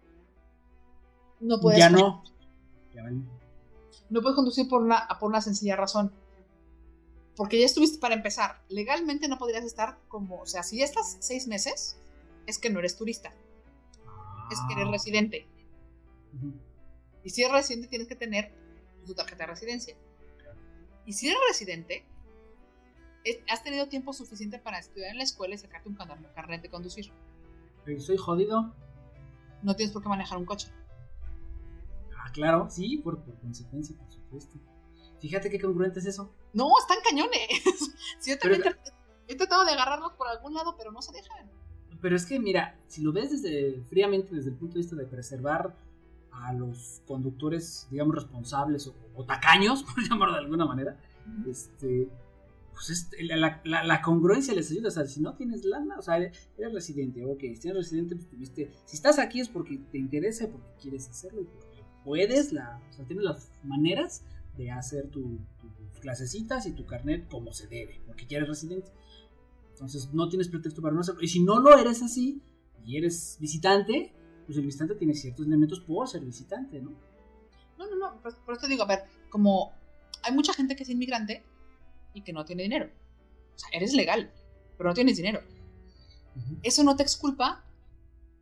No 1.39 1.59
puedes, 1.59 1.79
Ya 1.79 1.89
no. 1.89 2.23
Ya 2.93 3.03
vale. 3.03 3.17
no 4.09 4.21
puedes 4.21 4.35
conducir 4.35 4.67
por 4.67 4.81
una, 4.81 5.07
por 5.19 5.29
una 5.29 5.41
sencilla 5.41 5.75
razón. 5.75 6.11
Porque 7.35 7.59
ya 7.59 7.65
estuviste, 7.67 7.99
para 7.99 8.15
empezar, 8.15 8.63
legalmente 8.69 9.27
no 9.27 9.37
podrías 9.37 9.63
estar 9.63 9.99
como, 10.07 10.41
o 10.41 10.45
sea, 10.47 10.63
si 10.63 10.79
ya 10.79 10.85
estás 10.85 11.17
seis 11.19 11.47
meses, 11.47 11.99
es 12.47 12.57
que 12.57 12.69
no 12.71 12.79
eres 12.79 12.97
turista, 12.97 13.29
es 14.51 14.59
que 14.67 14.73
eres 14.73 14.87
Ah. 14.87 14.91
residente. 14.91 15.47
Y 17.23 17.29
si 17.29 17.41
eres 17.41 17.53
residente 17.53 17.87
tienes 17.89 18.07
que 18.07 18.15
tener 18.15 18.51
tu 19.05 19.13
tarjeta 19.13 19.43
de 19.43 19.47
residencia. 19.51 19.95
Y 21.05 21.13
si 21.13 21.27
eres 21.27 21.39
residente, 21.47 22.05
es- 23.23 23.39
has 23.49 23.63
tenido 23.63 23.87
tiempo 23.87 24.13
suficiente 24.13 24.57
para 24.59 24.79
estudiar 24.79 25.11
en 25.11 25.17
la 25.17 25.23
escuela 25.23 25.53
y 25.53 25.57
sacarte 25.57 25.89
un 25.89 25.95
car- 25.95 26.33
carnet 26.33 26.61
de 26.61 26.69
conducir. 26.69 27.11
Pero 27.85 27.99
soy 28.01 28.17
jodido. 28.17 28.73
No 29.61 29.75
tienes 29.75 29.93
por 29.93 30.01
qué 30.01 30.09
manejar 30.09 30.37
un 30.37 30.45
coche. 30.45 30.69
Ah, 32.27 32.31
claro, 32.33 32.67
sí, 32.69 32.97
por, 32.97 33.23
por 33.23 33.39
consecuencia, 33.39 33.95
por 33.97 34.11
supuesto. 34.11 34.59
Fíjate 35.19 35.49
qué 35.49 35.59
congruente 35.59 35.99
es 35.99 36.05
eso. 36.05 36.33
No, 36.53 36.69
están 36.79 36.97
cañones. 37.07 37.47
Si 38.19 38.31
yo 38.31 38.37
también 38.37 38.61
Pero- 38.63 38.75
he 39.27 39.35
tratado 39.35 39.65
de 39.65 39.71
agarrarlos 39.71 40.13
por 40.13 40.27
algún 40.27 40.53
lado, 40.53 40.75
pero 40.77 40.91
no 40.91 41.01
se 41.01 41.11
dejan. 41.13 41.49
Pero 42.01 42.15
es 42.15 42.25
que, 42.25 42.39
mira, 42.39 42.79
si 42.87 43.01
lo 43.01 43.11
ves 43.11 43.31
desde 43.31 43.81
fríamente 43.89 44.35
desde 44.35 44.49
el 44.51 44.55
punto 44.55 44.75
de 44.75 44.79
vista 44.81 44.95
de 44.95 45.05
preservar 45.05 45.75
a 46.31 46.53
los 46.53 47.01
conductores, 47.07 47.87
digamos, 47.89 48.13
responsables 48.15 48.87
o, 48.87 48.95
o 49.15 49.25
tacaños, 49.25 49.83
por 49.95 50.03
llamarlo 50.07 50.35
de 50.35 50.41
alguna 50.41 50.65
manera, 50.65 50.99
este, 51.47 52.09
pues 52.73 52.89
es- 52.91 53.09
la, 53.21 53.59
la- 53.63 53.83
la 53.83 54.01
congruencia 54.01 54.53
les 54.53 54.69
ayuda. 54.71 54.89
O 54.89 54.91
sea, 54.91 55.05
si 55.05 55.19
no 55.21 55.35
tienes 55.35 55.65
lana, 55.65 55.97
o 55.97 56.01
sea, 56.01 56.17
eres 56.17 56.73
residente, 56.73 57.25
ok, 57.25 57.39
si 57.59 57.67
eres 57.69 57.75
residente, 57.85 58.15
pues 58.15 58.29
tuviste, 58.29 58.71
si 58.85 58.95
estás 58.95 59.17
aquí 59.19 59.39
es 59.39 59.49
porque 59.49 59.79
te 59.91 59.97
interesa 59.97 60.43
y 60.43 60.47
porque 60.47 60.67
quieres 60.79 61.09
hacerlo 61.09 61.41
y 61.41 61.45
porque 61.45 61.66
puedes, 62.07 62.53
la, 62.53 62.81
o 62.89 62.93
sea, 62.93 63.05
tienes 63.05 63.25
las 63.25 63.51
maneras 63.63 64.23
de 64.55 64.71
hacer 64.71 65.09
tu, 65.09 65.39
tu 65.59 65.67
tus 65.89 65.99
clasecitas 65.99 66.65
y 66.65 66.71
tu 66.71 66.85
carnet 66.85 67.27
como 67.27 67.51
se 67.51 67.67
debe, 67.67 68.01
porque 68.07 68.25
ya 68.25 68.37
eres 68.37 68.47
residente. 68.47 68.89
Entonces 69.71 70.13
no 70.13 70.29
tienes 70.29 70.47
pretexto 70.47 70.81
para 70.81 70.95
no 70.95 71.01
hacerlo. 71.01 71.21
Y 71.21 71.27
si 71.27 71.43
no 71.43 71.59
lo 71.59 71.77
eres 71.77 72.01
así 72.01 72.41
y 72.85 72.95
eres 72.95 73.37
visitante, 73.41 74.13
pues 74.45 74.57
el 74.57 74.63
visitante 74.63 74.95
tiene 74.95 75.13
ciertos 75.13 75.45
elementos 75.45 75.81
por 75.81 76.07
ser 76.07 76.23
visitante, 76.23 76.79
¿no? 76.79 76.91
No, 77.77 77.89
no, 77.89 77.95
no, 77.97 78.21
por, 78.21 78.33
por 78.37 78.55
eso 78.55 78.61
te 78.61 78.69
digo, 78.69 78.83
a 78.83 78.87
ver, 78.87 78.99
como 79.29 79.73
hay 80.23 80.33
mucha 80.33 80.53
gente 80.53 80.77
que 80.77 80.83
es 80.83 80.89
inmigrante 80.89 81.43
y 82.13 82.21
que 82.21 82.31
no 82.31 82.45
tiene 82.45 82.63
dinero. 82.63 82.89
O 83.53 83.59
sea, 83.59 83.69
eres 83.73 83.93
legal, 83.93 84.31
pero 84.77 84.89
no 84.89 84.95
tienes 84.95 85.17
dinero. 85.17 85.41
Eso 86.63 86.83
no 86.85 86.95
te 86.95 87.03
exculpa 87.03 87.65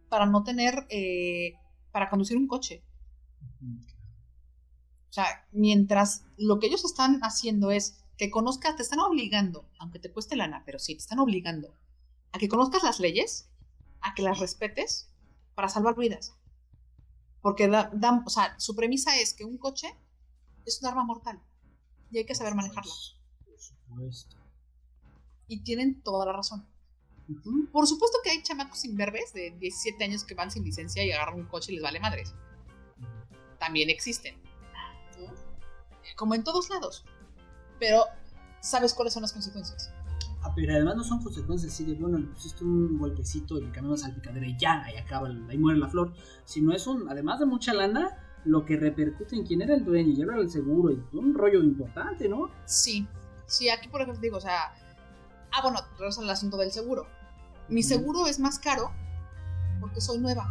para 0.08 0.28
no 0.28 0.44
tener, 0.44 0.86
eh, 0.90 1.56
para 1.92 2.10
conducir 2.10 2.38
un 2.38 2.48
coche. 2.48 2.84
O 5.10 5.14
sea, 5.16 5.48
mientras 5.52 6.24
lo 6.38 6.60
que 6.60 6.68
ellos 6.68 6.84
están 6.86 7.20
haciendo 7.22 7.72
es 7.72 7.98
que 8.18 8.30
conozcas, 8.32 8.76
te 8.76 8.82
están 8.84 9.00
obligando, 9.00 9.66
aunque 9.80 10.00
te 10.00 10.12
cueste 10.12 10.36
lana, 10.36 10.64
pero 10.66 10.80
sí, 10.80 10.94
te 10.96 11.00
están 11.02 11.20
obligando 11.20 11.74
a 12.34 12.38
que 12.40 12.50
conozcas 12.50 12.84
las 12.84 13.00
leyes, 13.00 13.50
a 14.02 14.14
que 14.14 14.22
las 14.24 14.40
respetes 14.40 15.10
para 15.56 15.70
salvar 15.70 15.96
vidas. 15.96 16.34
Porque 17.42 17.68
da, 17.68 17.90
da- 17.94 18.24
o 18.26 18.30
sea, 18.30 18.60
su 18.60 18.76
premisa 18.76 19.18
es 19.18 19.34
que 19.34 19.46
un 19.46 19.58
coche 19.58 19.88
es 20.66 20.82
un 20.82 20.88
arma 20.90 21.04
mortal 21.06 21.40
y 22.12 22.18
hay 22.18 22.26
que 22.26 22.36
saber 22.36 22.56
manejarla. 22.56 22.92
Por 23.46 23.60
supuesto. 23.62 24.36
Y 25.48 25.62
tienen 25.64 26.02
toda 26.02 26.26
la 26.26 26.34
razón. 26.34 26.68
Por 27.72 27.88
supuesto 27.88 28.18
que 28.24 28.32
hay 28.32 28.44
chamacos 28.44 28.84
imberbes 28.86 29.34
de 29.34 29.52
17 29.60 30.04
años 30.04 30.24
que 30.24 30.36
van 30.36 30.52
sin 30.52 30.64
licencia 30.64 31.04
y 31.06 31.12
agarran 31.12 31.40
un 31.40 31.46
coche 31.48 31.72
y 31.72 31.76
les 31.76 31.84
vale 31.84 32.00
madres. 32.00 32.34
También 33.60 33.90
existen. 33.90 34.36
¿no? 35.20 35.34
Como 36.16 36.36
en 36.36 36.44
todos 36.44 36.70
lados. 36.70 37.06
Pero 37.80 38.06
sabes 38.62 38.94
cuáles 38.94 39.14
son 39.14 39.22
las 39.22 39.34
consecuencias. 39.34 39.92
Ah, 40.42 40.54
pero 40.56 40.74
además 40.74 40.96
no 40.96 41.04
son 41.04 41.24
consecuencias 41.24 41.74
así 41.74 41.86
de, 41.86 41.96
bueno, 41.96 42.20
le 42.20 42.28
pusiste 42.28 42.64
un 42.64 43.00
golpecito 43.00 43.58
y 43.58 43.62
le 43.62 43.72
cambiamos 43.72 44.02
salpicadera 44.02 44.46
y 44.46 44.56
ya, 44.58 44.84
ahí 44.84 44.96
acaba, 44.96 45.28
ahí 45.28 45.58
muere 45.58 45.80
la 45.80 45.88
flor. 45.88 46.14
Sino 46.46 46.72
es 46.72 46.86
un, 46.86 47.10
además 47.10 47.40
de 47.40 47.48
mucha 47.48 47.74
lana, 47.74 48.16
lo 48.46 48.64
que 48.64 48.78
repercute 48.78 49.36
en 49.36 49.44
quién 49.44 49.62
era 49.62 49.74
el 49.74 49.84
dueño 49.84 50.14
y 50.16 50.22
era 50.22 50.38
el 50.38 50.50
seguro 50.50 50.94
y 50.94 51.18
un 51.18 51.34
rollo 51.34 51.64
importante, 51.64 52.30
¿no? 52.30 52.52
Sí. 52.66 53.08
Sí, 53.48 53.70
aquí 53.70 53.88
por 53.88 54.02
ejemplo 54.02 54.22
digo, 54.22 54.38
o 54.38 54.42
sea. 54.42 54.74
Ah, 55.52 55.62
bueno, 55.64 55.80
regresa 55.98 56.22
al 56.22 56.30
asunto 56.30 56.58
del 56.58 56.72
seguro. 56.72 57.08
Mi 57.70 57.82
seguro 57.82 58.28
es 58.28 58.40
más 58.40 58.60
caro 58.60 58.92
porque 59.80 60.02
soy 60.02 60.20
nueva. 60.20 60.48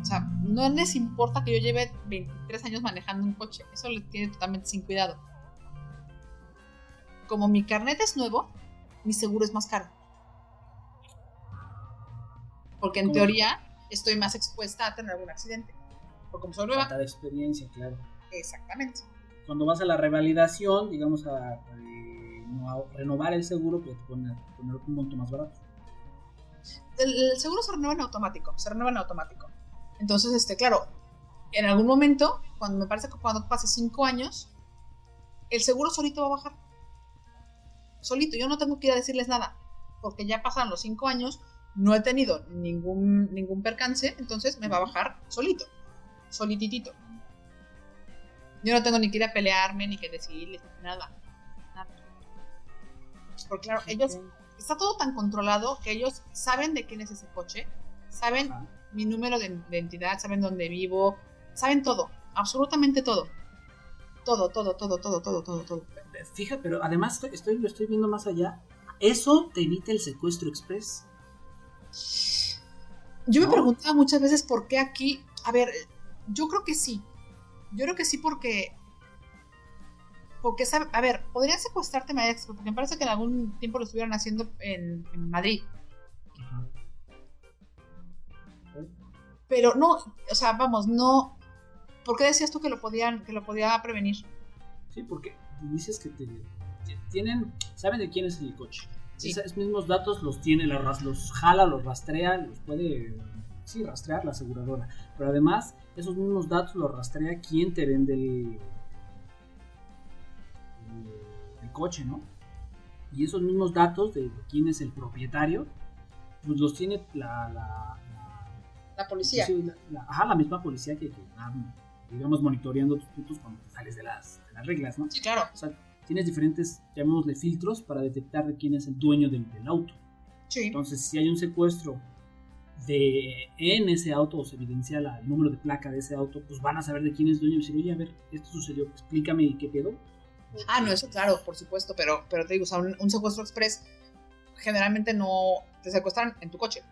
O 0.00 0.04
sea, 0.04 0.20
no 0.20 0.68
les 0.70 0.94
importa 0.96 1.44
que 1.44 1.52
yo 1.52 1.58
lleve 1.62 1.92
23 2.06 2.64
años 2.64 2.82
manejando 2.82 3.24
un 3.24 3.34
coche. 3.34 3.64
Eso 3.72 3.88
le 3.88 4.00
tiene 4.00 4.32
totalmente 4.32 4.66
sin 4.66 4.82
cuidado. 4.82 5.18
Como 7.28 7.48
mi 7.48 7.64
carnet 7.64 8.00
es 8.00 8.16
nuevo, 8.16 8.48
mi 9.04 9.12
seguro 9.12 9.44
es 9.44 9.52
más 9.52 9.66
caro. 9.66 9.86
Porque 12.80 13.00
en 13.00 13.06
¿Cómo? 13.06 13.14
teoría 13.14 13.60
estoy 13.90 14.16
más 14.16 14.34
expuesta 14.34 14.86
a 14.86 14.94
tener 14.94 15.12
algún 15.12 15.30
accidente. 15.30 15.74
Porque 16.30 16.42
como 16.42 16.54
soy 16.54 16.66
nueva, 16.66 16.82
Falta 16.82 16.98
de 16.98 17.04
experiencia, 17.04 17.68
claro. 17.74 17.96
exactamente. 18.32 19.00
Cuando 19.46 19.66
vas 19.66 19.80
a 19.80 19.84
la 19.84 19.96
revalidación, 19.96 20.90
digamos, 20.90 21.26
a, 21.26 21.54
eh, 21.54 22.44
no, 22.48 22.70
a 22.70 22.82
renovar 22.94 23.34
el 23.34 23.44
seguro, 23.44 23.80
pues 23.82 23.96
te 23.98 24.04
ponen 24.06 24.34
poner 24.56 24.76
un 24.76 24.94
monto 24.94 25.16
más 25.16 25.30
barato. 25.30 25.60
el, 26.98 27.32
el 27.32 27.38
seguro 27.38 27.62
se 27.62 27.72
renueva 27.72 27.94
en 27.94 28.00
automático, 28.00 28.54
se 28.56 28.70
renueva 28.70 28.90
en 28.90 28.96
automático. 28.98 29.48
Entonces, 30.00 30.32
este, 30.32 30.56
claro, 30.56 30.86
en 31.52 31.66
algún 31.66 31.86
momento, 31.86 32.40
cuando 32.58 32.78
me 32.78 32.86
parece 32.86 33.08
que 33.08 33.18
cuando 33.18 33.46
pase 33.48 33.66
cinco 33.66 34.04
años, 34.04 34.50
el 35.50 35.60
seguro 35.60 35.90
solito 35.90 36.22
va 36.22 36.26
a 36.28 36.30
bajar. 36.30 36.52
Solito, 38.00 38.36
yo 38.38 38.48
no 38.48 38.56
tengo 38.56 38.78
que 38.78 38.86
ir 38.86 38.92
a 38.94 38.96
decirles 38.96 39.28
nada, 39.28 39.56
porque 40.00 40.26
ya 40.26 40.42
pasaron 40.42 40.70
los 40.70 40.80
cinco 40.80 41.06
años, 41.06 41.40
no 41.74 41.94
he 41.94 42.00
tenido 42.00 42.46
ningún, 42.48 43.32
ningún 43.34 43.62
percance, 43.62 44.16
entonces 44.18 44.58
me 44.58 44.68
va 44.68 44.78
a 44.78 44.80
bajar 44.80 45.20
solito, 45.28 45.66
solititito. 46.30 46.92
Yo 48.64 48.74
no 48.74 48.82
tengo 48.82 48.98
ni 48.98 49.10
que 49.10 49.18
ir 49.18 49.24
a 49.24 49.32
pelearme, 49.32 49.86
ni 49.86 49.98
que 49.98 50.08
decirles, 50.08 50.62
nada. 50.82 51.10
nada. 51.74 51.88
Porque 53.48 53.68
claro, 53.68 53.82
ellos 53.86 54.18
está 54.58 54.76
todo 54.76 54.96
tan 54.96 55.14
controlado 55.14 55.78
que 55.82 55.92
ellos 55.92 56.22
saben 56.32 56.74
de 56.74 56.86
quién 56.86 57.00
es 57.00 57.10
ese 57.10 57.26
coche, 57.34 57.66
saben 58.10 58.52
mi 58.92 59.04
número 59.06 59.38
de 59.38 59.58
identidad, 59.70 60.18
saben 60.18 60.40
dónde 60.40 60.68
vivo, 60.68 61.16
saben 61.54 61.82
todo, 61.82 62.10
absolutamente 62.34 63.02
todo. 63.02 63.28
Todo, 64.24 64.50
todo, 64.50 64.76
todo, 64.76 64.98
todo, 64.98 65.22
todo, 65.22 65.42
todo, 65.42 65.62
todo. 65.62 65.84
Fíjate, 66.34 66.62
pero 66.62 66.84
además 66.84 67.14
estoy, 67.14 67.30
estoy- 67.32 67.58
lo 67.58 67.66
estoy 67.68 67.86
viendo 67.86 68.06
más 68.08 68.26
allá. 68.26 68.60
Eso 69.00 69.50
te 69.54 69.62
evita 69.62 69.92
el 69.92 70.00
secuestro 70.00 70.48
express. 70.48 71.06
Yo 73.26 73.40
me 73.40 73.48
preguntaba 73.48 73.94
muchas 73.94 74.20
veces 74.20 74.42
por 74.42 74.68
qué 74.68 74.78
aquí, 74.78 75.24
a 75.44 75.52
ver, 75.52 75.70
yo 76.28 76.48
creo 76.48 76.64
que 76.64 76.74
sí. 76.74 77.02
Yo 77.72 77.84
creo 77.84 77.94
que 77.96 78.04
sí 78.04 78.18
porque 78.18 78.74
porque 80.42 80.64
sabe, 80.64 80.86
a 80.92 81.00
ver, 81.00 81.22
podrían 81.32 81.58
secuestrarte 81.58 82.14
porque 82.46 82.62
me 82.62 82.72
parece 82.72 82.96
que 82.96 83.04
en 83.04 83.10
algún 83.10 83.58
tiempo 83.58 83.78
lo 83.78 83.84
estuvieron 83.84 84.12
haciendo 84.14 84.50
en, 84.60 85.06
en 85.12 85.30
Madrid. 85.30 85.62
Pero 89.50 89.74
no, 89.74 89.96
o 89.96 90.34
sea, 90.34 90.54
vamos, 90.54 90.86
no. 90.86 91.36
¿Por 92.06 92.16
qué 92.16 92.24
decías 92.24 92.50
tú 92.50 92.60
que 92.60 92.70
lo 92.70 92.80
podían, 92.80 93.24
que 93.24 93.32
lo 93.32 93.44
podía 93.44 93.78
prevenir? 93.82 94.16
Sí, 94.88 95.02
porque 95.02 95.34
dices 95.60 95.98
que 95.98 96.08
te, 96.08 96.24
te- 96.26 96.98
tienen, 97.10 97.52
saben 97.74 97.98
de 98.00 98.08
quién 98.08 98.24
es 98.24 98.40
el 98.40 98.54
coche. 98.54 98.88
Sí. 99.18 99.30
Esos 99.30 99.54
mismos 99.58 99.86
datos 99.86 100.22
los 100.22 100.40
tiene, 100.40 100.64
los, 100.66 101.02
los 101.02 101.30
jala, 101.32 101.66
los 101.66 101.84
rastrea, 101.84 102.38
los 102.38 102.58
puede, 102.60 103.14
sí, 103.64 103.84
rastrear 103.84 104.24
la 104.24 104.30
aseguradora. 104.30 104.88
Pero 105.18 105.28
además, 105.28 105.74
esos 105.96 106.16
mismos 106.16 106.48
datos 106.48 106.74
los 106.76 106.90
rastrea 106.90 107.38
quién 107.40 107.74
te 107.74 107.84
vende 107.84 108.14
el, 108.14 108.58
el- 110.90 111.62
el 111.62 111.72
coche, 111.72 112.04
¿no? 112.04 112.20
Y 113.12 113.24
esos 113.24 113.42
mismos 113.42 113.74
datos 113.74 114.14
de 114.14 114.30
quién 114.48 114.68
es 114.68 114.80
el 114.80 114.92
propietario, 114.92 115.66
pues 116.46 116.58
los 116.60 116.74
tiene 116.74 117.04
la, 117.14 117.48
la- 117.50 117.98
la- 119.02 119.08
policía. 119.08 119.46
Sí, 119.46 119.62
la, 119.62 119.74
la- 119.90 120.06
ajá, 120.08 120.26
la 120.26 120.34
misma 120.34 120.62
policía 120.62 120.96
que, 120.96 121.10
que 121.10 121.20
digamos, 122.10 122.42
monitoreando 122.42 122.96
tus 122.96 123.06
puntos 123.10 123.38
cuando 123.38 123.60
te 123.62 123.70
sales 123.70 123.96
de 123.96 124.02
las, 124.02 124.40
de 124.48 124.52
las 124.54 124.66
reglas, 124.66 124.98
¿no? 124.98 125.10
Sí, 125.10 125.20
claro. 125.20 125.42
O 125.52 125.56
sea, 125.56 125.70
tienes 126.06 126.26
diferentes, 126.26 126.80
llamémosle 126.96 127.34
filtros, 127.36 127.82
para 127.82 128.00
detectar 128.00 128.46
de 128.46 128.56
quién 128.56 128.74
es 128.74 128.86
el 128.88 128.98
dueño 128.98 129.28
del, 129.30 129.50
del 129.52 129.66
auto. 129.68 129.94
Sí. 130.48 130.64
Entonces, 130.66 131.00
si 131.00 131.18
hay 131.18 131.28
un 131.28 131.36
secuestro 131.36 132.00
de 132.86 133.48
en 133.58 133.88
ese 133.90 134.12
auto 134.12 134.38
o 134.38 134.44
se 134.44 134.56
evidencia 134.56 135.00
la- 135.00 135.18
el 135.20 135.28
número 135.28 135.50
de 135.50 135.58
placa 135.58 135.90
de 135.90 135.98
ese 135.98 136.14
auto, 136.14 136.42
pues 136.48 136.60
van 136.60 136.76
a 136.78 136.82
saber 136.82 137.02
de 137.02 137.12
quién 137.12 137.28
es 137.28 137.38
dueño 137.40 137.56
y 137.56 137.58
decir, 137.58 137.76
oye, 137.76 137.92
a 137.92 137.96
ver, 137.96 138.10
esto 138.32 138.48
sucedió, 138.50 138.84
explícame 138.84 139.56
qué 139.58 139.68
pedo. 139.68 139.92
Ah, 140.66 140.80
no, 140.80 140.90
eso 140.90 141.08
claro, 141.08 141.38
por 141.44 141.54
supuesto, 141.56 141.94
pero, 141.96 142.24
pero 142.28 142.44
te 142.46 142.54
digo, 142.54 142.64
o 142.64 142.66
sea, 142.66 142.78
un, 142.78 142.96
un 142.98 143.10
secuestro 143.10 143.42
express 143.44 143.84
generalmente 144.56 145.14
no 145.14 145.28
te 145.82 145.90
secuestran 145.90 146.34
en 146.40 146.50
tu 146.50 146.58
coche. 146.58 146.82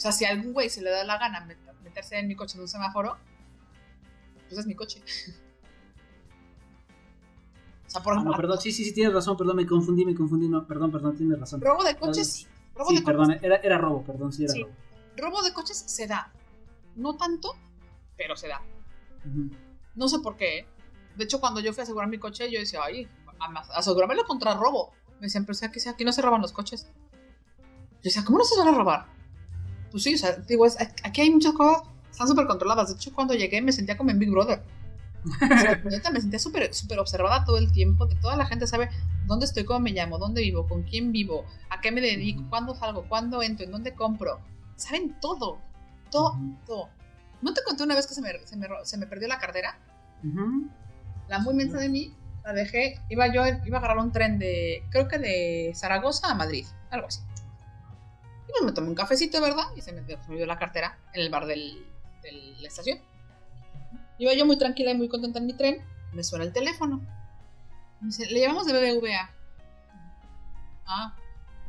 O 0.00 0.02
sea, 0.02 0.12
si 0.12 0.24
a 0.24 0.30
algún 0.30 0.54
güey 0.54 0.70
se 0.70 0.80
le 0.80 0.88
da 0.88 1.04
la 1.04 1.18
gana 1.18 1.46
met- 1.46 1.58
meterse 1.84 2.18
en 2.18 2.26
mi 2.26 2.34
coche 2.34 2.56
en 2.56 2.62
un 2.62 2.68
semáforo, 2.68 3.18
pues 4.48 4.58
es 4.58 4.66
mi 4.66 4.74
coche. 4.74 5.02
O 7.86 7.90
sea, 7.90 8.02
por 8.02 8.12
Ah, 8.12 8.16
ejemplo, 8.16 8.32
no, 8.32 8.36
perdón, 8.36 8.60
sí, 8.60 8.72
sí, 8.72 8.82
sí, 8.84 8.94
tienes 8.94 9.12
razón, 9.12 9.36
perdón, 9.36 9.56
me 9.56 9.66
confundí, 9.66 10.06
me 10.06 10.14
confundí, 10.14 10.48
no, 10.48 10.66
perdón, 10.66 10.90
perdón, 10.90 11.16
tienes 11.16 11.38
razón. 11.38 11.60
robo 11.60 11.84
de 11.84 11.96
coches, 11.96 12.32
sí. 12.32 12.46
Robo 12.74 12.88
Sí, 12.90 12.96
de 12.96 13.02
perdón, 13.02 13.26
coches, 13.26 13.42
era, 13.42 13.56
era 13.56 13.76
robo, 13.78 14.02
perdón, 14.02 14.32
sí 14.32 14.44
era 14.44 14.52
Sí. 14.54 14.62
robo. 14.62 14.72
robo 15.18 15.42
de 15.42 15.52
coches 15.52 15.76
se 15.86 16.06
da. 16.06 16.32
No 16.96 17.16
tanto, 17.18 17.54
pero 18.16 18.36
se 18.36 18.48
da. 18.48 18.62
Ujú. 19.26 19.50
No 19.96 20.08
sé 20.08 20.20
por 20.20 20.36
qué. 20.38 20.60
¿eh? 20.60 20.66
De 21.16 21.24
hecho, 21.24 21.40
cuando 21.40 21.60
yo 21.60 21.74
fui 21.74 21.80
a 21.80 21.84
asegurar 21.84 22.08
mi 22.08 22.16
coche, 22.18 22.50
yo 22.50 22.58
decía, 22.58 22.80
ay, 22.82 23.06
asegúramelo 23.74 24.24
contra 24.24 24.54
robo. 24.54 24.92
Me 25.18 25.26
decían, 25.26 25.44
pero 25.44 25.52
o 25.52 25.58
sea, 25.58 25.70
que 25.70 25.78
sea, 25.78 25.92
aquí 25.92 26.04
no 26.06 26.12
se 26.12 26.22
roban 26.22 26.40
los 26.40 26.52
coches. 26.52 26.86
Yo 27.58 27.98
decía, 28.04 28.24
¿cómo 28.24 28.38
no 28.38 28.44
se 28.44 28.58
van 28.58 28.68
a 28.68 28.72
robar? 28.78 29.06
Pues 29.90 30.02
sí, 30.02 30.14
o 30.14 30.18
sea, 30.18 30.36
digo, 30.36 30.66
es- 30.66 30.76
aquí 31.02 31.20
hay 31.20 31.30
muchas 31.30 31.52
cosas, 31.52 31.82
están 32.10 32.28
súper 32.28 32.46
controladas. 32.46 32.88
De 32.88 32.94
hecho, 32.94 33.12
cuando 33.12 33.34
llegué 33.34 33.60
me 33.62 33.72
sentía 33.72 33.96
como 33.96 34.10
en 34.10 34.18
Big 34.18 34.30
Brother. 34.30 34.62
O 35.24 35.28
sea, 35.60 35.80
me 36.12 36.20
sentía 36.20 36.38
súper 36.38 36.72
súper 36.72 36.98
observada 36.98 37.44
todo 37.44 37.58
el 37.58 37.70
tiempo. 37.72 38.06
De 38.06 38.14
toda 38.16 38.36
la 38.36 38.46
gente 38.46 38.66
sabe 38.66 38.88
dónde 39.26 39.44
estoy, 39.46 39.64
cómo 39.64 39.80
me 39.80 39.90
llamo, 39.92 40.18
dónde 40.18 40.40
vivo, 40.42 40.66
con 40.66 40.82
quién 40.84 41.12
vivo, 41.12 41.44
a 41.68 41.80
qué 41.80 41.90
me 41.92 42.00
dedico, 42.00 42.42
cuándo 42.48 42.74
salgo, 42.74 43.04
cuándo 43.08 43.42
entro, 43.42 43.64
en 43.66 43.72
dónde 43.72 43.94
compro. 43.94 44.40
Saben 44.76 45.14
todo, 45.20 45.58
todo. 46.10 46.88
¿No 47.42 47.52
te 47.54 47.62
conté 47.64 47.82
una 47.84 47.94
vez 47.94 48.06
que 48.06 48.14
se 48.14 48.22
me, 48.22 48.30
se 48.44 48.56
me, 48.56 48.66
se 48.84 48.96
me 48.98 49.06
perdió 49.06 49.28
la 49.28 49.38
cartera? 49.38 49.78
Ujú. 50.24 50.68
la 51.28 51.38
muy 51.38 51.54
mensa 51.54 51.78
de 51.78 51.88
mí, 51.88 52.12
la 52.44 52.52
dejé, 52.52 52.98
iba 53.08 53.26
yo, 53.32 53.42
iba 53.64 53.76
a 53.76 53.80
agarrar 53.80 53.98
un 53.98 54.10
tren 54.12 54.38
de, 54.38 54.82
creo 54.90 55.06
que 55.08 55.18
de 55.18 55.72
Zaragoza 55.74 56.30
a 56.30 56.34
Madrid, 56.34 56.66
algo 56.90 57.06
así. 57.06 57.20
Y 58.50 58.52
pues 58.52 58.64
me 58.64 58.72
tomé 58.72 58.88
un 58.88 58.96
cafecito, 58.96 59.40
¿verdad? 59.40 59.64
Y 59.76 59.80
se 59.80 59.92
me, 59.92 60.04
se 60.04 60.16
me 60.16 60.24
olvidó 60.26 60.46
la 60.46 60.58
cartera 60.58 60.98
en 61.12 61.20
el 61.20 61.30
bar 61.30 61.46
del, 61.46 61.86
de 62.20 62.32
la 62.32 62.66
estación. 62.66 62.98
Iba 64.18 64.34
yo 64.34 64.44
muy 64.44 64.58
tranquila 64.58 64.90
y 64.90 64.96
muy 64.96 65.08
contenta 65.08 65.38
en 65.38 65.46
mi 65.46 65.52
tren, 65.52 65.84
Me 66.12 66.24
suena 66.24 66.44
el 66.44 66.52
teléfono. 66.52 67.00
Me 68.00 68.08
dice, 68.08 68.26
le 68.26 68.40
llamamos 68.40 68.66
de 68.66 68.72
BBVA. 68.72 69.30
Ah, 70.84 71.14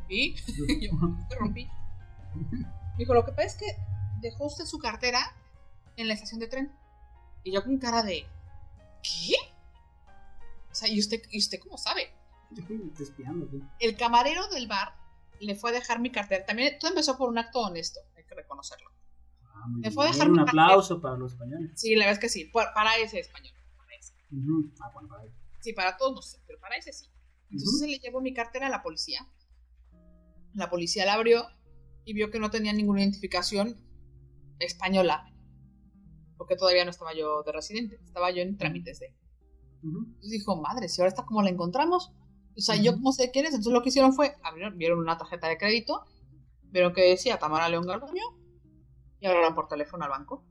¿y? 0.08 0.34
Yo, 0.80 0.92
me 0.94 1.36
rompí. 1.36 1.68
Dijo, 2.98 3.14
lo 3.14 3.24
que 3.24 3.30
pasa 3.30 3.46
es 3.46 3.54
que 3.54 3.66
dejó 4.20 4.46
usted 4.46 4.64
su 4.64 4.78
cartera 4.78 5.20
en 5.96 6.08
la 6.08 6.14
estación 6.14 6.40
de 6.40 6.48
tren. 6.48 6.72
Y 7.44 7.52
yo 7.52 7.62
con 7.62 7.78
cara 7.78 8.02
de, 8.02 8.26
¿qué? 9.02 9.36
O 10.70 10.74
sea, 10.74 10.88
¿y 10.88 10.98
usted, 10.98 11.22
¿y 11.30 11.38
usted 11.38 11.60
cómo 11.60 11.78
sabe? 11.78 12.12
Te 12.96 13.02
espiando, 13.02 13.48
¿qué? 13.48 13.60
El 13.78 13.96
camarero 13.96 14.48
del 14.48 14.66
bar 14.66 14.94
le 15.46 15.54
fue 15.54 15.70
a 15.70 15.74
dejar 15.74 16.00
mi 16.00 16.10
cartera. 16.10 16.44
También 16.44 16.78
todo 16.78 16.90
empezó 16.90 17.16
por 17.16 17.28
un 17.28 17.38
acto 17.38 17.60
honesto, 17.60 18.00
hay 18.16 18.24
que 18.24 18.34
reconocerlo. 18.34 18.90
Ah, 19.44 19.64
bien. 19.68 19.92
fue 19.92 20.06
a 20.06 20.12
dejar 20.12 20.30
Un 20.30 20.36
mi 20.36 20.42
aplauso 20.42 21.00
para 21.00 21.16
los 21.16 21.32
españoles. 21.32 21.72
Sí, 21.74 21.94
la 21.94 22.06
verdad 22.06 22.14
es 22.14 22.18
que 22.20 22.28
sí, 22.28 22.44
para 22.46 22.96
ese 22.96 23.20
español. 23.20 23.54
para 23.76 23.94
ese. 23.96 24.14
Ujú. 24.30 24.72
Ah, 24.80 24.90
bueno, 24.94 25.08
para. 25.08 25.24
Sí, 25.60 25.72
para 25.72 25.96
todos 25.96 26.14
no 26.14 26.22
sé, 26.22 26.38
pero 26.46 26.58
para 26.58 26.76
ese 26.76 26.92
sí. 26.92 27.06
Entonces 27.50 27.80
se 27.80 27.86
le 27.86 27.98
llevó 27.98 28.20
mi 28.20 28.32
cartera 28.32 28.66
a 28.66 28.70
la 28.70 28.82
policía. 28.82 29.26
La 30.54 30.70
policía 30.70 31.04
la 31.04 31.14
abrió 31.14 31.46
y 32.04 32.14
vio 32.14 32.30
que 32.30 32.38
no 32.38 32.50
tenía 32.50 32.72
ninguna 32.72 33.00
identificación 33.00 33.80
española. 34.58 35.32
Porque 36.36 36.56
todavía 36.56 36.84
no 36.84 36.90
estaba 36.90 37.14
yo 37.14 37.42
de 37.42 37.52
residente, 37.52 38.00
estaba 38.02 38.30
yo 38.30 38.42
en 38.42 38.56
trámites 38.56 38.98
de. 39.00 39.14
Entonces 39.82 40.30
dijo, 40.30 40.60
madre, 40.60 40.88
si 40.88 41.00
ahora 41.00 41.10
está 41.10 41.24
como 41.24 41.42
la 41.42 41.50
encontramos. 41.50 42.12
O 42.56 42.60
sea, 42.60 42.76
yo 42.76 42.92
como 42.92 43.12
sé 43.12 43.30
quién 43.30 43.46
es, 43.46 43.52
entonces 43.52 43.72
lo 43.72 43.82
que 43.82 43.88
hicieron 43.88 44.12
fue, 44.12 44.36
abrieron, 44.42 44.76
vieron 44.76 44.98
una 44.98 45.16
tarjeta 45.16 45.48
de 45.48 45.58
crédito, 45.58 46.04
vieron 46.64 46.92
que 46.92 47.02
decía 47.02 47.38
Tamara 47.38 47.68
León 47.68 47.86
Garduño 47.86 48.22
y 49.20 49.26
hablaron 49.26 49.54
por 49.54 49.68
teléfono 49.68 50.04
al 50.04 50.10
banco. 50.10 50.44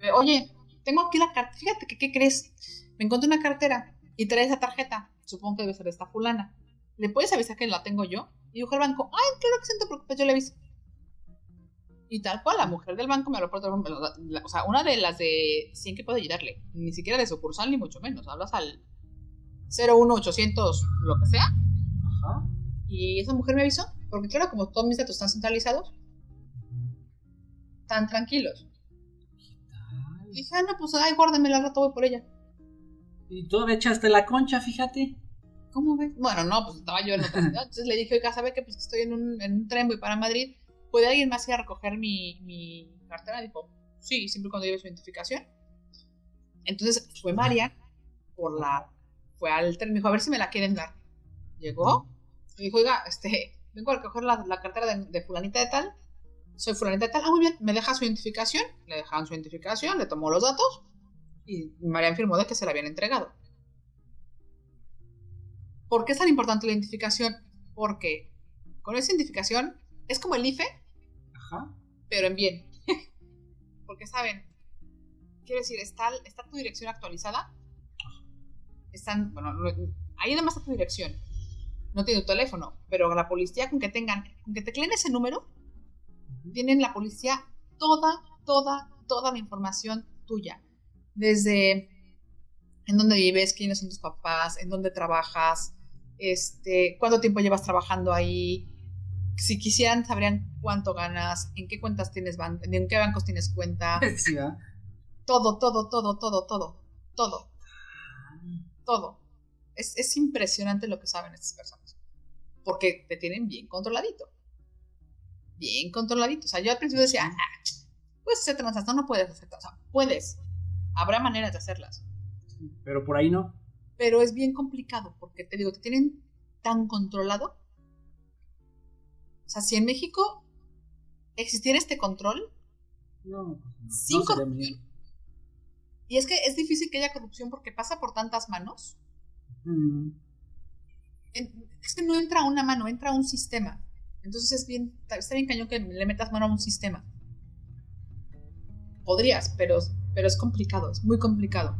Eh, 0.00 0.12
Oye, 0.12 0.48
tengo 0.84 1.02
aquí 1.02 1.18
la 1.18 1.32
cartera, 1.32 1.58
fíjate 1.58 1.86
que, 1.88 1.98
¿qué 1.98 2.12
crees? 2.12 2.52
Me 2.98 3.04
encontré 3.04 3.26
una 3.26 3.42
cartera 3.42 3.96
y 4.16 4.26
trae 4.26 4.44
esa 4.44 4.60
tarjeta, 4.60 5.10
supongo 5.24 5.56
que 5.56 5.62
debe 5.62 5.74
ser 5.74 5.88
esta 5.88 6.06
fulana. 6.06 6.54
¿Le 6.96 7.08
puedes 7.08 7.32
avisar 7.32 7.56
que 7.56 7.66
la 7.66 7.82
tengo 7.82 8.04
yo? 8.04 8.28
Y 8.52 8.60
dijo 8.60 8.74
el 8.74 8.80
banco, 8.80 9.10
ay, 9.12 9.40
claro 9.40 9.56
que 9.58 9.66
sí, 9.66 9.72
no 9.74 9.80
te 9.80 9.86
preocupes, 9.88 10.18
yo 10.18 10.24
le 10.24 10.32
aviso. 10.32 10.54
Y 12.08 12.22
tal 12.22 12.42
cual, 12.42 12.56
la 12.56 12.66
mujer 12.66 12.96
del 12.96 13.06
banco 13.06 13.30
me 13.30 13.36
habló 13.38 13.50
por 13.50 13.60
teléfono, 13.60 13.98
o 14.44 14.48
sea, 14.48 14.64
una 14.64 14.82
de 14.82 14.96
las 14.96 15.18
de 15.18 15.70
100 15.74 15.96
que 15.96 16.04
puede 16.04 16.20
ayudarle, 16.20 16.62
ni 16.72 16.92
siquiera 16.92 17.18
de 17.18 17.26
sucursal, 17.26 17.70
ni 17.70 17.76
mucho 17.76 18.00
menos, 18.00 18.26
hablas 18.28 18.54
al 18.54 18.82
01800, 19.68 20.86
lo 21.02 21.14
que 21.20 21.26
sea, 21.26 21.44
Ajá. 21.44 22.48
y 22.88 23.20
esa 23.20 23.34
mujer 23.34 23.54
me 23.54 23.62
avisó, 23.62 23.86
porque 24.10 24.28
claro, 24.28 24.50
como 24.50 24.68
todos 24.70 24.86
mis 24.86 24.98
datos 24.98 25.16
están 25.16 25.28
centralizados, 25.28 25.92
tan 27.86 28.06
tranquilos. 28.06 28.66
Y 30.30 30.42
dije, 30.42 30.50
ah, 30.54 30.62
no, 30.62 30.76
pues 30.78 30.94
ay, 30.94 31.14
guárdamela, 31.14 31.56
al 31.56 31.62
rato 31.64 31.80
voy 31.80 31.92
por 31.92 32.04
ella. 32.04 32.24
Y 33.30 33.48
todavía 33.48 33.76
echaste 33.76 34.08
la 34.08 34.24
concha, 34.26 34.60
fíjate. 34.60 35.16
¿Cómo 35.72 35.96
ves? 35.96 36.12
Bueno, 36.16 36.44
no, 36.44 36.64
pues 36.64 36.78
estaba 36.78 37.04
yo 37.04 37.14
en 37.14 37.20
otra 37.20 37.42
ciudad. 37.42 37.62
Entonces 37.62 37.86
le 37.86 37.96
dije, 37.96 38.14
oiga, 38.14 38.32
¿sabe 38.32 38.52
qué? 38.52 38.62
Pues 38.62 38.76
que 38.76 38.82
estoy 38.82 39.00
en 39.00 39.12
un, 39.12 39.40
en 39.40 39.52
un 39.52 39.68
tren, 39.68 39.88
voy 39.88 39.98
para 39.98 40.16
Madrid. 40.16 40.56
¿Puede 40.90 41.08
alguien 41.08 41.28
más 41.28 41.46
ir 41.48 41.54
a 41.54 41.58
recoger 41.58 41.98
mi, 41.98 42.40
mi 42.42 42.90
cartera? 43.08 43.40
Dijo, 43.42 43.70
sí, 44.00 44.28
siempre 44.28 44.50
cuando 44.50 44.64
lleve 44.66 44.78
su 44.78 44.86
identificación. 44.86 45.42
Entonces 46.64 47.08
fue 47.20 47.32
María 47.32 47.76
por 48.36 48.58
la. 48.58 48.90
Fue 49.38 49.50
al 49.50 49.76
tren, 49.78 49.90
me 49.90 49.96
dijo, 49.96 50.08
a 50.08 50.12
ver 50.12 50.20
si 50.20 50.30
me 50.30 50.38
la 50.38 50.50
quieren 50.50 50.74
dar. 50.74 50.94
Llegó 51.58 52.08
y 52.56 52.64
dijo, 52.64 52.78
oiga, 52.78 53.02
este, 53.06 53.58
vengo 53.74 53.90
a 53.92 53.96
recoger 53.96 54.24
la, 54.24 54.44
la 54.46 54.60
cartera 54.60 54.86
de, 54.86 55.04
de 55.06 55.22
Fulanita 55.22 55.60
de 55.60 55.66
Tal. 55.66 55.94
Soy 56.56 56.74
Fulanita 56.74 57.06
de 57.06 57.12
Tal. 57.12 57.22
Ah, 57.24 57.30
muy 57.30 57.40
bien, 57.40 57.56
me 57.60 57.72
deja 57.72 57.94
su 57.94 58.04
identificación. 58.04 58.64
Le 58.86 58.96
dejaron 58.96 59.26
su 59.26 59.34
identificación, 59.34 59.98
le 59.98 60.06
tomó 60.06 60.30
los 60.30 60.42
datos 60.42 60.82
y 61.48 61.72
María 61.80 62.14
firmó 62.14 62.36
de 62.36 62.46
que 62.46 62.54
se 62.54 62.64
la 62.66 62.72
habían 62.72 62.86
entregado. 62.86 63.32
¿Por 65.88 66.04
qué 66.04 66.12
es 66.12 66.18
tan 66.18 66.28
importante 66.28 66.66
la 66.66 66.72
identificación? 66.72 67.34
Porque 67.74 68.30
con 68.82 68.96
esa 68.96 69.12
identificación 69.12 69.80
es 70.08 70.18
como 70.18 70.34
el 70.34 70.44
IFE, 70.44 70.64
Ajá. 71.34 71.74
pero 72.10 72.26
en 72.26 72.36
bien. 72.36 72.70
Porque 73.86 74.06
saben, 74.06 74.44
quiero 75.46 75.60
decir, 75.62 75.80
está, 75.80 76.10
está 76.24 76.44
tu 76.44 76.56
dirección 76.56 76.90
actualizada. 76.90 77.54
Están, 79.08 79.32
bueno, 79.32 79.54
no- 79.54 79.70
ahí 80.18 80.34
además 80.34 80.54
está 80.56 80.66
tu 80.66 80.72
dirección. 80.72 81.12
No 81.94 82.04
tiene 82.04 82.20
tu 82.20 82.26
teléfono, 82.26 82.76
pero 82.90 83.14
la 83.14 83.26
policía 83.28 83.70
con 83.70 83.78
que 83.78 83.88
tengan, 83.88 84.22
con 84.42 84.52
que 84.52 84.60
tecleen 84.60 84.92
ese 84.92 85.10
número, 85.10 85.48
tienen 86.52 86.80
la 86.82 86.92
policía 86.92 87.42
toda, 87.78 88.22
toda, 88.44 88.90
toda 89.06 89.32
la 89.32 89.38
información 89.38 90.06
tuya. 90.26 90.62
Desde 91.14 91.88
en 92.86 92.96
dónde 92.98 93.16
vives, 93.16 93.54
quiénes 93.54 93.80
son 93.80 93.88
tus 93.88 93.98
papás, 93.98 94.58
en 94.58 94.68
dónde 94.68 94.90
trabajas, 94.90 95.74
este, 96.18 96.96
cuánto 96.98 97.20
tiempo 97.20 97.40
llevas 97.40 97.62
trabajando 97.62 98.12
ahí. 98.12 98.66
Si 99.36 99.58
quisieran, 99.58 100.04
sabrían 100.04 100.52
cuánto 100.60 100.92
ganas, 100.94 101.50
en 101.54 101.66
qué 101.68 101.80
cuentas 101.80 102.12
tienes 102.12 102.36
ban- 102.36 102.60
en 102.62 102.88
qué 102.88 102.98
bancos 102.98 103.24
tienes 103.24 103.52
cuenta. 103.54 104.00
Todo, 105.24 105.58
todo, 105.58 105.88
todo, 105.88 106.18
todo, 106.18 106.46
todo, 106.46 106.82
todo, 107.14 107.47
todo. 108.88 109.20
Es, 109.74 109.98
es 109.98 110.16
impresionante 110.16 110.88
lo 110.88 110.98
que 110.98 111.06
saben 111.06 111.34
estas 111.34 111.52
personas. 111.52 111.94
Porque 112.64 113.04
te 113.06 113.18
tienen 113.18 113.46
bien 113.46 113.68
controladito. 113.68 114.30
Bien 115.58 115.92
controladito. 115.92 116.46
O 116.46 116.48
sea, 116.48 116.60
yo 116.60 116.72
al 116.72 116.78
principio 116.78 117.02
decía, 117.02 117.26
ah, 117.26 117.62
puedes 118.24 118.40
hacer 118.40 118.56
transacciones, 118.56 118.96
no, 118.96 119.02
no 119.02 119.06
puedes 119.06 119.28
hacer. 119.28 119.46
O 119.54 119.60
sea, 119.60 119.78
puedes. 119.92 120.38
Habrá 120.94 121.20
maneras 121.20 121.52
de 121.52 121.58
hacerlas. 121.58 122.02
Pero 122.82 123.04
por 123.04 123.18
ahí 123.18 123.30
no. 123.30 123.54
Pero 123.98 124.22
es 124.22 124.32
bien 124.32 124.54
complicado 124.54 125.14
porque 125.20 125.44
te 125.44 125.58
digo, 125.58 125.70
te 125.70 125.80
tienen 125.80 126.24
tan 126.62 126.88
controlado. 126.88 127.58
O 129.44 129.50
sea, 129.50 129.60
si 129.60 129.76
en 129.76 129.84
México 129.84 130.44
existiera 131.36 131.78
este 131.78 131.98
control, 131.98 132.50
No, 133.24 133.58
pues 133.62 133.74
no. 133.82 133.90
Sin 133.90 134.22
no 134.24 134.46
mío. 134.46 134.78
Y 136.08 136.16
es 136.16 136.26
que 136.26 136.34
es 136.46 136.56
difícil 136.56 136.90
que 136.90 136.98
haya 136.98 137.12
corrupción 137.12 137.50
porque 137.50 137.70
pasa 137.72 138.00
por 138.00 138.12
tantas 138.12 138.48
manos, 138.48 138.96
Mm. 139.64 140.10
es 141.34 141.94
que 141.94 142.02
no 142.02 142.14
entra 142.18 142.42
una 142.44 142.62
mano, 142.62 142.88
entra 142.88 143.12
un 143.12 143.24
sistema. 143.24 143.80
Entonces 144.22 144.52
es 144.52 144.66
bien, 144.66 144.92
está 145.10 145.34
bien 145.34 145.46
cañón 145.46 145.68
que 145.68 145.78
le 145.78 146.06
metas 146.06 146.32
mano 146.32 146.46
a 146.46 146.50
un 146.50 146.58
sistema. 146.58 147.04
Podrías, 149.04 149.54
pero, 149.56 149.78
pero 150.14 150.26
es 150.26 150.36
complicado, 150.36 150.90
es 150.90 151.02
muy 151.04 151.18
complicado. 151.18 151.76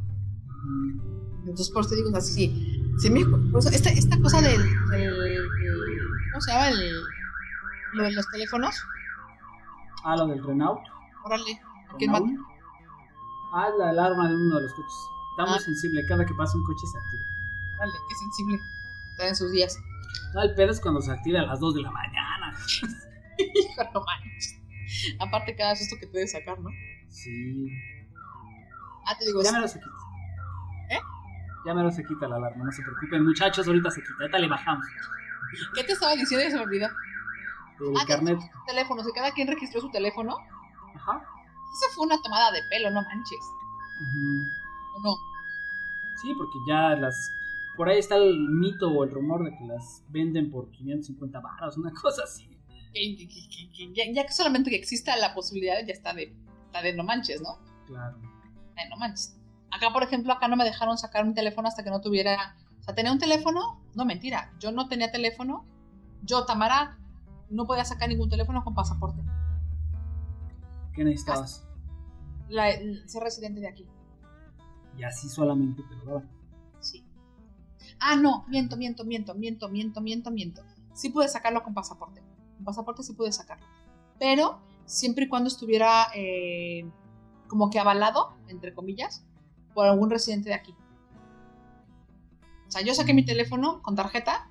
Entonces 1.40 1.70
por 1.70 1.80
eso 1.82 1.90
te 1.90 1.96
digo, 1.96 2.16
así, 2.16 2.82
eso 2.98 3.68
esta, 3.70 3.90
esta 3.90 4.18
cosa 4.20 4.40
del, 4.40 4.60
del- 4.90 5.46
¿cómo 6.32 6.40
se 6.40 6.50
llama? 6.50 6.68
El, 6.68 6.92
lo 7.94 8.02
de 8.04 8.12
los 8.12 8.26
teléfonos, 8.30 8.74
Ah, 10.04 10.16
lo 10.16 10.26
del 10.26 10.42
Renault. 10.44 10.80
órale, 11.24 11.60
¿quién 11.98 12.10
mata? 12.12 12.26
Renault. 13.52 13.52
Ah, 13.52 13.70
la 13.78 13.90
alarma 13.90 14.28
de 14.28 14.34
uno 14.34 14.56
de 14.56 14.62
los 14.62 14.72
coches. 14.74 14.94
Está 15.32 15.46
muy 15.46 15.58
Ah. 15.58 15.60
sensible. 15.60 16.04
Cada 16.06 16.24
que 16.26 16.34
pasa 16.34 16.56
un 16.56 16.64
coche 16.64 16.86
se 16.86 16.98
activa. 16.98 17.24
Órale, 17.78 17.92
qué 18.08 18.14
sensible, 18.16 18.58
está 19.12 19.28
en 19.28 19.36
sus 19.36 19.52
días. 19.52 19.78
No, 20.34 20.42
el 20.42 20.54
pedo 20.54 20.72
es 20.72 20.80
cuando 20.80 21.00
se 21.00 21.12
activa 21.12 21.40
a 21.40 21.46
las 21.46 21.60
2 21.60 21.74
de 21.76 21.82
la 21.82 21.90
mañana. 21.90 22.52
Hijo, 23.38 23.82
no 23.94 24.00
manches. 24.04 24.58
Aparte 25.20 25.54
cada 25.54 25.76
susto 25.76 25.96
que 26.00 26.06
puedes 26.08 26.32
sacar, 26.32 26.58
¿no? 26.60 26.70
Sí. 27.08 27.68
Ah, 29.06 29.14
te 29.18 29.26
digo, 29.26 29.42
Ya 29.42 29.52
me 29.52 29.60
lo 29.60 29.68
se 29.68 29.78
quita. 29.78 29.90
¿Eh? 30.90 30.98
Ya 31.66 31.74
me 31.74 31.82
lo 31.84 31.90
se 31.90 32.04
quita 32.04 32.26
la 32.28 32.36
alarma, 32.36 32.64
no 32.64 32.72
se 32.72 32.82
preocupen. 32.82 33.24
Muchachos, 33.24 33.66
ahorita 33.66 33.90
se 33.90 34.00
quita. 34.02 34.14
Ahorita 34.20 34.38
le 34.38 34.48
bajamos. 34.48 34.84
¿qué 35.74 35.82
te 35.84 35.92
estaba 35.92 36.12
diciendo 36.14 36.46
y 36.46 36.50
se 36.50 36.56
me 36.56 36.62
olvidó? 36.64 36.88
El 37.80 37.96
Ah, 37.96 38.04
carnet. 38.06 38.38
Teléfono, 38.66 39.02
si 39.04 39.12
cada 39.12 39.30
quien 39.30 39.48
registró 39.48 39.80
su 39.80 39.90
teléfono, 39.90 40.36
Ajá. 40.96 41.22
Esa 41.72 41.86
fue 41.94 42.06
una 42.06 42.20
tomada 42.20 42.50
de 42.52 42.62
pelo, 42.64 42.90
no 42.90 43.02
manches. 43.02 43.44
¿O 44.94 45.00
no? 45.00 45.16
Sí, 46.20 46.34
porque 46.34 46.58
ya 46.66 46.96
las. 46.96 47.32
Por 47.76 47.88
ahí 47.88 47.98
está 47.98 48.16
el 48.16 48.36
mito 48.50 48.90
o 48.90 49.04
el 49.04 49.10
rumor 49.10 49.44
de 49.44 49.56
que 49.56 49.64
las 49.64 50.02
venden 50.08 50.50
por 50.50 50.70
550 50.70 51.40
baros, 51.40 51.76
una 51.76 51.92
cosa 51.92 52.22
así. 52.24 52.48
Ya, 53.94 54.04
ya 54.12 54.26
que 54.26 54.32
solamente 54.32 54.70
que 54.70 54.76
exista 54.76 55.16
la 55.16 55.34
posibilidad 55.34 55.76
ya 55.86 55.92
está 55.92 56.12
de, 56.12 56.34
está 56.66 56.82
de 56.82 56.94
no 56.94 57.04
manches, 57.04 57.40
¿no? 57.40 57.58
Claro. 57.86 58.18
De 58.18 58.88
no 58.90 58.96
manches. 58.96 59.36
Acá, 59.70 59.92
por 59.92 60.02
ejemplo, 60.02 60.32
acá 60.32 60.48
no 60.48 60.56
me 60.56 60.64
dejaron 60.64 60.98
sacar 60.98 61.24
mi 61.24 61.34
teléfono 61.34 61.68
hasta 61.68 61.84
que 61.84 61.90
no 61.90 62.00
tuviera... 62.00 62.56
O 62.80 62.82
sea, 62.82 62.94
tenía 62.94 63.12
un 63.12 63.18
teléfono, 63.18 63.80
no 63.94 64.04
mentira, 64.04 64.50
yo 64.58 64.72
no 64.72 64.88
tenía 64.88 65.12
teléfono, 65.12 65.66
yo, 66.22 66.46
Tamara, 66.46 66.98
no 67.50 67.66
podía 67.66 67.84
sacar 67.84 68.08
ningún 68.08 68.30
teléfono 68.30 68.64
con 68.64 68.74
pasaporte. 68.74 69.22
¿Qué 70.98 71.04
necesitabas? 71.04 71.64
La, 72.48 72.72
ser 73.06 73.22
residente 73.22 73.60
de 73.60 73.68
aquí. 73.68 73.86
Y 74.96 75.04
así 75.04 75.28
solamente 75.28 75.80
te 75.88 75.94
lo 75.94 76.04
daban. 76.06 76.28
Sí. 76.80 77.06
Ah, 78.00 78.16
no, 78.16 78.44
miento, 78.48 78.76
miento, 78.76 79.04
miento, 79.04 79.32
miento, 79.36 79.68
miento, 79.68 80.00
miento, 80.00 80.30
miento. 80.32 80.64
Sí 80.94 81.10
pude 81.10 81.28
sacarlo 81.28 81.62
con 81.62 81.72
pasaporte. 81.72 82.20
Con 82.56 82.64
pasaporte 82.64 83.04
sí 83.04 83.12
pude 83.12 83.30
sacarlo. 83.30 83.64
Pero 84.18 84.58
siempre 84.86 85.26
y 85.26 85.28
cuando 85.28 85.46
estuviera 85.46 86.08
eh, 86.16 86.90
como 87.46 87.70
que 87.70 87.78
avalado, 87.78 88.36
entre 88.48 88.74
comillas, 88.74 89.24
por 89.74 89.86
algún 89.86 90.10
residente 90.10 90.48
de 90.48 90.56
aquí. 90.56 90.74
O 92.66 92.70
sea, 92.72 92.82
yo 92.82 92.92
saqué 92.92 93.14
mi 93.14 93.24
teléfono 93.24 93.82
con 93.82 93.94
tarjeta, 93.94 94.50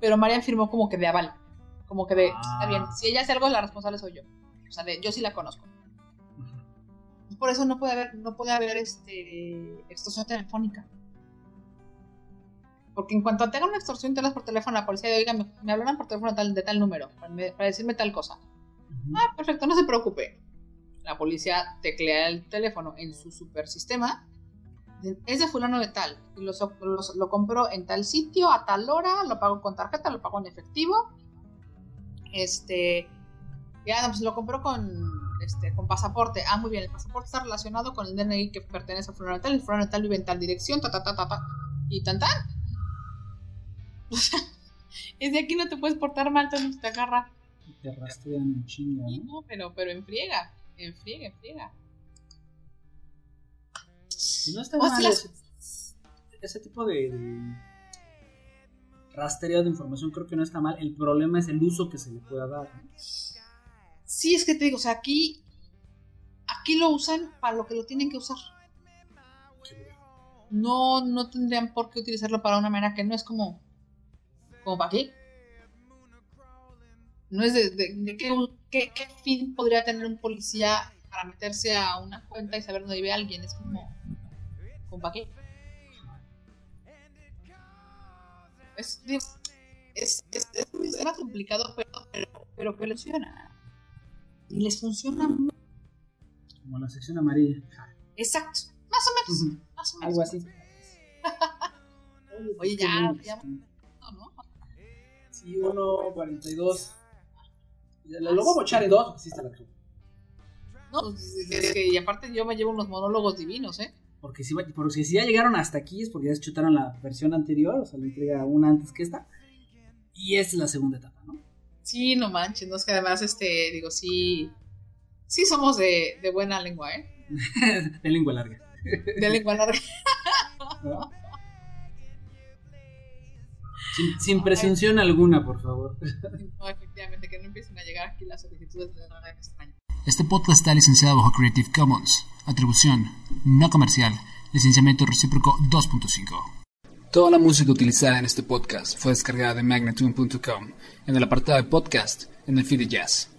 pero 0.00 0.16
Marian 0.16 0.44
firmó 0.44 0.70
como 0.70 0.88
que 0.88 0.98
de 0.98 1.08
aval. 1.08 1.34
Como 1.88 2.06
que 2.06 2.14
de, 2.14 2.26
está 2.28 2.66
bien, 2.68 2.82
Ah. 2.86 2.92
si 2.92 3.08
ella 3.08 3.22
hace 3.22 3.32
algo, 3.32 3.48
la 3.48 3.60
responsable 3.60 3.98
soy 3.98 4.12
yo. 4.14 4.22
O 4.68 4.72
sea, 4.72 4.84
de, 4.84 5.00
yo 5.00 5.12
sí 5.12 5.20
la 5.20 5.32
conozco. 5.32 5.64
Por 7.38 7.50
eso 7.50 7.64
no 7.64 7.78
puede 7.78 7.92
haber, 7.92 8.14
no 8.16 8.36
puede 8.36 8.50
haber 8.52 8.76
este, 8.78 9.80
extorsión 9.88 10.26
telefónica. 10.26 10.86
Porque 12.94 13.14
en 13.14 13.22
cuanto 13.22 13.48
te 13.48 13.56
hagan 13.58 13.68
una 13.68 13.78
extorsión, 13.78 14.12
te 14.12 14.20
hablas 14.20 14.32
por 14.32 14.44
teléfono 14.44 14.76
a 14.76 14.80
la 14.80 14.86
policía 14.86 15.10
y 15.16 15.20
oiga, 15.20 15.32
me, 15.32 15.46
me 15.62 15.72
hablaron 15.72 15.96
por 15.96 16.08
teléfono 16.08 16.32
de 16.32 16.36
tal, 16.36 16.52
de 16.54 16.62
tal 16.62 16.80
número 16.80 17.10
para, 17.10 17.28
me- 17.28 17.52
para 17.52 17.66
decirme 17.66 17.94
tal 17.94 18.12
cosa. 18.12 18.38
Ah, 19.14 19.34
perfecto, 19.36 19.66
no 19.68 19.76
se 19.76 19.84
preocupe. 19.84 20.40
La 21.04 21.16
policía 21.16 21.78
teclea 21.80 22.28
el 22.28 22.48
teléfono 22.48 22.94
en 22.96 23.14
su 23.14 23.30
super 23.30 23.68
sistema. 23.68 24.26
Es 25.26 25.38
de 25.38 25.46
fulano 25.46 25.78
de 25.78 25.88
tal. 25.88 26.18
Y 26.36 26.42
lo, 26.42 26.52
so- 26.52 26.72
lo, 27.14 27.28
compró 27.28 27.70
en 27.70 27.86
tal 27.86 28.04
sitio, 28.04 28.50
a 28.50 28.64
tal 28.66 28.90
hora, 28.90 29.22
lo 29.28 29.38
pago 29.38 29.60
con 29.60 29.76
tarjeta, 29.76 30.10
lo 30.10 30.20
pago 30.20 30.40
en 30.40 30.46
efectivo. 30.46 30.94
Este. 32.32 33.08
Ya, 33.88 34.06
pues 34.06 34.20
lo 34.20 34.34
compró 34.34 34.60
con, 34.60 35.18
este, 35.42 35.74
con 35.74 35.86
pasaporte. 35.86 36.44
Ah, 36.46 36.58
muy 36.58 36.70
bien, 36.70 36.82
el 36.82 36.90
pasaporte 36.90 37.24
está 37.24 37.40
relacionado 37.40 37.94
con 37.94 38.06
el 38.06 38.14
DNI 38.14 38.50
que 38.50 38.60
pertenece 38.60 39.10
a 39.10 39.14
fulano 39.14 39.40
tal. 39.40 39.54
El 39.54 39.62
fulano 39.62 39.88
tal 39.88 40.02
vive 40.02 40.16
en 40.16 40.26
tal 40.26 40.38
dirección, 40.38 40.82
ta, 40.82 40.90
ta, 40.90 41.02
ta, 41.02 41.16
ta, 41.16 41.26
ta. 41.26 41.40
Y 41.88 42.02
tan, 42.02 42.18
tan. 42.18 42.28
O 44.10 44.16
sea, 44.16 44.38
es 45.18 45.32
de 45.32 45.38
aquí 45.38 45.54
no 45.54 45.68
te 45.70 45.78
puedes 45.78 45.96
portar 45.96 46.30
mal, 46.30 46.50
todo 46.50 46.60
te 46.82 46.86
agarra. 46.86 47.30
Te 47.82 47.94
rastrean 47.94 48.42
un 48.42 48.66
chingo, 48.66 49.08
Sí, 49.08 49.22
¿no? 49.24 49.42
pero, 49.48 49.72
pero 49.74 49.90
en 49.90 50.04
friega, 50.04 50.52
en 50.76 50.94
friega, 50.96 51.26
en 51.26 51.34
friega. 51.38 51.72
Y 54.46 54.52
no 54.52 54.60
está 54.60 54.76
O 54.76 54.82
sea, 54.82 54.90
mal 54.90 55.06
ese, 55.06 55.30
ese 56.42 56.60
tipo 56.60 56.84
de, 56.84 57.10
de 57.10 57.56
rastreo 59.14 59.62
de 59.62 59.70
información, 59.70 60.10
creo 60.10 60.26
que 60.26 60.36
no 60.36 60.42
está 60.42 60.60
mal. 60.60 60.76
El 60.78 60.94
problema 60.94 61.38
es 61.38 61.48
el 61.48 61.62
uso 61.62 61.88
que 61.88 61.96
se 61.98 62.10
le 62.10 62.20
pueda 62.20 62.46
dar. 62.46 62.68
¿no? 62.74 62.90
Sí, 64.14 64.34
es 64.34 64.44
que 64.44 64.56
te 64.56 64.64
digo, 64.64 64.76
o 64.78 64.80
sea, 64.80 64.90
aquí, 64.92 65.44
aquí 66.48 66.76
lo 66.76 66.90
usan 66.90 67.36
para 67.38 67.56
lo 67.56 67.64
que 67.66 67.76
lo 67.76 67.86
tienen 67.86 68.10
que 68.10 68.16
usar. 68.16 68.36
No, 70.50 71.00
no 71.06 71.30
tendrían 71.30 71.72
por 71.72 71.88
qué 71.88 72.00
utilizarlo 72.00 72.42
para 72.42 72.58
una 72.58 72.68
manera 72.68 72.92
que 72.94 73.02
no 73.04 73.14
es 73.14 73.24
como, 73.24 73.62
como 74.62 74.78
para 74.78 74.90
qué. 74.90 75.16
No 77.30 77.42
es 77.42 77.54
de, 77.54 77.70
de- 77.70 77.94
de 77.96 78.16
qué, 78.18 78.30
qué- 78.70 78.92
qué 78.94 79.06
fin 79.22 79.54
podría 79.54 79.84
tener 79.84 80.04
un 80.06 80.18
policía 80.18 80.92
para 81.10 81.24
meterse 81.24 81.74
a 81.76 81.98
una 81.98 82.26
cuenta 82.28 82.56
y 82.58 82.62
saber 82.62 82.82
dónde 82.82 82.96
vive 82.96 83.12
alguien. 83.12 83.44
Es 83.44 83.54
como, 83.54 83.96
como 84.88 85.02
para 85.02 85.12
qué. 85.14 85.32
Es, 88.76 89.02
es, 89.06 89.40
es, 89.94 90.24
es 90.52 90.66
un 90.72 90.84
sistema 90.84 91.14
complicado, 91.14 91.74
pero, 91.76 91.90
pero, 92.12 92.28
pero 92.56 92.76
que 92.76 92.86
funciona. 92.86 93.47
Y 94.48 94.60
les 94.60 94.80
funciona 94.80 95.28
muy 95.28 95.50
Como 96.62 96.78
la 96.78 96.88
sección 96.88 97.18
amarilla. 97.18 97.62
exacto. 98.16 98.60
Más 98.90 99.06
o 99.06 99.10
menos. 99.14 99.42
Ujú. 99.42 99.60
Más 99.76 99.94
o 99.94 99.98
menos. 99.98 100.10
Algo 100.10 100.22
así. 100.22 100.46
Oye, 102.58 102.76
ya, 102.76 103.14
ya. 103.22 103.42
¿no? 103.44 104.32
Sí, 105.30 105.54
1.42. 105.56 106.92
Lo 108.04 108.44
voy 108.44 108.52
a 108.52 108.60
mochar 108.60 108.82
en 108.82 108.90
dos, 108.90 109.04
porque 109.06 109.20
sí 109.20 109.28
está 109.28 109.42
la 109.42 109.50
cruz. 109.50 109.68
No, 110.92 111.00
pues, 111.02 111.36
es 111.50 111.72
que, 111.72 111.86
y 111.86 111.96
aparte 111.98 112.32
yo 112.32 112.44
me 112.46 112.56
llevo 112.56 112.70
unos 112.70 112.88
monólogos 112.88 113.36
divinos, 113.36 113.78
¿eh? 113.80 113.92
Porque 114.20 114.42
si, 114.42 114.54
porque 114.54 115.04
si 115.04 115.14
ya 115.14 115.24
llegaron 115.24 115.54
hasta 115.54 115.78
aquí 115.78 116.02
es 116.02 116.10
porque 116.10 116.28
ya 116.28 116.40
chutaron 116.40 116.74
la 116.74 116.98
versión 117.02 117.34
anterior, 117.34 117.78
o 117.80 117.86
sea, 117.86 117.98
la 117.98 118.06
entrega 118.06 118.44
una 118.44 118.70
antes 118.70 118.92
que 118.92 119.02
esta. 119.02 119.26
Y 120.14 120.36
esta 120.36 120.56
es 120.56 120.58
la 120.58 120.68
segunda 120.68 120.98
etapa, 120.98 121.20
¿no? 121.26 121.38
Sí, 121.88 122.16
no 122.16 122.28
manches, 122.28 122.68
no 122.68 122.76
es 122.76 122.84
que 122.84 122.92
además, 122.92 123.22
este, 123.22 123.70
digo, 123.72 123.90
sí, 123.90 124.50
sí 125.26 125.46
somos 125.46 125.78
de, 125.78 126.18
de 126.20 126.30
buena 126.30 126.60
lengua, 126.60 126.92
¿eh? 126.92 127.08
de 128.02 128.10
lengua 128.10 128.34
larga. 128.34 128.60
De 129.18 129.30
lengua 129.30 129.54
larga. 129.54 129.78
¿no? 130.84 131.10
Sin, 133.96 134.20
sin 134.20 134.44
presunción 134.44 134.98
alguna, 134.98 135.44
por 135.44 135.62
favor. 135.62 135.96
No, 136.58 136.68
efectivamente, 136.68 137.26
que 137.26 137.38
no 137.38 137.46
empiecen 137.46 137.76
a 137.78 137.82
llegar 137.82 138.10
aquí 138.10 138.26
las 138.26 138.42
solicitudes 138.42 138.94
de 138.94 139.08
la 139.08 139.30
extraña. 139.30 139.74
Este 140.06 140.24
podcast 140.24 140.60
está 140.60 140.74
licenciado 140.74 141.16
bajo 141.16 141.32
Creative 141.32 141.70
Commons. 141.74 142.26
Atribución 142.44 143.10
no 143.44 143.70
comercial. 143.70 144.12
Licenciamiento 144.52 145.04
recíproco 145.04 145.56
2.5. 145.70 146.57
Toda 147.10 147.30
la 147.30 147.38
música 147.38 147.72
utilizada 147.72 148.18
en 148.18 148.26
este 148.26 148.42
podcast 148.42 148.98
fue 148.98 149.12
descargada 149.12 149.54
de 149.54 149.62
magnatune.com 149.62 150.72
en 151.06 151.16
el 151.16 151.22
apartado 151.22 151.56
de 151.56 151.64
podcast 151.64 152.24
en 152.46 152.58
el 152.58 152.66
feed 152.66 152.86
jazz. 152.86 153.30